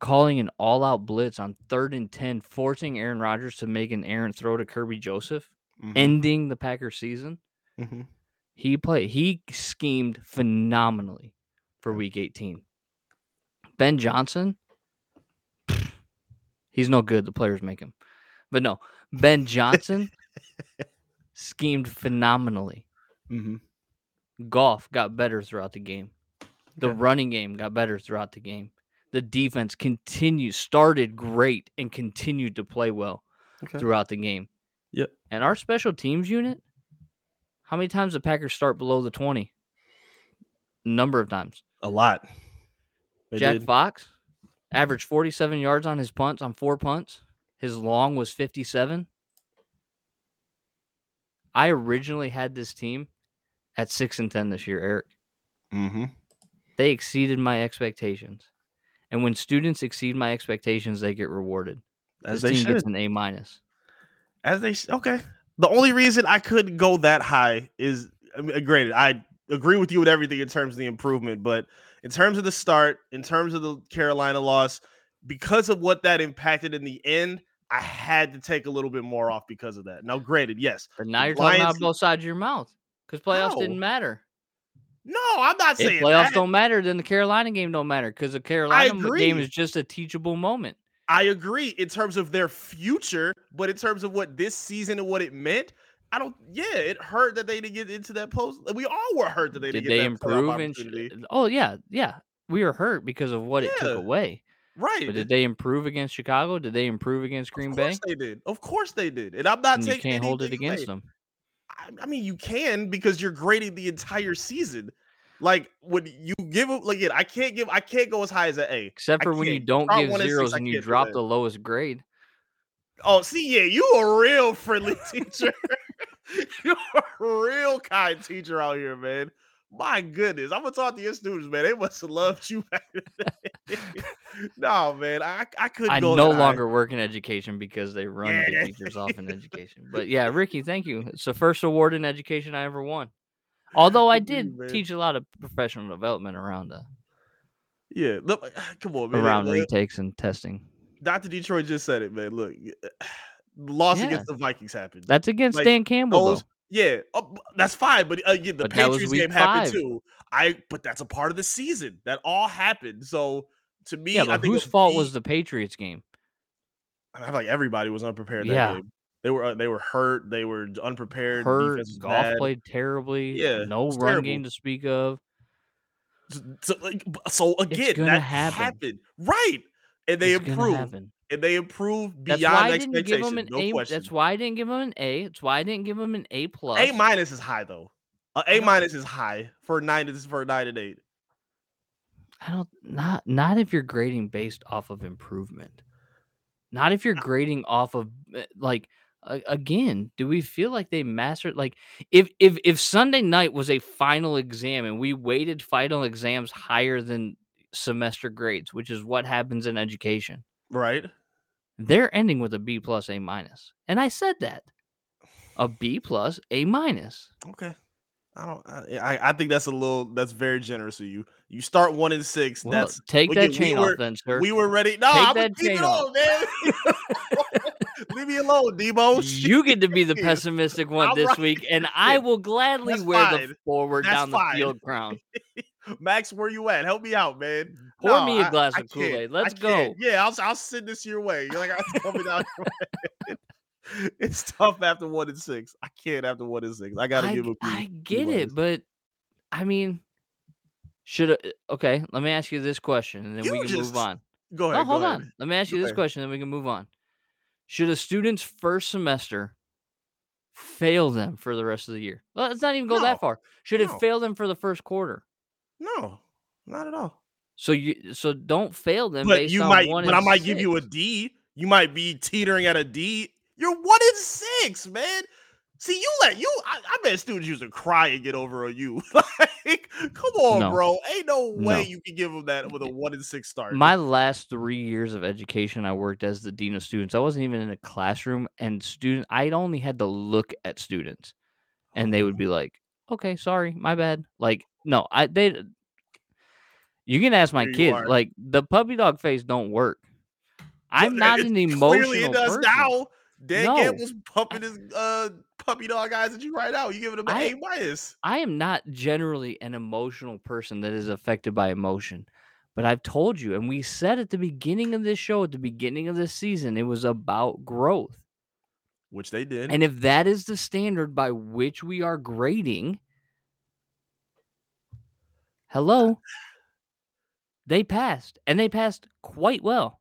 calling 0.00 0.40
an 0.40 0.50
all 0.58 0.82
out 0.82 1.04
blitz 1.06 1.38
on 1.38 1.54
third 1.68 1.92
and 1.94 2.10
10, 2.10 2.40
forcing 2.40 2.98
Aaron 2.98 3.20
Rodgers 3.20 3.56
to 3.56 3.66
make 3.66 3.92
an 3.92 4.04
errant 4.04 4.34
throw 4.34 4.56
to 4.56 4.64
Kerby 4.64 4.98
Joseph, 4.98 5.48
Mhm. 5.84 5.92
ending 5.94 6.48
the 6.48 6.56
Packers 6.56 6.96
season. 6.96 7.38
Mhm. 7.78 8.06
He 8.54 8.76
played, 8.76 9.10
he 9.10 9.42
schemed 9.50 10.20
phenomenally 10.24 11.32
for 11.80 11.92
week 11.92 12.16
18. 12.16 12.62
Ben 13.78 13.98
Johnson, 13.98 14.56
he's 16.72 16.88
no 16.88 17.02
good. 17.02 17.24
The 17.24 17.32
players 17.32 17.62
make 17.62 17.80
him. 17.80 17.92
But 18.50 18.62
no, 18.62 18.78
Ben 19.12 19.46
Johnson 19.46 20.10
schemed 21.34 21.88
phenomenally. 21.88 22.84
Mhm. 23.30 23.60
Goff 24.48 24.90
got 24.90 25.16
better 25.16 25.42
throughout 25.42 25.72
the 25.72 25.80
game. 25.80 26.10
The 26.76 26.88
Okay. 26.88 26.96
running 26.98 27.30
game 27.30 27.56
got 27.56 27.74
better 27.74 27.98
throughout 27.98 28.32
the 28.32 28.40
game. 28.40 28.70
The 29.12 29.20
defense 29.22 29.74
continued, 29.74 30.54
started 30.54 31.16
great 31.16 31.68
and 31.76 31.90
continued 31.90 32.56
to 32.56 32.64
play 32.64 32.90
well 32.90 33.24
Okay. 33.64 33.78
throughout 33.78 34.08
the 34.08 34.16
game. 34.16 34.48
Yep. 34.92 35.10
And 35.30 35.44
our 35.44 35.54
special 35.56 35.92
teams 35.92 36.28
unit, 36.30 36.62
How 37.62 37.76
many 37.76 37.86
times 37.86 38.14
the 38.14 38.20
Packers 38.20 38.52
start 38.52 38.78
below 38.78 39.00
the 39.00 39.12
20? 39.12 39.52
Number 40.84 41.20
of 41.20 41.28
times. 41.28 41.62
A 41.82 41.88
lot. 41.88 42.26
They 43.30 43.38
Jack 43.38 43.52
did. 43.52 43.64
Fox 43.64 44.08
averaged 44.72 45.06
47 45.06 45.58
yards 45.58 45.86
on 45.86 45.98
his 45.98 46.10
punts 46.10 46.42
on 46.42 46.54
four 46.54 46.76
punts. 46.76 47.20
His 47.58 47.76
long 47.76 48.16
was 48.16 48.30
57. 48.30 49.06
I 51.54 51.68
originally 51.68 52.28
had 52.28 52.54
this 52.54 52.72
team 52.72 53.08
at 53.76 53.90
6 53.90 54.18
and 54.18 54.30
10 54.30 54.50
this 54.50 54.66
year, 54.66 54.80
Eric. 54.80 55.06
Mm-hmm. 55.74 56.04
They 56.76 56.90
exceeded 56.90 57.38
my 57.38 57.62
expectations. 57.62 58.44
And 59.10 59.24
when 59.24 59.34
students 59.34 59.82
exceed 59.82 60.16
my 60.16 60.32
expectations, 60.32 61.00
they 61.00 61.14
get 61.14 61.28
rewarded. 61.28 61.82
As 62.24 62.42
this 62.42 62.50
they 62.50 62.56
team 62.56 62.66
should. 62.66 62.74
gets 62.74 62.86
an 62.86 62.96
A 62.96 63.08
minus. 63.08 63.60
As 64.44 64.60
they 64.60 64.74
okay. 64.88 65.20
The 65.58 65.68
only 65.68 65.92
reason 65.92 66.24
I 66.26 66.38
couldn't 66.38 66.76
go 66.76 66.96
that 66.98 67.20
high 67.20 67.68
is 67.76 68.08
I 68.36 68.40
mean, 68.40 68.64
granted, 68.64 68.92
I 68.92 69.22
agree 69.50 69.76
with 69.76 69.92
you 69.92 69.98
with 69.98 70.08
everything 70.08 70.40
in 70.40 70.48
terms 70.48 70.74
of 70.74 70.78
the 70.78 70.86
improvement, 70.86 71.42
but 71.42 71.66
in 72.02 72.10
terms 72.10 72.38
of 72.38 72.44
the 72.44 72.52
start, 72.52 72.98
in 73.12 73.22
terms 73.22 73.54
of 73.54 73.62
the 73.62 73.76
Carolina 73.90 74.40
loss, 74.40 74.80
because 75.26 75.68
of 75.68 75.80
what 75.80 76.02
that 76.02 76.20
impacted 76.20 76.74
in 76.74 76.84
the 76.84 77.00
end, 77.04 77.40
I 77.70 77.80
had 77.80 78.32
to 78.32 78.40
take 78.40 78.66
a 78.66 78.70
little 78.70 78.90
bit 78.90 79.04
more 79.04 79.30
off 79.30 79.46
because 79.46 79.76
of 79.76 79.84
that. 79.84 80.04
Now, 80.04 80.18
granted, 80.18 80.58
yes. 80.58 80.88
But 80.98 81.06
now 81.06 81.24
you're 81.24 81.34
talking 81.34 81.60
Lions- 81.60 81.76
of 81.76 81.80
both 81.80 81.96
sides 81.98 82.20
of 82.20 82.26
your 82.26 82.34
mouth 82.34 82.72
because 83.06 83.20
playoffs 83.20 83.50
How? 83.50 83.60
didn't 83.60 83.78
matter. 83.78 84.20
No, 85.04 85.18
I'm 85.38 85.56
not 85.56 85.72
If 85.72 85.86
saying 85.86 86.02
playoffs 86.02 86.24
that. 86.24 86.34
don't 86.34 86.50
matter, 86.50 86.82
then 86.82 86.96
the 86.96 87.02
Carolina 87.02 87.50
game 87.50 87.72
don't 87.72 87.86
matter 87.86 88.10
because 88.10 88.32
the 88.32 88.40
Carolina 88.40 88.92
game 89.16 89.38
is 89.38 89.48
just 89.48 89.76
a 89.76 89.82
teachable 89.82 90.36
moment. 90.36 90.76
I 91.08 91.24
agree 91.24 91.68
in 91.70 91.88
terms 91.88 92.16
of 92.16 92.30
their 92.32 92.48
future, 92.48 93.34
but 93.52 93.68
in 93.70 93.76
terms 93.76 94.04
of 94.04 94.12
what 94.12 94.36
this 94.36 94.54
season 94.54 94.98
and 94.98 95.08
what 95.08 95.22
it 95.22 95.32
meant, 95.32 95.72
I 96.12 96.18
don't. 96.18 96.34
Yeah, 96.52 96.64
it 96.74 97.00
hurt 97.00 97.36
that 97.36 97.46
they 97.46 97.60
didn't 97.60 97.74
get 97.74 97.90
into 97.90 98.12
that 98.14 98.30
post. 98.30 98.60
We 98.74 98.84
all 98.84 99.16
were 99.16 99.28
hurt 99.28 99.52
that 99.54 99.60
they 99.60 99.70
Did 99.70 99.84
didn't 99.84 99.96
they 99.96 100.08
get 100.08 100.20
that 100.20 100.26
playoff 100.26 100.38
improve? 100.38 100.60
And 100.60 100.76
sh- 100.76 100.80
opportunity. 100.80 101.14
Uh, 101.14 101.26
oh 101.30 101.46
yeah, 101.46 101.76
yeah, 101.88 102.14
we 102.48 102.64
were 102.64 102.72
hurt 102.72 103.04
because 103.04 103.32
of 103.32 103.42
what 103.42 103.64
it 103.64 103.70
took 103.78 103.96
away. 103.96 104.42
right? 104.76 105.06
But 105.06 105.14
did 105.14 105.28
they 105.28 105.44
improve 105.44 105.86
against 105.86 106.14
Chicago? 106.14 106.58
Did 106.58 106.72
they 106.72 106.86
improve 106.86 107.22
against 107.24 107.52
Green 107.52 107.72
Bay? 107.74 107.82
of 107.82 107.88
Bay? 107.90 107.98
course 107.98 108.00
they 108.06 108.14
did. 108.14 108.42
Of 108.46 108.60
course 108.60 108.92
they 108.92 109.10
did. 109.10 109.34
And 109.34 109.46
I'm 109.46 109.60
not 109.60 109.78
And 109.78 109.86
you 109.86 109.98
can't 109.98 110.24
hold 110.24 110.42
it 110.42 110.52
against 110.52 110.82
away. 110.82 110.86
them. 110.86 111.02
I, 111.70 111.90
I 112.02 112.06
mean, 112.06 112.24
you 112.24 112.34
can 112.36 112.88
because 112.90 113.20
you're 113.22 113.30
grading 113.30 113.76
the 113.76 113.88
entire 113.88 114.34
season. 114.34 114.90
Like 115.42 115.70
when 115.80 116.06
you 116.06 116.34
give 116.50 116.68
them, 116.68 116.80
like 116.82 116.98
again, 116.98 117.12
I 117.14 117.22
can't 117.24 117.54
give, 117.56 117.68
I 117.70 117.80
can't 117.80 118.10
go 118.10 118.22
as 118.22 118.30
high 118.30 118.48
as 118.48 118.58
an 118.58 118.66
A. 118.68 118.86
Except 118.86 119.22
for 119.22 119.32
when 119.34 119.48
you 119.48 119.60
don't 119.60 119.88
give 119.96 120.14
zeros 120.20 120.52
and 120.52 120.68
you 120.68 120.80
drop 120.82 121.12
the 121.12 121.22
lowest 121.22 121.62
grade. 121.62 122.02
Oh, 123.04 123.22
see, 123.22 123.56
yeah, 123.56 123.62
you 123.62 123.84
a 123.94 124.18
real 124.18 124.54
friendly 124.54 124.96
teacher. 125.12 125.52
You're 126.64 126.76
a 126.94 127.02
real 127.18 127.80
kind 127.80 128.22
teacher 128.22 128.60
out 128.60 128.76
here, 128.76 128.96
man. 128.96 129.30
My 129.72 130.00
goodness, 130.00 130.50
I'm 130.50 130.62
gonna 130.62 130.74
talk 130.74 130.96
to 130.96 131.02
your 131.02 131.14
students, 131.14 131.48
man. 131.48 131.64
They 131.64 131.74
must 131.74 132.00
have 132.00 132.10
loved 132.10 132.50
you 132.50 132.64
back 132.72 132.82
in 132.92 133.02
the 133.16 133.24
day. 133.24 134.02
no, 134.56 134.94
man, 134.94 135.22
I 135.22 135.46
I 135.58 135.68
couldn't 135.68 135.92
I 135.92 136.00
go 136.00 136.16
no 136.16 136.30
longer 136.30 136.68
work 136.68 136.92
in 136.92 136.98
education 136.98 137.56
because 137.56 137.94
they 137.94 138.06
run 138.06 138.34
the 138.34 138.66
teachers 138.66 138.96
off 138.96 139.12
in 139.16 139.30
education. 139.30 139.86
But 139.92 140.08
yeah, 140.08 140.26
Ricky, 140.26 140.62
thank 140.62 140.86
you. 140.86 141.04
It's 141.06 141.24
the 141.24 141.34
first 141.34 141.62
award 141.62 141.94
in 141.94 142.04
education 142.04 142.54
I 142.54 142.64
ever 142.64 142.82
won. 142.82 143.10
Although 143.74 144.08
I 144.08 144.18
did 144.18 144.58
man. 144.58 144.68
teach 144.68 144.90
a 144.90 144.98
lot 144.98 145.14
of 145.14 145.24
professional 145.38 145.88
development 145.88 146.36
around 146.36 146.68
the 146.68 146.82
Yeah, 147.94 148.18
look, 148.24 148.52
come 148.80 148.96
on, 148.96 149.12
man. 149.12 149.24
around 149.24 149.48
Uh, 149.48 149.52
retakes 149.52 149.98
and 149.98 150.16
testing. 150.18 150.62
Dr. 151.02 151.28
Detroit 151.28 151.66
just 151.66 151.84
said 151.86 152.02
it, 152.02 152.12
man. 152.12 152.34
Look, 152.36 152.54
loss 153.56 153.98
Yeah. 153.98 154.06
against 154.06 154.26
the 154.26 154.34
Vikings 154.34 154.72
happened. 154.72 155.04
That's 155.06 155.28
against 155.28 155.56
like, 155.56 155.64
Dan 155.64 155.84
Campbell. 155.84 156.24
Those, 156.26 156.44
yeah, 156.70 156.98
oh, 157.14 157.34
that's 157.56 157.74
fine. 157.74 158.06
But 158.08 158.20
uh, 158.28 158.32
yeah, 158.32 158.52
the 158.52 158.64
But 158.64 158.70
Patriots 158.72 159.12
game 159.12 159.30
happened 159.30 159.64
five. 159.66 159.72
too. 159.72 160.02
I, 160.32 160.56
but 160.68 160.82
that's 160.82 161.00
a 161.00 161.04
part 161.04 161.30
of 161.32 161.36
the 161.36 161.42
season. 161.42 161.98
That 162.04 162.20
all 162.24 162.46
happened. 162.46 163.04
So 163.04 163.48
to 163.86 163.96
me, 163.96 164.12
Yeah, 164.14 164.22
I 164.22 164.26
but 164.26 164.42
think 164.42 164.54
whose 164.54 164.62
fault 164.62 164.94
was 164.94 165.12
the 165.12 165.20
Patriots 165.20 165.74
game? 165.76 166.02
I 167.14 167.24
feel 167.24 167.34
like 167.34 167.48
everybody 167.48 167.90
was 167.90 168.04
unprepared. 168.04 168.46
That 168.46 168.52
Yeah. 168.54 168.74
game. 168.74 168.92
They 169.22 169.30
were 169.30 169.44
uh, 169.44 169.54
they 169.54 169.66
were 169.68 169.80
hurt. 169.80 170.30
They 170.30 170.44
were 170.46 170.68
unprepared. 170.82 171.44
Hurt, 171.44 171.84
Goff 171.98 172.10
bad. 172.10 172.38
played 172.38 172.64
terribly. 172.64 173.32
Yeah, 173.32 173.64
no 173.64 173.88
run 173.88 173.98
terrible. 173.98 174.22
game 174.22 174.44
to 174.44 174.50
speak 174.50 174.84
of. 174.86 175.18
So, 176.30 176.40
so, 176.62 176.74
like, 176.80 177.04
so 177.28 177.54
again, 177.58 177.96
that 178.06 178.22
happen. 178.22 178.56
happened, 178.58 178.98
right? 179.18 179.58
And 180.10 180.20
they 180.20 180.34
It's 180.34 180.46
improved, 180.46 180.94
and 181.30 181.42
they 181.42 181.54
improved 181.54 182.26
That's 182.26 182.40
beyond 182.40 182.54
why 182.54 182.74
I 182.74 182.78
didn't 182.78 183.06
give 183.06 183.20
him 183.20 183.38
an 183.38 183.48
no 183.50 183.58
A. 183.58 183.70
question. 183.70 183.94
That's 183.94 184.10
why 184.10 184.32
I 184.32 184.36
didn't 184.36 184.56
give 184.56 184.68
him 184.68 184.80
an 184.80 184.94
A. 184.96 185.22
It's 185.22 185.40
why 185.40 185.58
I 185.58 185.62
didn't 185.62 185.84
give 185.84 185.98
him 185.98 186.14
an 186.14 186.26
A 186.30 186.48
plus. 186.48 186.80
A 186.80 186.92
minus 186.92 187.30
is 187.30 187.38
high 187.38 187.64
though. 187.64 187.92
A 188.36 188.40
I 188.40 188.54
A 188.54 188.60
minus 188.60 188.94
is 188.94 189.04
high 189.04 189.50
for 189.64 189.80
nine. 189.80 190.08
Is 190.08 190.26
for 190.26 190.44
nine 190.44 190.66
and 190.66 190.78
eight. 190.78 190.98
I 192.40 192.50
don't 192.50 192.68
not 192.82 193.22
not 193.26 193.58
if 193.58 193.72
you're 193.72 193.82
grading 193.82 194.28
based 194.28 194.64
off 194.66 194.90
of 194.90 195.04
improvement. 195.04 195.82
Not 196.72 196.92
if 196.92 197.04
you're 197.04 197.14
grading 197.14 197.64
off 197.66 197.94
of 197.94 198.08
eh, 198.34 198.46
like 198.58 198.88
again, 199.24 200.10
do 200.16 200.26
we 200.26 200.40
feel 200.40 200.70
like 200.70 200.90
they 200.90 201.02
mastered 201.02 201.56
like 201.56 201.76
if 202.10 202.28
if 202.40 202.58
if 202.64 202.80
Sunday 202.80 203.22
night 203.22 203.52
was 203.52 203.70
a 203.70 203.78
final 203.78 204.36
exam 204.36 204.84
and 204.84 204.98
we 204.98 205.12
weighted 205.12 205.62
final 205.62 206.02
exams 206.02 206.50
higher 206.50 207.02
than 207.02 207.36
semester 207.72 208.28
grades, 208.30 208.72
which 208.74 208.90
is 208.90 209.04
what 209.04 209.24
happens 209.26 209.66
in 209.66 209.76
education, 209.78 210.44
Right. 210.70 211.04
they're 211.78 212.14
ending 212.14 212.40
with 212.40 212.54
a 212.54 212.58
B 212.58 212.80
plus 212.80 213.08
A 213.10 213.18
minus. 213.18 213.72
And 213.88 214.00
I 214.00 214.08
said 214.08 214.36
that. 214.40 214.62
A 215.56 215.68
B 215.68 216.00
plus 216.00 216.40
A 216.50 216.64
minus. 216.64 217.28
Okay. 217.50 217.74
I 218.36 218.46
don't. 218.46 218.64
I, 219.02 219.18
I 219.20 219.32
think 219.32 219.50
that's 219.50 219.66
a 219.66 219.72
little. 219.72 220.04
That's 220.06 220.30
very 220.30 220.60
generous 220.60 221.00
of 221.00 221.06
you. 221.06 221.26
You 221.48 221.60
start 221.60 221.92
one 221.94 222.12
and 222.12 222.24
six. 222.24 222.64
Well, 222.64 222.70
that's 222.72 223.00
take 223.08 223.28
we 223.28 223.34
that 223.34 223.50
get- 223.50 223.50
we 223.50 223.56
chain 223.66 223.78
were- 223.80 223.92
off 223.92 223.98
then, 223.98 224.14
sir. 224.16 224.38
we 224.40 224.52
were 224.52 224.68
ready. 224.68 224.96
No, 224.98 225.10
Take 225.12 225.28
I'm 225.28 225.34
that 225.34 225.56
keep 225.56 225.66
chain 225.70 225.78
it 225.78 225.82
on, 225.82 226.12
man. 226.12 226.46
Leave 228.14 228.28
me 228.28 228.36
alone, 228.38 228.78
Debo. 228.78 229.22
you 229.46 229.64
get 229.64 229.80
to 229.82 229.88
be 229.88 230.04
the 230.04 230.14
pessimistic 230.14 230.88
one 230.90 231.14
this 231.16 231.26
right. 231.28 231.38
week, 231.38 231.66
and 231.68 231.86
I 231.94 232.18
will 232.18 232.38
gladly 232.38 232.94
That's 232.94 233.04
wear 233.04 233.30
the 233.48 233.54
forward 233.64 234.04
That's 234.04 234.14
down 234.14 234.30
the 234.30 234.36
fine. 234.38 234.56
field 234.56 234.80
crown. 234.82 235.18
Max, 235.98 236.32
where 236.32 236.48
you 236.50 236.68
at? 236.68 236.84
Help 236.84 237.02
me 237.02 237.14
out, 237.14 237.38
man. 237.38 237.76
Pour 238.00 238.10
No, 238.10 238.26
me 238.26 238.40
a 238.40 238.50
glass 238.50 238.74
I 238.76 238.80
of. 238.80 238.90
Kool-Aid. 238.90 239.30
Let's 239.30 239.54
go. 239.54 239.94
Yeah, 239.98 240.24
I'll 240.24 240.34
I'll 240.42 240.54
send 240.54 240.86
this 240.86 241.04
your 241.06 241.20
way. 241.20 241.48
You're 241.50 241.58
like 241.60 241.70
I'm 241.70 242.00
coming 242.00 242.26
out. 242.28 242.44
your 242.58 242.66
way. 243.28 243.36
it's 244.20 244.44
tough 244.52 244.82
after 244.82 245.08
one 245.08 245.28
and 245.28 245.38
six. 245.38 245.74
I 245.82 245.88
can't 246.04 246.24
after 246.24 246.44
one 246.44 246.64
and 246.64 246.74
six. 246.74 246.96
I 246.98 247.06
gotta 247.06 247.28
I, 247.28 247.34
give 247.34 247.46
I 247.62 247.90
get 248.04 248.28
it, 248.28 248.54
but 248.54 248.82
I 249.50 249.64
mean, 249.64 250.00
should 251.04 251.30
I, 251.32 251.48
uh, 251.48 251.74
okay? 251.74 252.04
Let 252.12 252.22
me 252.22 252.30
ask 252.30 252.52
you 252.52 252.60
this 252.60 252.78
question, 252.78 253.24
and 253.26 253.38
then 253.38 253.50
we 253.50 253.58
can 253.60 253.68
just- 253.68 253.94
move 253.94 253.96
on. 253.96 254.20
Go 254.54 254.68
No, 254.68 254.74
ahead. 254.74 254.86
hold 254.86 255.02
go 255.02 255.06
on. 255.06 255.20
ahead. 255.22 255.32
Let 255.38 255.48
me 255.48 255.56
ask 255.56 255.70
you 255.70 255.78
Go 255.78 255.82
this 255.82 255.88
ahead. 255.90 255.94
question, 255.96 256.22
then 256.22 256.30
we 256.30 256.38
can 256.38 256.48
move 256.48 256.66
on. 256.66 256.86
Should 257.68 257.88
a 257.88 257.94
student's 257.96 258.42
first 258.42 258.88
semester 258.88 259.54
fail 260.54 261.10
them 261.10 261.36
for 261.36 261.54
the 261.54 261.64
rest 261.64 261.86
of 261.88 261.94
the 261.94 262.00
year? 262.00 262.24
Well, 262.34 262.48
let's 262.48 262.60
not 262.60 262.74
even 262.74 262.88
go 262.88 262.96
No. 262.96 263.02
that 263.02 263.20
far. 263.20 263.38
Should 263.62 263.80
it 263.80 263.90
fail 264.00 264.18
them 264.18 264.34
for 264.34 264.48
the 264.48 264.56
first 264.56 264.82
quarter? 264.82 265.22
No, 265.80 266.20
not 266.66 266.86
at 266.86 266.94
all. 266.94 267.20
So 267.56 267.72
you 267.72 268.14
so 268.14 268.32
don't 268.32 268.74
fail 268.74 269.10
them 269.10 269.26
But 269.26 269.38
based 269.38 269.52
you 269.52 269.62
on 269.62 269.68
might, 269.68 269.88
one 269.88 270.04
but 270.04 270.14
I 270.14 270.20
might 270.20 270.44
give 270.44 270.60
you 270.60 270.76
a 270.76 270.80
D. 270.80 271.34
You 271.54 271.66
might 271.66 271.92
be 271.92 272.14
teetering 272.14 272.66
at 272.66 272.76
a 272.76 272.84
D. 272.84 273.32
You're 273.56 273.74
one 273.74 273.98
in 274.00 274.16
six, 274.16 274.86
man. 274.86 275.22
See, 275.78 275.98
you 275.98 276.10
let 276.20 276.38
you. 276.38 276.60
I, 276.66 276.78
I 276.78 276.96
bet 277.02 277.18
students 277.20 277.48
used 277.48 277.62
to 277.62 277.68
cry 277.68 278.08
and 278.08 278.22
get 278.22 278.34
over 278.34 278.66
on 278.66 278.76
you. 278.76 279.00
like, 279.14 279.90
come 280.12 280.32
on, 280.34 280.60
No. 280.60 280.70
bro. 280.70 280.98
Ain't 281.14 281.26
no 281.26 281.50
way 281.50 281.74
No. 281.74 281.80
you 281.80 282.00
can 282.02 282.14
give 282.14 282.30
them 282.30 282.44
that 282.46 282.70
with 282.70 282.82
a 282.82 282.86
one 282.86 283.14
in 283.14 283.22
six 283.22 283.48
start. 283.48 283.74
My 283.74 283.94
last 283.94 284.50
three 284.50 284.82
years 284.82 285.14
of 285.14 285.24
education, 285.24 285.86
I 285.86 285.92
worked 285.92 286.22
as 286.22 286.42
the 286.42 286.52
dean 286.52 286.74
of 286.74 286.82
students. 286.82 287.14
I 287.14 287.18
wasn't 287.18 287.44
even 287.44 287.62
in 287.62 287.70
a 287.70 287.78
classroom, 287.78 288.46
and 288.58 288.82
student, 288.82 289.26
I'd 289.30 289.54
only 289.54 289.78
had 289.78 289.98
to 290.00 290.06
look 290.06 290.52
at 290.66 290.78
students, 290.78 291.32
and 291.94 292.12
they 292.12 292.22
would 292.22 292.36
be 292.36 292.46
oh. 292.46 292.50
like, 292.50 292.72
"Okay, 293.10 293.36
sorry, 293.36 293.72
my 293.72 293.94
bad." 293.94 294.24
Like, 294.38 294.64
no, 294.84 295.06
I 295.10 295.26
they. 295.26 295.62
You 297.06 297.20
can 297.20 297.34
ask 297.34 297.52
my 297.52 297.62
Here 297.64 297.70
you 297.70 297.76
kids. 297.76 297.94
are. 297.96 298.08
Like 298.08 298.30
the 298.38 298.62
puppy 298.62 298.96
dog 298.96 299.20
face 299.20 299.42
don't 299.42 299.70
work. 299.70 299.98
I'm 300.90 301.16
not 301.16 301.40
an 301.40 301.56
emotional 301.56 301.90
Clearly, 302.10 302.24
it 302.24 302.32
does 302.32 302.56
person. 302.56 302.62
now. 302.76 303.06
Dan 303.44 303.64
No. 303.64 303.76
Gamble's 303.76 304.12
pumping 304.26 304.62
his 304.62 304.78
uh, 304.94 305.30
puppy 305.64 305.86
dog 305.86 306.12
eyes 306.12 306.34
at 306.34 306.42
you 306.42 306.54
right 306.54 306.72
now. 306.72 306.90
You 306.90 307.00
giving 307.00 307.18
him 307.20 307.26
an 307.26 307.34
I- 307.34 307.42
A 307.44 307.56
minus. 307.56 308.16
I 308.22 308.38
am 308.38 308.58
not 308.58 308.82
generally 308.90 309.60
an 309.62 309.74
emotional 309.74 310.38
person 310.38 310.80
that 310.82 310.92
is 310.92 311.08
affected 311.08 311.54
by 311.54 311.70
emotion. 311.70 312.26
But 312.76 312.84
I've 312.84 313.02
told 313.02 313.40
you, 313.40 313.54
and 313.54 313.68
we 313.68 313.82
said 313.82 314.18
at 314.18 314.30
the 314.30 314.38
beginning 314.38 314.94
of 314.94 315.02
this 315.02 315.18
show, 315.18 315.42
at 315.44 315.52
the 315.52 315.58
beginning 315.58 316.08
of 316.08 316.16
this 316.16 316.32
season, 316.32 316.76
it 316.76 316.82
was 316.82 317.04
about 317.04 317.64
growth. 317.64 318.16
Which 319.10 319.30
they 319.30 319.44
did. 319.44 319.72
And 319.72 319.82
if 319.82 320.00
that 320.00 320.26
is 320.26 320.44
the 320.44 320.56
standard 320.56 321.14
by 321.14 321.32
which 321.32 321.82
we 321.82 322.00
are 322.02 322.16
grading, 322.16 323.00
hello, 325.68 326.20
they 327.66 327.82
passed, 327.82 328.38
and 328.46 328.58
they 328.58 328.68
passed 328.68 329.08
quite 329.22 329.62
well. 329.62 330.00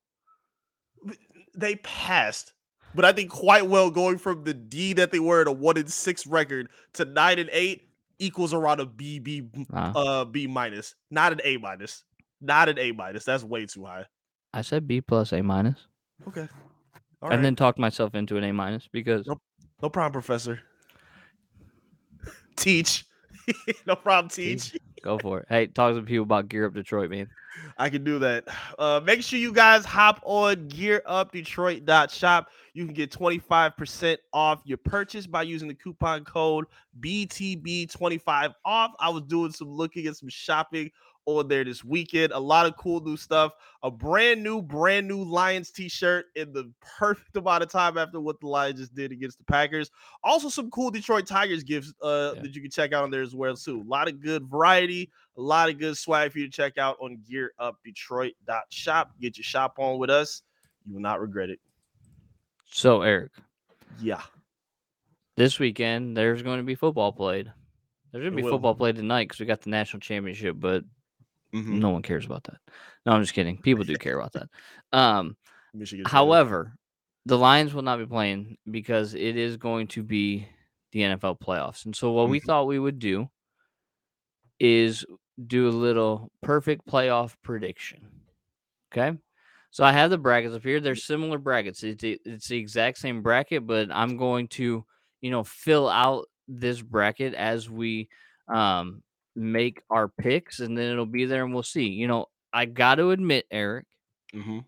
they 1.56 1.76
passed. 1.78 2.54
but 2.96 3.06
I 3.06 3.12
think 3.12 3.30
quite 3.30 3.68
well 3.68 3.90
going 3.92 4.18
from 4.18 4.44
the 4.44 4.54
D 4.54 4.94
that 4.94 5.12
they 5.12 5.20
were 5.20 5.42
at 5.42 5.48
a 5.48 5.52
one 5.52 5.78
in 5.78 5.88
six 5.88 6.26
record 6.28 6.70
to 6.94 7.06
nine 7.06 7.40
and 7.40 7.50
eight 7.52 7.90
equals 8.20 8.54
around 8.54 8.80
a 8.80 8.86
B 8.86 9.20
B 9.20 9.50
Uh, 9.74 9.92
uh 9.96 10.26
B 10.26 10.46
minus, 10.48 10.96
not 11.10 11.32
an 11.32 11.42
A 11.44 11.58
minus, 11.58 12.04
not 12.42 12.70
an 12.70 12.78
A 12.78 12.92
minus. 12.92 13.24
That's 13.24 13.44
way 13.44 13.66
too 13.66 13.86
high. 13.86 14.06
I 14.54 14.62
said 14.62 14.88
B 14.88 15.02
plus 15.02 15.32
A 15.32 15.42
minus, 15.42 15.88
Okay, 16.28 16.48
all 17.22 17.30
and 17.30 17.40
right. 17.40 17.44
then 17.44 17.56
talked 17.56 17.80
myself 17.80 18.16
into 18.16 18.38
an 18.38 18.44
A 18.44 18.52
minus 18.54 18.88
because 18.92 19.28
Nope. 19.28 19.42
no 19.82 19.90
problem, 19.90 20.14
professor. 20.14 20.60
Teach, 22.56 23.06
no 23.86 23.96
problem. 23.96 24.30
Teach. 24.30 24.78
go 25.02 25.18
for 25.18 25.40
it. 25.42 25.46
Hey, 25.50 25.68
talk 25.68 25.96
to 25.96 26.02
people 26.02 26.24
about 26.24 26.50
Gear 26.50 26.66
Up 26.66 26.74
Detroit, 26.74 27.10
man. 27.10 27.30
I 27.78 27.90
can 27.90 28.04
do 28.04 28.20
that. 28.20 28.46
Uh, 28.78 29.02
make 29.04 29.22
sure 29.24 29.40
you 29.40 29.52
guys 29.54 29.86
hop 29.86 30.22
on 30.24 30.70
gearupdetroit.shop. 30.70 32.50
You 32.74 32.86
can 32.86 32.94
get 32.94 33.12
25% 33.12 34.18
off 34.34 34.62
your 34.66 34.78
purchase 34.78 35.26
by 35.28 35.44
using 35.44 35.68
the 35.68 35.74
coupon 35.74 36.24
code 36.26 36.66
BTB25 37.00 38.54
off. 38.66 38.92
I 39.00 39.10
was 39.10 39.24
doing 39.24 39.52
some 39.52 39.70
looking 39.70 40.08
at 40.08 40.16
some 40.18 40.30
shopping 40.30 40.92
on 41.38 41.48
there 41.48 41.64
this 41.64 41.84
weekend. 41.84 42.32
A 42.34 42.40
lot 42.40 42.66
of 42.66 42.76
cool 42.78 43.00
new 43.02 43.16
stuff. 43.16 43.54
A 43.84 43.92
brand 43.92 44.42
new, 44.44 44.62
brand 44.62 45.08
new 45.08 45.24
Lions 45.24 45.70
t-shirt 45.72 46.26
in 46.36 46.52
the 46.52 46.72
perfect 46.82 47.36
amount 47.38 47.64
of 47.64 47.70
time 47.70 47.98
after 47.98 48.20
what 48.20 48.40
the 48.40 48.48
Lions 48.48 48.80
just 48.80 48.96
did 48.96 49.12
against 49.12 49.38
the 49.38 49.44
Packers. 49.46 49.92
Also, 50.24 50.50
some 50.50 50.70
cool 50.72 50.90
Detroit 50.92 51.28
Tigers 51.28 51.64
gifts 51.64 51.94
uh, 52.02 52.34
Yeah. 52.36 52.42
that 52.42 52.56
you 52.56 52.62
can 52.62 52.72
check 52.72 52.92
out 52.94 53.04
on 53.04 53.12
there 53.12 53.22
as 53.22 53.36
well 53.36 53.56
too. 53.56 53.82
A 53.82 53.88
lot 53.88 54.08
of 54.08 54.20
good 54.20 54.50
variety, 54.50 55.12
a 55.38 55.42
lot 55.42 55.70
of 55.70 55.78
good 55.78 55.96
swag 55.98 56.32
for 56.32 56.40
you 56.40 56.48
to 56.48 56.52
check 56.52 56.78
out 56.78 56.98
on 57.00 57.20
gearupdetroit.shop. 57.30 59.12
Get 59.22 59.38
your 59.38 59.44
shop 59.44 59.76
on 59.78 60.00
with 60.00 60.10
us. 60.10 60.42
You 60.86 60.94
will 60.96 61.02
not 61.02 61.22
regret 61.22 61.50
it. 61.50 61.60
So, 62.66 63.02
Eric, 63.02 63.32
Yeah. 64.02 64.22
this 65.38 65.60
weekend 65.60 66.16
there's 66.18 66.42
going 66.42 66.58
to 66.58 66.64
be 66.64 66.76
football 66.76 67.12
played. 67.12 67.52
There's 68.12 68.24
going 68.24 68.36
to 68.36 68.42
be 68.44 68.50
football 68.50 68.74
played 68.74 68.96
tonight 68.96 69.28
because 69.28 69.40
we 69.40 69.46
got 69.46 69.62
the 69.62 69.70
national 69.70 70.00
championship, 70.00 70.56
but 70.60 70.84
Mhm. 71.54 71.80
no 71.80 71.90
one 71.90 72.02
cares 72.02 72.26
about 72.26 72.44
that. 72.46 72.58
No, 73.06 73.14
I'm 73.14 73.22
just 73.22 73.34
kidding. 73.34 73.58
People 73.58 73.84
do 73.84 73.96
care 73.96 74.18
about 74.18 74.34
that. 74.34 74.50
Um, 74.92 75.36
Michigan. 75.74 76.06
However, 76.06 76.76
the 77.26 77.38
Lions 77.38 77.74
will 77.74 77.82
not 77.82 78.00
be 78.00 78.06
playing 78.06 78.58
because 78.70 79.14
it 79.14 79.36
is 79.38 79.58
going 79.58 79.88
to 79.88 80.04
be 80.04 80.48
the 80.92 81.02
NFL 81.02 81.36
playoffs. 81.40 81.86
And 81.86 81.96
so, 81.96 82.12
what 82.12 82.30
we 82.30 82.40
Mhm. 82.40 82.46
thought 82.46 82.68
we 82.68 82.80
would 82.80 83.00
do 83.00 83.30
is 84.60 85.06
do 85.48 85.68
a 85.68 85.72
little 85.72 86.32
perfect 86.42 86.86
playoff 86.88 87.36
prediction. 87.44 88.10
Okay. 88.92 89.18
So, 89.72 89.84
I 89.84 89.92
have 89.92 90.10
the 90.10 90.18
brackets 90.18 90.56
up 90.56 90.64
here. 90.64 90.80
They're 90.80 90.96
similar 90.96 91.38
brackets. 91.38 91.84
It's 91.84 92.02
the, 92.02 92.20
it's 92.26 92.48
the 92.48 92.58
exact 92.58 92.98
same 92.98 93.22
bracket, 93.22 93.68
but 93.68 93.90
I'm 93.92 94.18
going 94.18 94.48
to, 94.50 94.84
you 95.22 95.32
know, 95.32 95.44
fill 95.44 95.88
out 95.88 96.26
this 96.48 96.82
bracket 96.82 97.36
as 97.36 97.70
we 97.70 98.10
um, 98.48 99.04
make 99.36 99.82
our 99.90 100.08
picks, 100.08 100.60
and 100.60 100.78
then 100.78 100.92
it'll 100.92 101.06
be 101.06 101.26
there 101.26 101.44
and 101.44 101.54
we'll 101.54 101.64
see. 101.64 101.88
You 101.90 102.08
know, 102.08 102.26
I 102.54 102.66
got 102.66 102.96
to 102.96 103.12
admit, 103.12 103.46
Eric. 103.52 103.86
Mhm. 104.34 104.66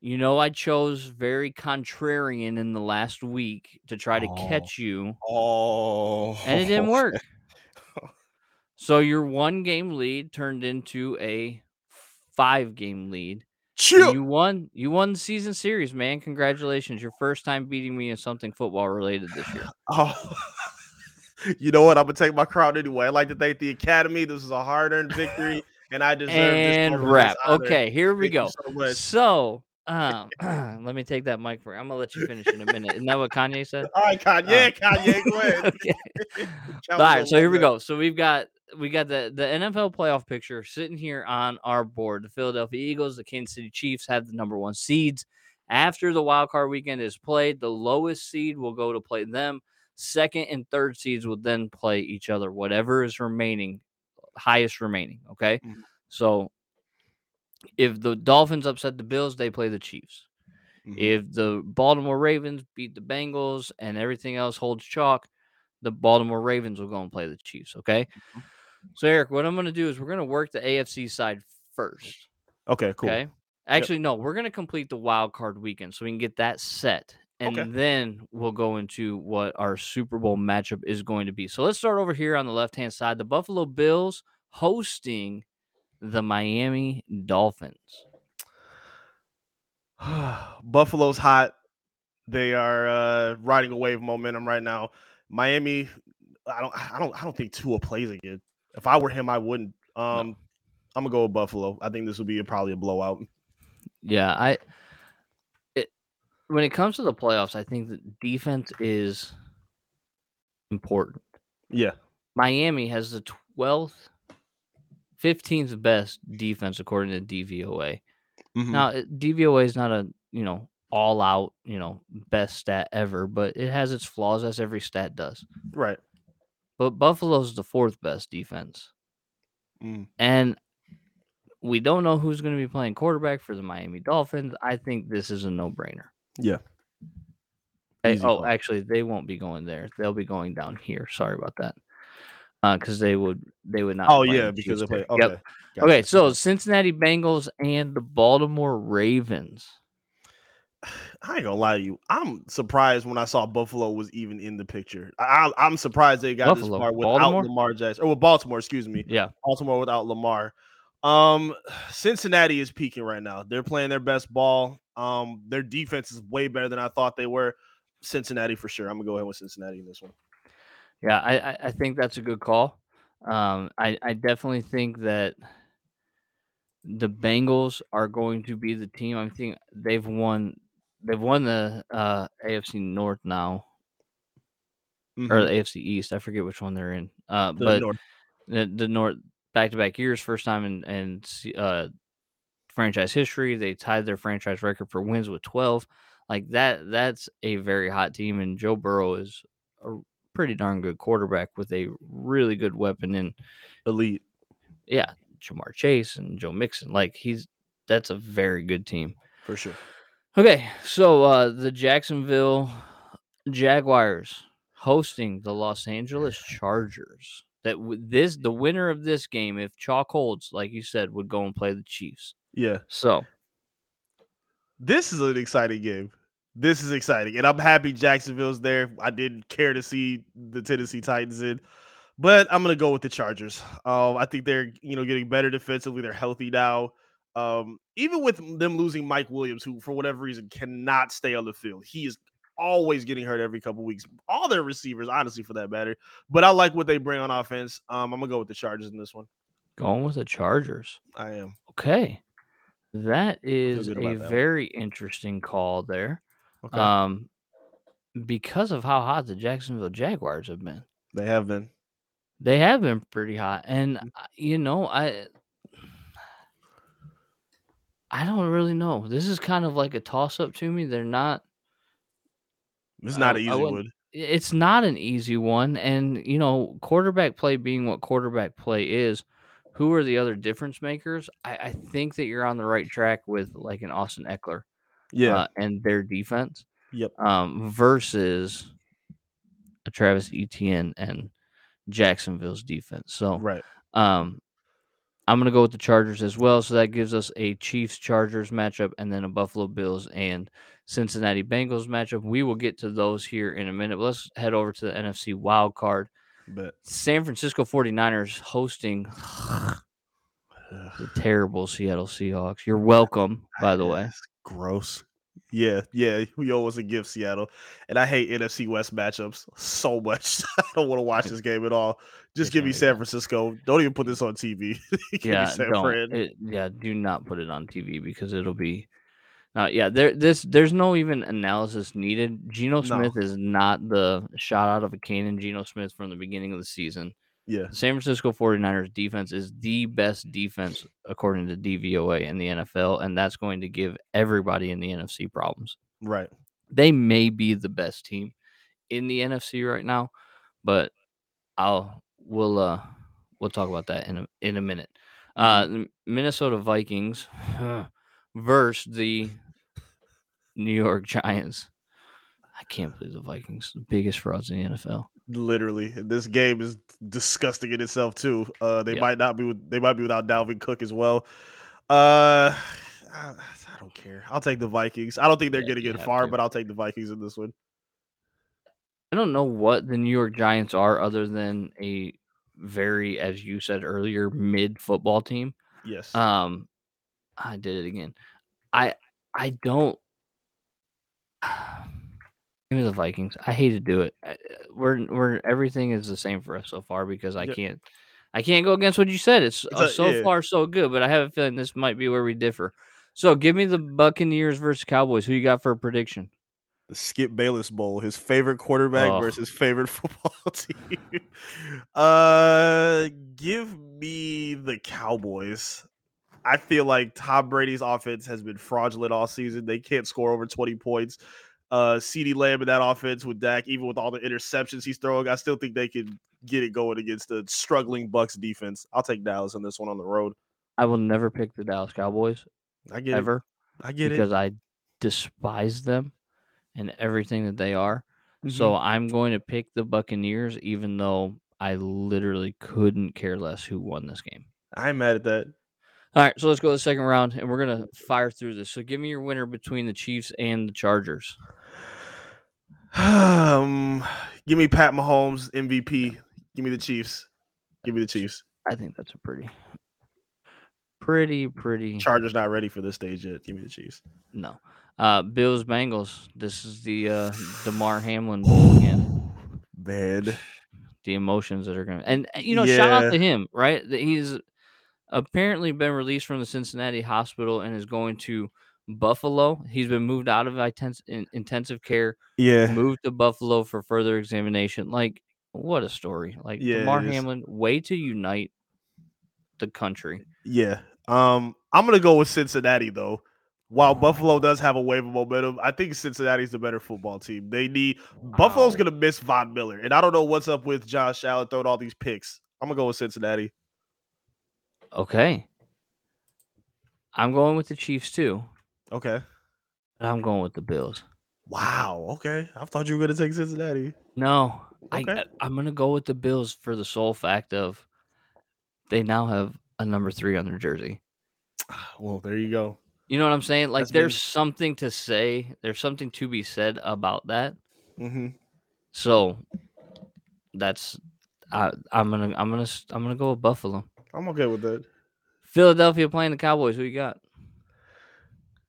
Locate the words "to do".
69.66-69.88, 393.70-394.00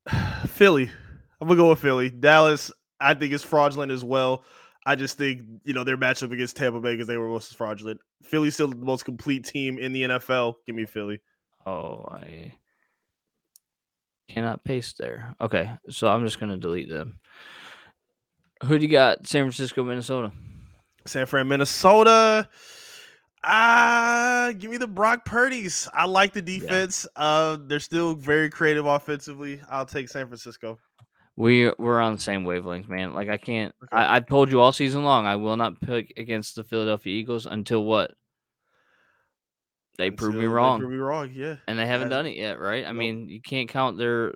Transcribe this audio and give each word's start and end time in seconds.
Philly. 0.47 0.91
I'm 1.39 1.47
gonna 1.47 1.57
go 1.57 1.69
with 1.69 1.79
Philly. 1.79 2.09
Dallas, 2.09 2.71
I 2.99 3.13
think 3.13 3.33
is 3.33 3.43
fraudulent 3.43 3.91
as 3.91 4.03
well. 4.03 4.45
I 4.85 4.95
just 4.95 5.17
think 5.17 5.41
you 5.63 5.73
know 5.73 5.83
their 5.83 5.97
matchup 5.97 6.31
against 6.31 6.55
Tampa 6.55 6.79
Bay 6.79 6.93
because 6.93 7.07
they 7.07 7.17
were 7.17 7.27
most 7.27 7.55
fraudulent. 7.55 7.99
Philly's 8.23 8.53
still 8.53 8.69
the 8.69 8.75
most 8.75 9.05
complete 9.05 9.45
team 9.45 9.77
in 9.77 9.93
the 9.93 10.03
NFL. 10.03 10.55
Give 10.65 10.75
me 10.75 10.85
Philly. 10.85 11.19
Oh, 11.65 12.05
I 12.09 12.53
cannot 14.29 14.63
paste 14.63 14.97
there. 14.97 15.35
Okay, 15.41 15.71
so 15.89 16.07
I'm 16.07 16.25
just 16.25 16.39
gonna 16.39 16.57
delete 16.57 16.89
them. 16.89 17.19
Who 18.63 18.77
do 18.77 18.85
you 18.85 18.91
got? 18.91 19.27
San 19.27 19.43
Francisco, 19.43 19.83
Minnesota. 19.83 20.31
San 21.05 21.25
Fran, 21.25 21.47
Minnesota. 21.47 22.47
Ah, 23.43 24.53
give 24.57 24.71
me 24.71 24.77
the 24.77 24.87
Brock 24.87 25.25
Purdy's. 25.25 25.89
I 25.93 26.05
like 26.05 26.31
the 26.33 26.41
defense. 26.41 27.05
Uh, 27.15 27.57
they're 27.67 27.79
still 27.79 28.15
very 28.15 28.49
creative 28.49 28.85
offensively. 28.85 29.59
I'll 29.69 29.85
take 29.85 30.07
San 30.09 30.27
Francisco. 30.27 30.79
We 31.35 31.71
we're 31.79 31.99
on 31.99 32.13
the 32.13 32.21
same 32.21 32.43
wavelength, 32.45 32.87
man. 32.87 33.13
Like 33.13 33.27
I 33.29 33.37
can't. 33.37 33.73
Okay. 33.83 33.95
I, 33.95 34.15
I've 34.15 34.27
told 34.27 34.51
you 34.51 34.61
all 34.61 34.71
season 34.71 35.03
long. 35.03 35.25
I 35.25 35.35
will 35.35 35.57
not 35.57 35.81
pick 35.81 36.13
against 36.15 36.55
the 36.55 36.63
Philadelphia 36.63 37.13
Eagles 37.13 37.45
until 37.47 37.83
what 37.83 38.11
they 39.97 40.09
prove 40.11 40.33
me 40.33 40.39
Until 40.39 40.49
they 40.49 40.55
wrong, 40.55 40.79
Prove 40.79 40.91
me 40.91 40.97
wrong. 40.97 41.31
Yeah. 41.33 41.55
and 41.67 41.77
they 41.77 41.85
haven't 41.87 42.09
done 42.09 42.25
it 42.27 42.37
yet, 42.37 42.59
right? 42.59 42.83
I 42.85 42.89
Nope. 42.91 42.95
mean, 42.97 43.29
you 43.29 43.41
can't 43.41 43.67
count 43.67 43.97
their 43.97 44.33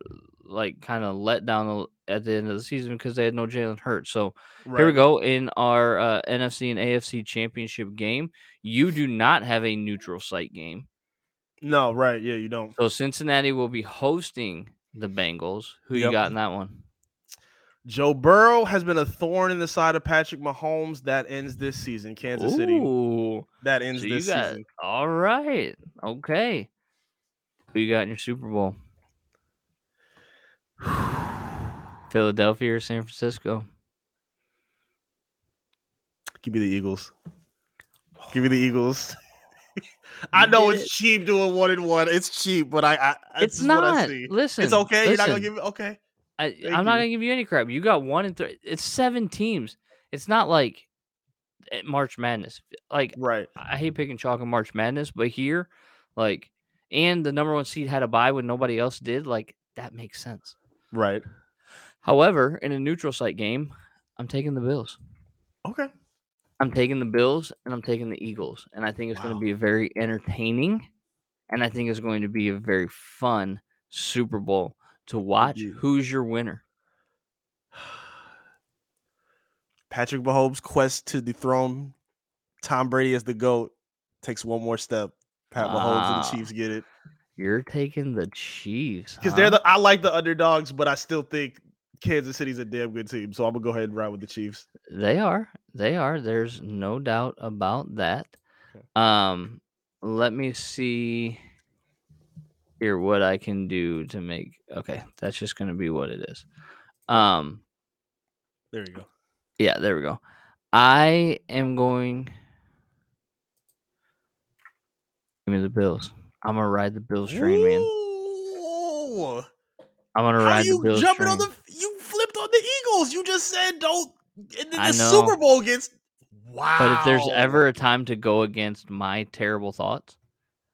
like 0.47 0.81
kind 0.81 1.03
of 1.03 1.15
letdown 1.15 1.87
at 2.07 2.23
the 2.23 2.33
end 2.33 2.49
of 2.49 2.55
the 2.55 2.63
season 2.63 2.93
because 2.93 3.15
they 3.15 3.25
had 3.25 3.33
no 3.33 3.47
Jalen 3.47 3.79
Hurts. 3.79 4.11
So 4.11 4.33
here 4.65 4.85
we 4.85 4.93
go 4.93 5.21
in 5.21 5.49
our 5.57 5.99
uh, 5.99 6.21
NFC 6.27 6.71
and 6.71 6.79
AFC 6.79 7.25
championship 7.25 7.95
game. 7.95 8.31
You 8.61 8.91
do 8.91 9.07
not 9.07 9.43
have 9.43 9.65
a 9.65 9.75
neutral 9.75 10.19
site 10.19 10.53
game. 10.53 10.87
No, 11.61 11.91
right. 11.91 12.21
Yeah, 12.21 12.35
you 12.35 12.49
don't. 12.49 12.73
So 12.79 12.87
Cincinnati 12.87 13.51
will 13.51 13.67
be 13.67 13.81
hosting 13.81 14.69
the 14.93 15.09
Bengals. 15.09 15.65
Who 15.87 15.95
you 15.97 16.11
got 16.11 16.27
in 16.27 16.35
that 16.35 16.51
one? 16.51 16.83
Joe 17.85 18.13
Burrow 18.13 18.65
has 18.65 18.83
been 18.83 18.97
a 18.97 19.05
thorn 19.05 19.49
in 19.49 19.59
the 19.59 19.67
side 19.67 19.95
of 19.95 20.03
Patrick 20.03 20.41
Mahomes. 20.41 21.03
That 21.03 21.25
ends 21.29 21.55
this 21.55 21.77
season. 21.77 22.15
Kansas 22.15 22.53
City. 22.53 22.79
That 23.63 23.81
ends 23.81 24.01
so 24.01 24.09
this 24.09 24.27
got 24.27 24.49
season. 24.49 24.65
all 24.83 25.07
right. 25.07 25.73
Okay. 26.03 26.69
Who 27.73 27.79
you 27.79 27.93
got 27.93 28.01
in 28.01 28.09
your 28.09 28.17
Super 28.17 28.49
Bowl? 28.49 28.75
Philadelphia 32.09 32.75
or 32.75 32.79
San 32.79 33.03
Francisco? 33.03 33.65
Give 36.41 36.53
me 36.53 36.59
the 36.61 36.65
Eagles. 36.65 37.11
Give 38.31 38.43
me 38.43 38.49
the 38.49 38.57
Eagles. 38.57 39.15
I 40.33 40.45
know 40.45 40.69
it's 40.69 40.89
cheap 40.89 41.25
doing 41.25 41.55
one 41.55 41.71
and 41.71 41.85
one. 41.85 42.07
It's 42.09 42.29
cheap, 42.29 42.69
but 42.69 42.83
I, 42.83 42.95
I 42.95 43.15
It's 43.41 43.59
this 43.59 43.67
what 43.67 43.83
I 43.83 43.91
not. 43.91 44.09
see. 44.09 44.27
Listen, 44.29 44.63
It's 44.63 44.73
okay. 44.73 45.07
You're 45.07 45.17
not 45.17 45.27
gonna 45.27 45.39
give 45.39 45.53
me 45.53 45.59
okay. 45.61 45.99
I, 46.39 46.55
I'm 46.67 46.85
not 46.85 46.95
gonna 46.95 47.09
give 47.09 47.23
you 47.23 47.33
any 47.33 47.45
crap. 47.45 47.69
You 47.69 47.81
got 47.81 48.03
one 48.03 48.25
and 48.25 48.35
three. 48.35 48.57
It's 48.63 48.83
seven 48.83 49.27
teams. 49.27 49.77
It's 50.11 50.27
not 50.27 50.49
like 50.49 50.87
eh, 51.71 51.81
March 51.85 52.17
Madness. 52.17 52.61
Like 52.91 53.13
Right. 53.17 53.47
I 53.55 53.77
hate 53.77 53.95
picking 53.95 54.17
chalk 54.17 54.41
in 54.41 54.47
March 54.47 54.73
Madness, 54.73 55.11
but 55.11 55.27
here, 55.27 55.69
like, 56.15 56.49
and 56.91 57.25
the 57.25 57.31
number 57.31 57.53
one 57.53 57.65
seed 57.65 57.87
had 57.87 58.03
a 58.03 58.07
buy 58.07 58.31
when 58.31 58.47
nobody 58.47 58.79
else 58.79 58.99
did. 58.99 59.27
Like 59.27 59.55
that 59.75 59.93
makes 59.93 60.21
sense. 60.21 60.55
Right. 60.93 61.21
However, 62.01 62.57
in 62.57 62.71
a 62.71 62.79
neutral 62.79 63.11
site 63.13 63.35
game, 63.37 63.73
I'm 64.17 64.27
taking 64.27 64.53
the 64.53 64.61
Bills. 64.61 64.97
Okay. 65.67 65.87
I'm 66.59 66.71
taking 66.71 66.99
the 66.99 67.05
Bills 67.05 67.51
and 67.65 67.73
I'm 67.73 67.81
taking 67.81 68.09
the 68.09 68.23
Eagles. 68.25 68.67
And 68.73 68.85
I 68.85 68.91
think 68.91 69.11
it's 69.11 69.19
going 69.21 69.33
to 69.33 69.39
be 69.39 69.51
a 69.51 69.55
very 69.55 69.91
entertaining. 69.95 70.87
And 71.49 71.63
I 71.63 71.69
think 71.69 71.89
it's 71.89 71.99
going 71.99 72.21
to 72.23 72.27
be 72.29 72.49
a 72.49 72.57
very 72.57 72.87
fun 72.89 73.59
Super 73.89 74.39
Bowl 74.39 74.75
to 75.07 75.19
watch. 75.19 75.57
you. 75.57 75.73
Who's 75.73 76.09
your 76.11 76.23
winner? 76.23 76.63
Patrick 79.89 80.21
Mahomes' 80.23 80.61
quest 80.61 81.07
to 81.07 81.21
dethrone 81.21 81.93
Tom 82.61 82.89
Brady 82.89 83.13
as 83.15 83.23
the 83.23 83.33
GOAT 83.33 83.71
takes 84.21 84.43
one 84.43 84.61
more 84.61 84.77
step. 84.77 85.11
Pat 85.51 85.67
Mahomes 85.67 85.75
and 86.07 86.15
Ah. 86.15 86.29
the 86.29 86.37
Chiefs 86.37 86.51
get 86.51 86.71
it. 86.71 86.83
You're 87.37 87.61
taking 87.61 88.13
the 88.13 88.27
Chiefs. 88.27 89.15
Because 89.15 89.31
huh? 89.31 89.37
they're 89.37 89.49
the 89.51 89.61
I 89.63 89.77
like 89.77 90.01
the 90.01 90.13
underdogs, 90.13 90.71
but 90.71 90.87
I 90.87 90.95
still 90.95 91.21
think 91.21 91.59
Kansas 92.01 92.35
City's 92.35 92.59
a 92.59 92.65
damn 92.65 92.91
good 92.91 93.09
team. 93.09 93.31
So 93.31 93.45
I'm 93.45 93.53
gonna 93.53 93.63
go 93.63 93.69
ahead 93.69 93.83
and 93.83 93.95
ride 93.95 94.09
with 94.09 94.21
the 94.21 94.27
Chiefs. 94.27 94.65
They 94.91 95.19
are. 95.19 95.47
They 95.73 95.95
are. 95.95 96.19
There's 96.19 96.61
no 96.61 96.99
doubt 96.99 97.35
about 97.37 97.95
that. 97.95 98.25
Um, 98.95 99.61
let 100.01 100.33
me 100.33 100.53
see 100.53 101.39
here 102.79 102.97
what 102.97 103.21
I 103.21 103.37
can 103.37 103.67
do 103.67 104.05
to 104.05 104.21
make. 104.21 104.59
Okay, 104.75 105.03
that's 105.17 105.37
just 105.37 105.55
going 105.55 105.69
to 105.69 105.73
be 105.73 105.89
what 105.89 106.09
it 106.09 106.25
is. 106.29 106.45
Um, 107.07 107.61
There 108.71 108.81
you 108.81 108.93
go. 108.93 109.05
yeah, 109.57 109.77
there 109.79 109.95
we 109.95 110.01
go. 110.01 110.19
I 110.73 111.39
am 111.49 111.75
going. 111.75 112.29
Give 115.45 115.55
me 115.55 115.61
the 115.61 115.69
Bills. 115.69 116.11
I'm 116.43 116.55
gonna 116.55 116.67
ride 116.69 116.93
the 116.93 116.99
Bills 117.01 117.31
train, 117.31 117.63
man. 117.63 117.79
Ooh. 117.81 119.43
I'm 120.15 120.23
gonna 120.23 120.39
How 120.39 120.45
ride 120.45 120.65
the 120.65 120.79
Bills 120.81 121.01
jumping 121.01 121.25
train. 121.25 121.31
on 121.33 121.37
the 121.39 121.51
you 121.67 121.99
flipped 121.99 122.37
on 122.37 122.47
the 122.51 122.63
Eagles? 122.81 123.13
You 123.13 123.23
just 123.23 123.47
said 123.47 123.79
don't 123.79 124.11
and 124.59 124.71
then 124.71 124.79
I 124.79 124.91
the 124.91 124.97
know. 124.97 125.11
Super 125.11 125.37
Bowl 125.37 125.61
gets 125.61 125.89
wow. 126.45 126.75
But 126.79 126.91
if 126.93 127.05
there's 127.05 127.27
ever 127.33 127.67
a 127.67 127.73
time 127.73 128.05
to 128.05 128.15
go 128.15 128.43
against 128.43 128.89
my 128.89 129.23
terrible 129.31 129.71
thoughts, 129.71 130.17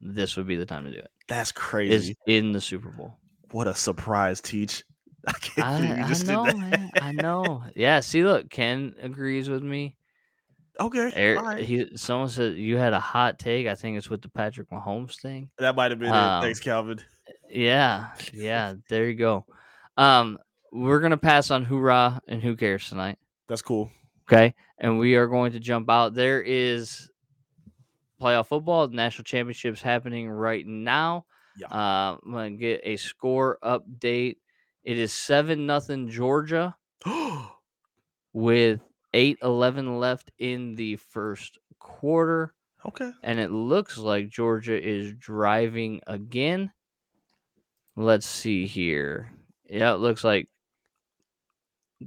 this 0.01 0.35
would 0.37 0.47
be 0.47 0.55
the 0.55 0.65
time 0.65 0.85
to 0.85 0.91
do 0.91 0.97
it. 0.99 1.11
that's 1.27 1.51
crazy. 1.51 1.93
Is 1.93 2.13
in 2.27 2.51
the 2.51 2.61
Super 2.61 2.89
Bowl. 2.89 3.17
what 3.51 3.67
a 3.67 3.75
surprise, 3.75 4.41
Teach. 4.41 4.83
I 5.27 5.33
I, 5.57 5.79
you 5.79 6.15
I 6.15 6.23
know, 6.25 6.43
man. 6.45 6.91
I 7.01 7.11
know. 7.13 7.63
Yeah. 7.75 8.01
See, 8.01 8.23
look, 8.23 8.49
Ken 8.49 8.93
agrees 9.01 9.49
with 9.49 9.63
me. 9.63 9.95
Okay. 10.79 11.11
Eric, 11.15 11.41
right. 11.41 11.63
he, 11.63 11.95
someone 11.95 12.29
said 12.29 12.55
you 12.55 12.77
had 12.77 12.93
a 12.93 12.99
hot 12.99 13.37
take. 13.37 13.67
I 13.67 13.75
think 13.75 13.97
it's 13.97 14.09
with 14.09 14.21
the 14.21 14.29
Patrick 14.29 14.69
Mahomes 14.69 15.19
thing. 15.21 15.49
That 15.59 15.75
might 15.75 15.91
have 15.91 15.99
been 15.99 16.11
um, 16.11 16.39
it. 16.39 16.47
Thanks, 16.47 16.59
Calvin. 16.59 16.99
Yeah. 17.49 18.07
Yeah. 18.33 18.75
there 18.89 19.07
you 19.07 19.15
go. 19.15 19.45
Um, 19.97 20.39
we're 20.71 20.99
gonna 20.99 21.17
pass 21.17 21.51
on 21.51 21.63
hoorah 21.63 22.19
and 22.27 22.41
who 22.41 22.55
cares 22.55 22.89
tonight. 22.89 23.19
That's 23.47 23.61
cool. 23.61 23.91
Okay, 24.27 24.55
and 24.79 24.97
we 24.97 25.15
are 25.15 25.27
going 25.27 25.51
to 25.51 25.59
jump 25.59 25.89
out. 25.89 26.13
There 26.13 26.41
is 26.41 27.09
playoff 28.19 28.47
football, 28.47 28.87
national 28.87 29.25
championships 29.25 29.81
happening 29.81 30.29
right 30.29 30.65
now. 30.65 31.25
Yeah. 31.57 31.67
Uh, 31.67 32.17
I'm 32.25 32.31
gonna 32.31 32.51
get 32.51 32.81
a 32.83 32.97
score 32.97 33.59
update. 33.63 34.37
It 34.83 34.97
is 34.97 35.13
seven 35.13 35.65
nothing 35.65 36.09
Georgia 36.09 36.75
with 38.33 38.81
8-11 39.13 39.99
left 39.99 40.31
in 40.39 40.75
the 40.75 40.95
first 40.95 41.57
quarter, 41.79 42.53
okay. 42.85 43.11
and 43.23 43.39
it 43.39 43.51
looks 43.51 43.97
like 43.97 44.29
Georgia 44.29 44.81
is 44.81 45.13
driving 45.13 46.01
again. 46.07 46.71
Let's 47.95 48.25
see 48.25 48.65
here. 48.65 49.31
Yeah, 49.69 49.93
it 49.93 49.97
looks 49.97 50.23
like 50.23 50.49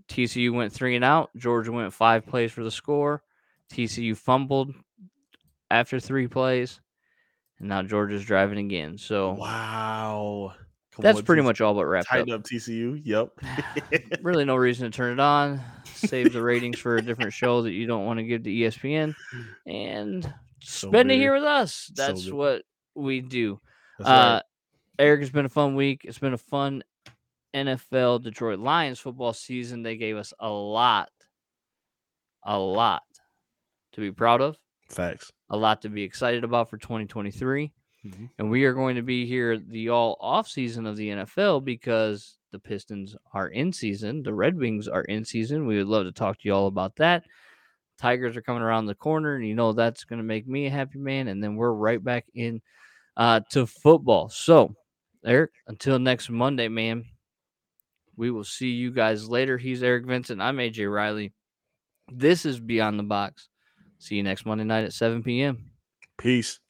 TCU 0.09 0.53
went 0.53 0.73
three 0.73 0.97
and 0.97 1.05
out. 1.05 1.31
Georgia 1.37 1.73
went 1.73 1.93
five 1.93 2.27
plays 2.27 2.53
for 2.53 2.65
the 2.65 2.71
score. 2.71 3.23
TCU 3.73 4.17
fumbled 4.17 4.75
after 5.71 5.99
three 6.01 6.29
plays, 6.29 6.81
and 7.59 7.69
now 7.69 7.83
Georgia's 7.83 8.25
driving 8.25 8.59
again. 8.59 8.99
So 8.99 9.33
Wow. 9.33 10.55
Come 10.93 11.03
that's 11.03 11.19
on, 11.19 11.25
pretty 11.25 11.43
much 11.43 11.61
all 11.61 11.75
but 11.75 11.85
wrapped 11.85 12.07
up. 12.07 12.13
tighten 12.13 12.33
up 12.33 12.43
TCU. 12.43 13.01
Yep. 13.05 13.29
really 14.23 14.47
no 14.47 14.57
reason 14.57 14.91
to 14.91 14.97
turn 14.97 15.13
it 15.13 15.21
on. 15.21 15.61
Save 15.97 16.32
the 16.32 16.42
ratings 16.42 16.78
for 16.78 16.97
a 16.97 17.03
different 17.03 17.32
show 17.32 17.62
that 17.62 17.72
you 17.72 17.86
don't 17.86 18.05
want 18.05 18.18
to 18.18 18.24
give 18.24 18.42
to 18.44 18.51
ESPN, 18.51 19.14
and 19.66 20.24
So 20.61 20.88
spend 20.88 21.11
it 21.11 21.16
here 21.16 21.34
with 21.34 21.44
us. 21.44 21.90
That's 21.94 22.24
bitter. 22.24 22.36
what 22.36 22.62
we 22.94 23.20
do. 23.20 23.61
That's 23.99 24.09
right. 24.11 24.16
Uh, 24.36 24.42
Eric, 24.99 25.22
it's 25.22 25.30
been 25.30 25.44
a 25.47 25.51
fun 25.51 25.74
week. 25.74 26.03
It's 26.05 26.18
been 26.18 26.32
a 26.34 26.38
fun 26.38 26.82
NFL 27.55 28.22
Detroit 28.22 28.59
Lions 28.59 28.99
football 28.99 29.32
season. 29.32 29.82
They 29.82 29.97
gave 29.97 30.16
us 30.16 30.32
a 30.38 30.49
lot, 30.49 31.11
a 32.44 32.59
lot 32.59 33.03
to 33.92 34.01
be 34.01 34.11
proud 34.12 34.40
of, 34.40 34.57
Facts. 34.90 35.32
a 35.51 35.57
lot 35.57 35.82
to 35.82 35.88
be 35.88 36.03
excited 36.03 36.44
about 36.44 36.68
for 36.70 36.76
2023. 36.78 37.72
Mhm. 38.07 38.30
And 38.38 38.51
we 38.51 38.64
are 38.64 38.72
going 38.74 38.97
to 38.97 39.03
be 39.03 39.26
here 39.26 39.59
the 39.59 39.88
all 39.88 40.16
off 40.20 40.49
season 40.49 40.86
of 40.86 40.97
the 40.97 41.09
NFL 41.11 41.64
because 41.64 42.36
the 42.53 42.59
Pistons 42.59 43.16
are 43.32 43.49
in 43.49 43.72
season, 43.72 44.22
the 44.22 44.34
Red 44.34 44.57
Wings 44.57 44.88
are 44.88 45.03
in 45.03 45.24
season. 45.24 45.66
We 45.66 45.78
would 45.78 45.86
love 45.86 46.05
to 46.05 46.12
talk 46.12 46.38
to 46.38 46.49
you 46.49 46.55
all 46.55 46.66
about 46.66 46.97
that. 46.97 47.24
Tigers 47.99 48.36
are 48.36 48.42
coming 48.42 48.62
around 48.62 48.86
the 48.86 48.94
corner, 48.94 49.36
and 49.36 49.47
you 49.47 49.55
know 49.55 49.72
that's 49.72 50.05
going 50.05 50.18
to 50.18 50.24
make 50.24 50.47
me 50.47 50.66
a 50.66 50.70
happy 50.70 50.99
man. 50.99 51.28
And 51.28 51.42
then 51.42 51.57
we're 51.57 51.72
right 51.72 52.03
back 52.03 52.26
in 52.34 52.61
uh, 53.16 53.40
to 53.51 53.66
football. 53.66 54.28
So, 54.28 54.74
Eric, 55.24 55.53
until 55.66 55.99
next 55.99 56.28
Monday, 56.28 56.68
man, 56.68 57.05
we 58.16 58.30
will 58.30 58.44
see 58.44 58.70
you 58.70 58.90
guys 58.90 59.28
later. 59.28 59.57
He's 59.57 59.82
Eric 59.82 60.07
Vincent. 60.07 60.40
I'm 60.40 60.59
AJ 60.59 60.92
Reilly. 60.92 61.32
This 62.12 62.47
is 62.47 62.61
Beyond 62.61 62.99
the 62.99 63.05
Box. 63.05 63.49
See 63.99 64.16
you 64.16 64.22
next 64.22 64.47
Monday 64.47 64.64
night 64.64 64.84
at 64.84 64.92
7 64.92 65.22
p.m. 65.22 65.70
Peace. 66.18 66.61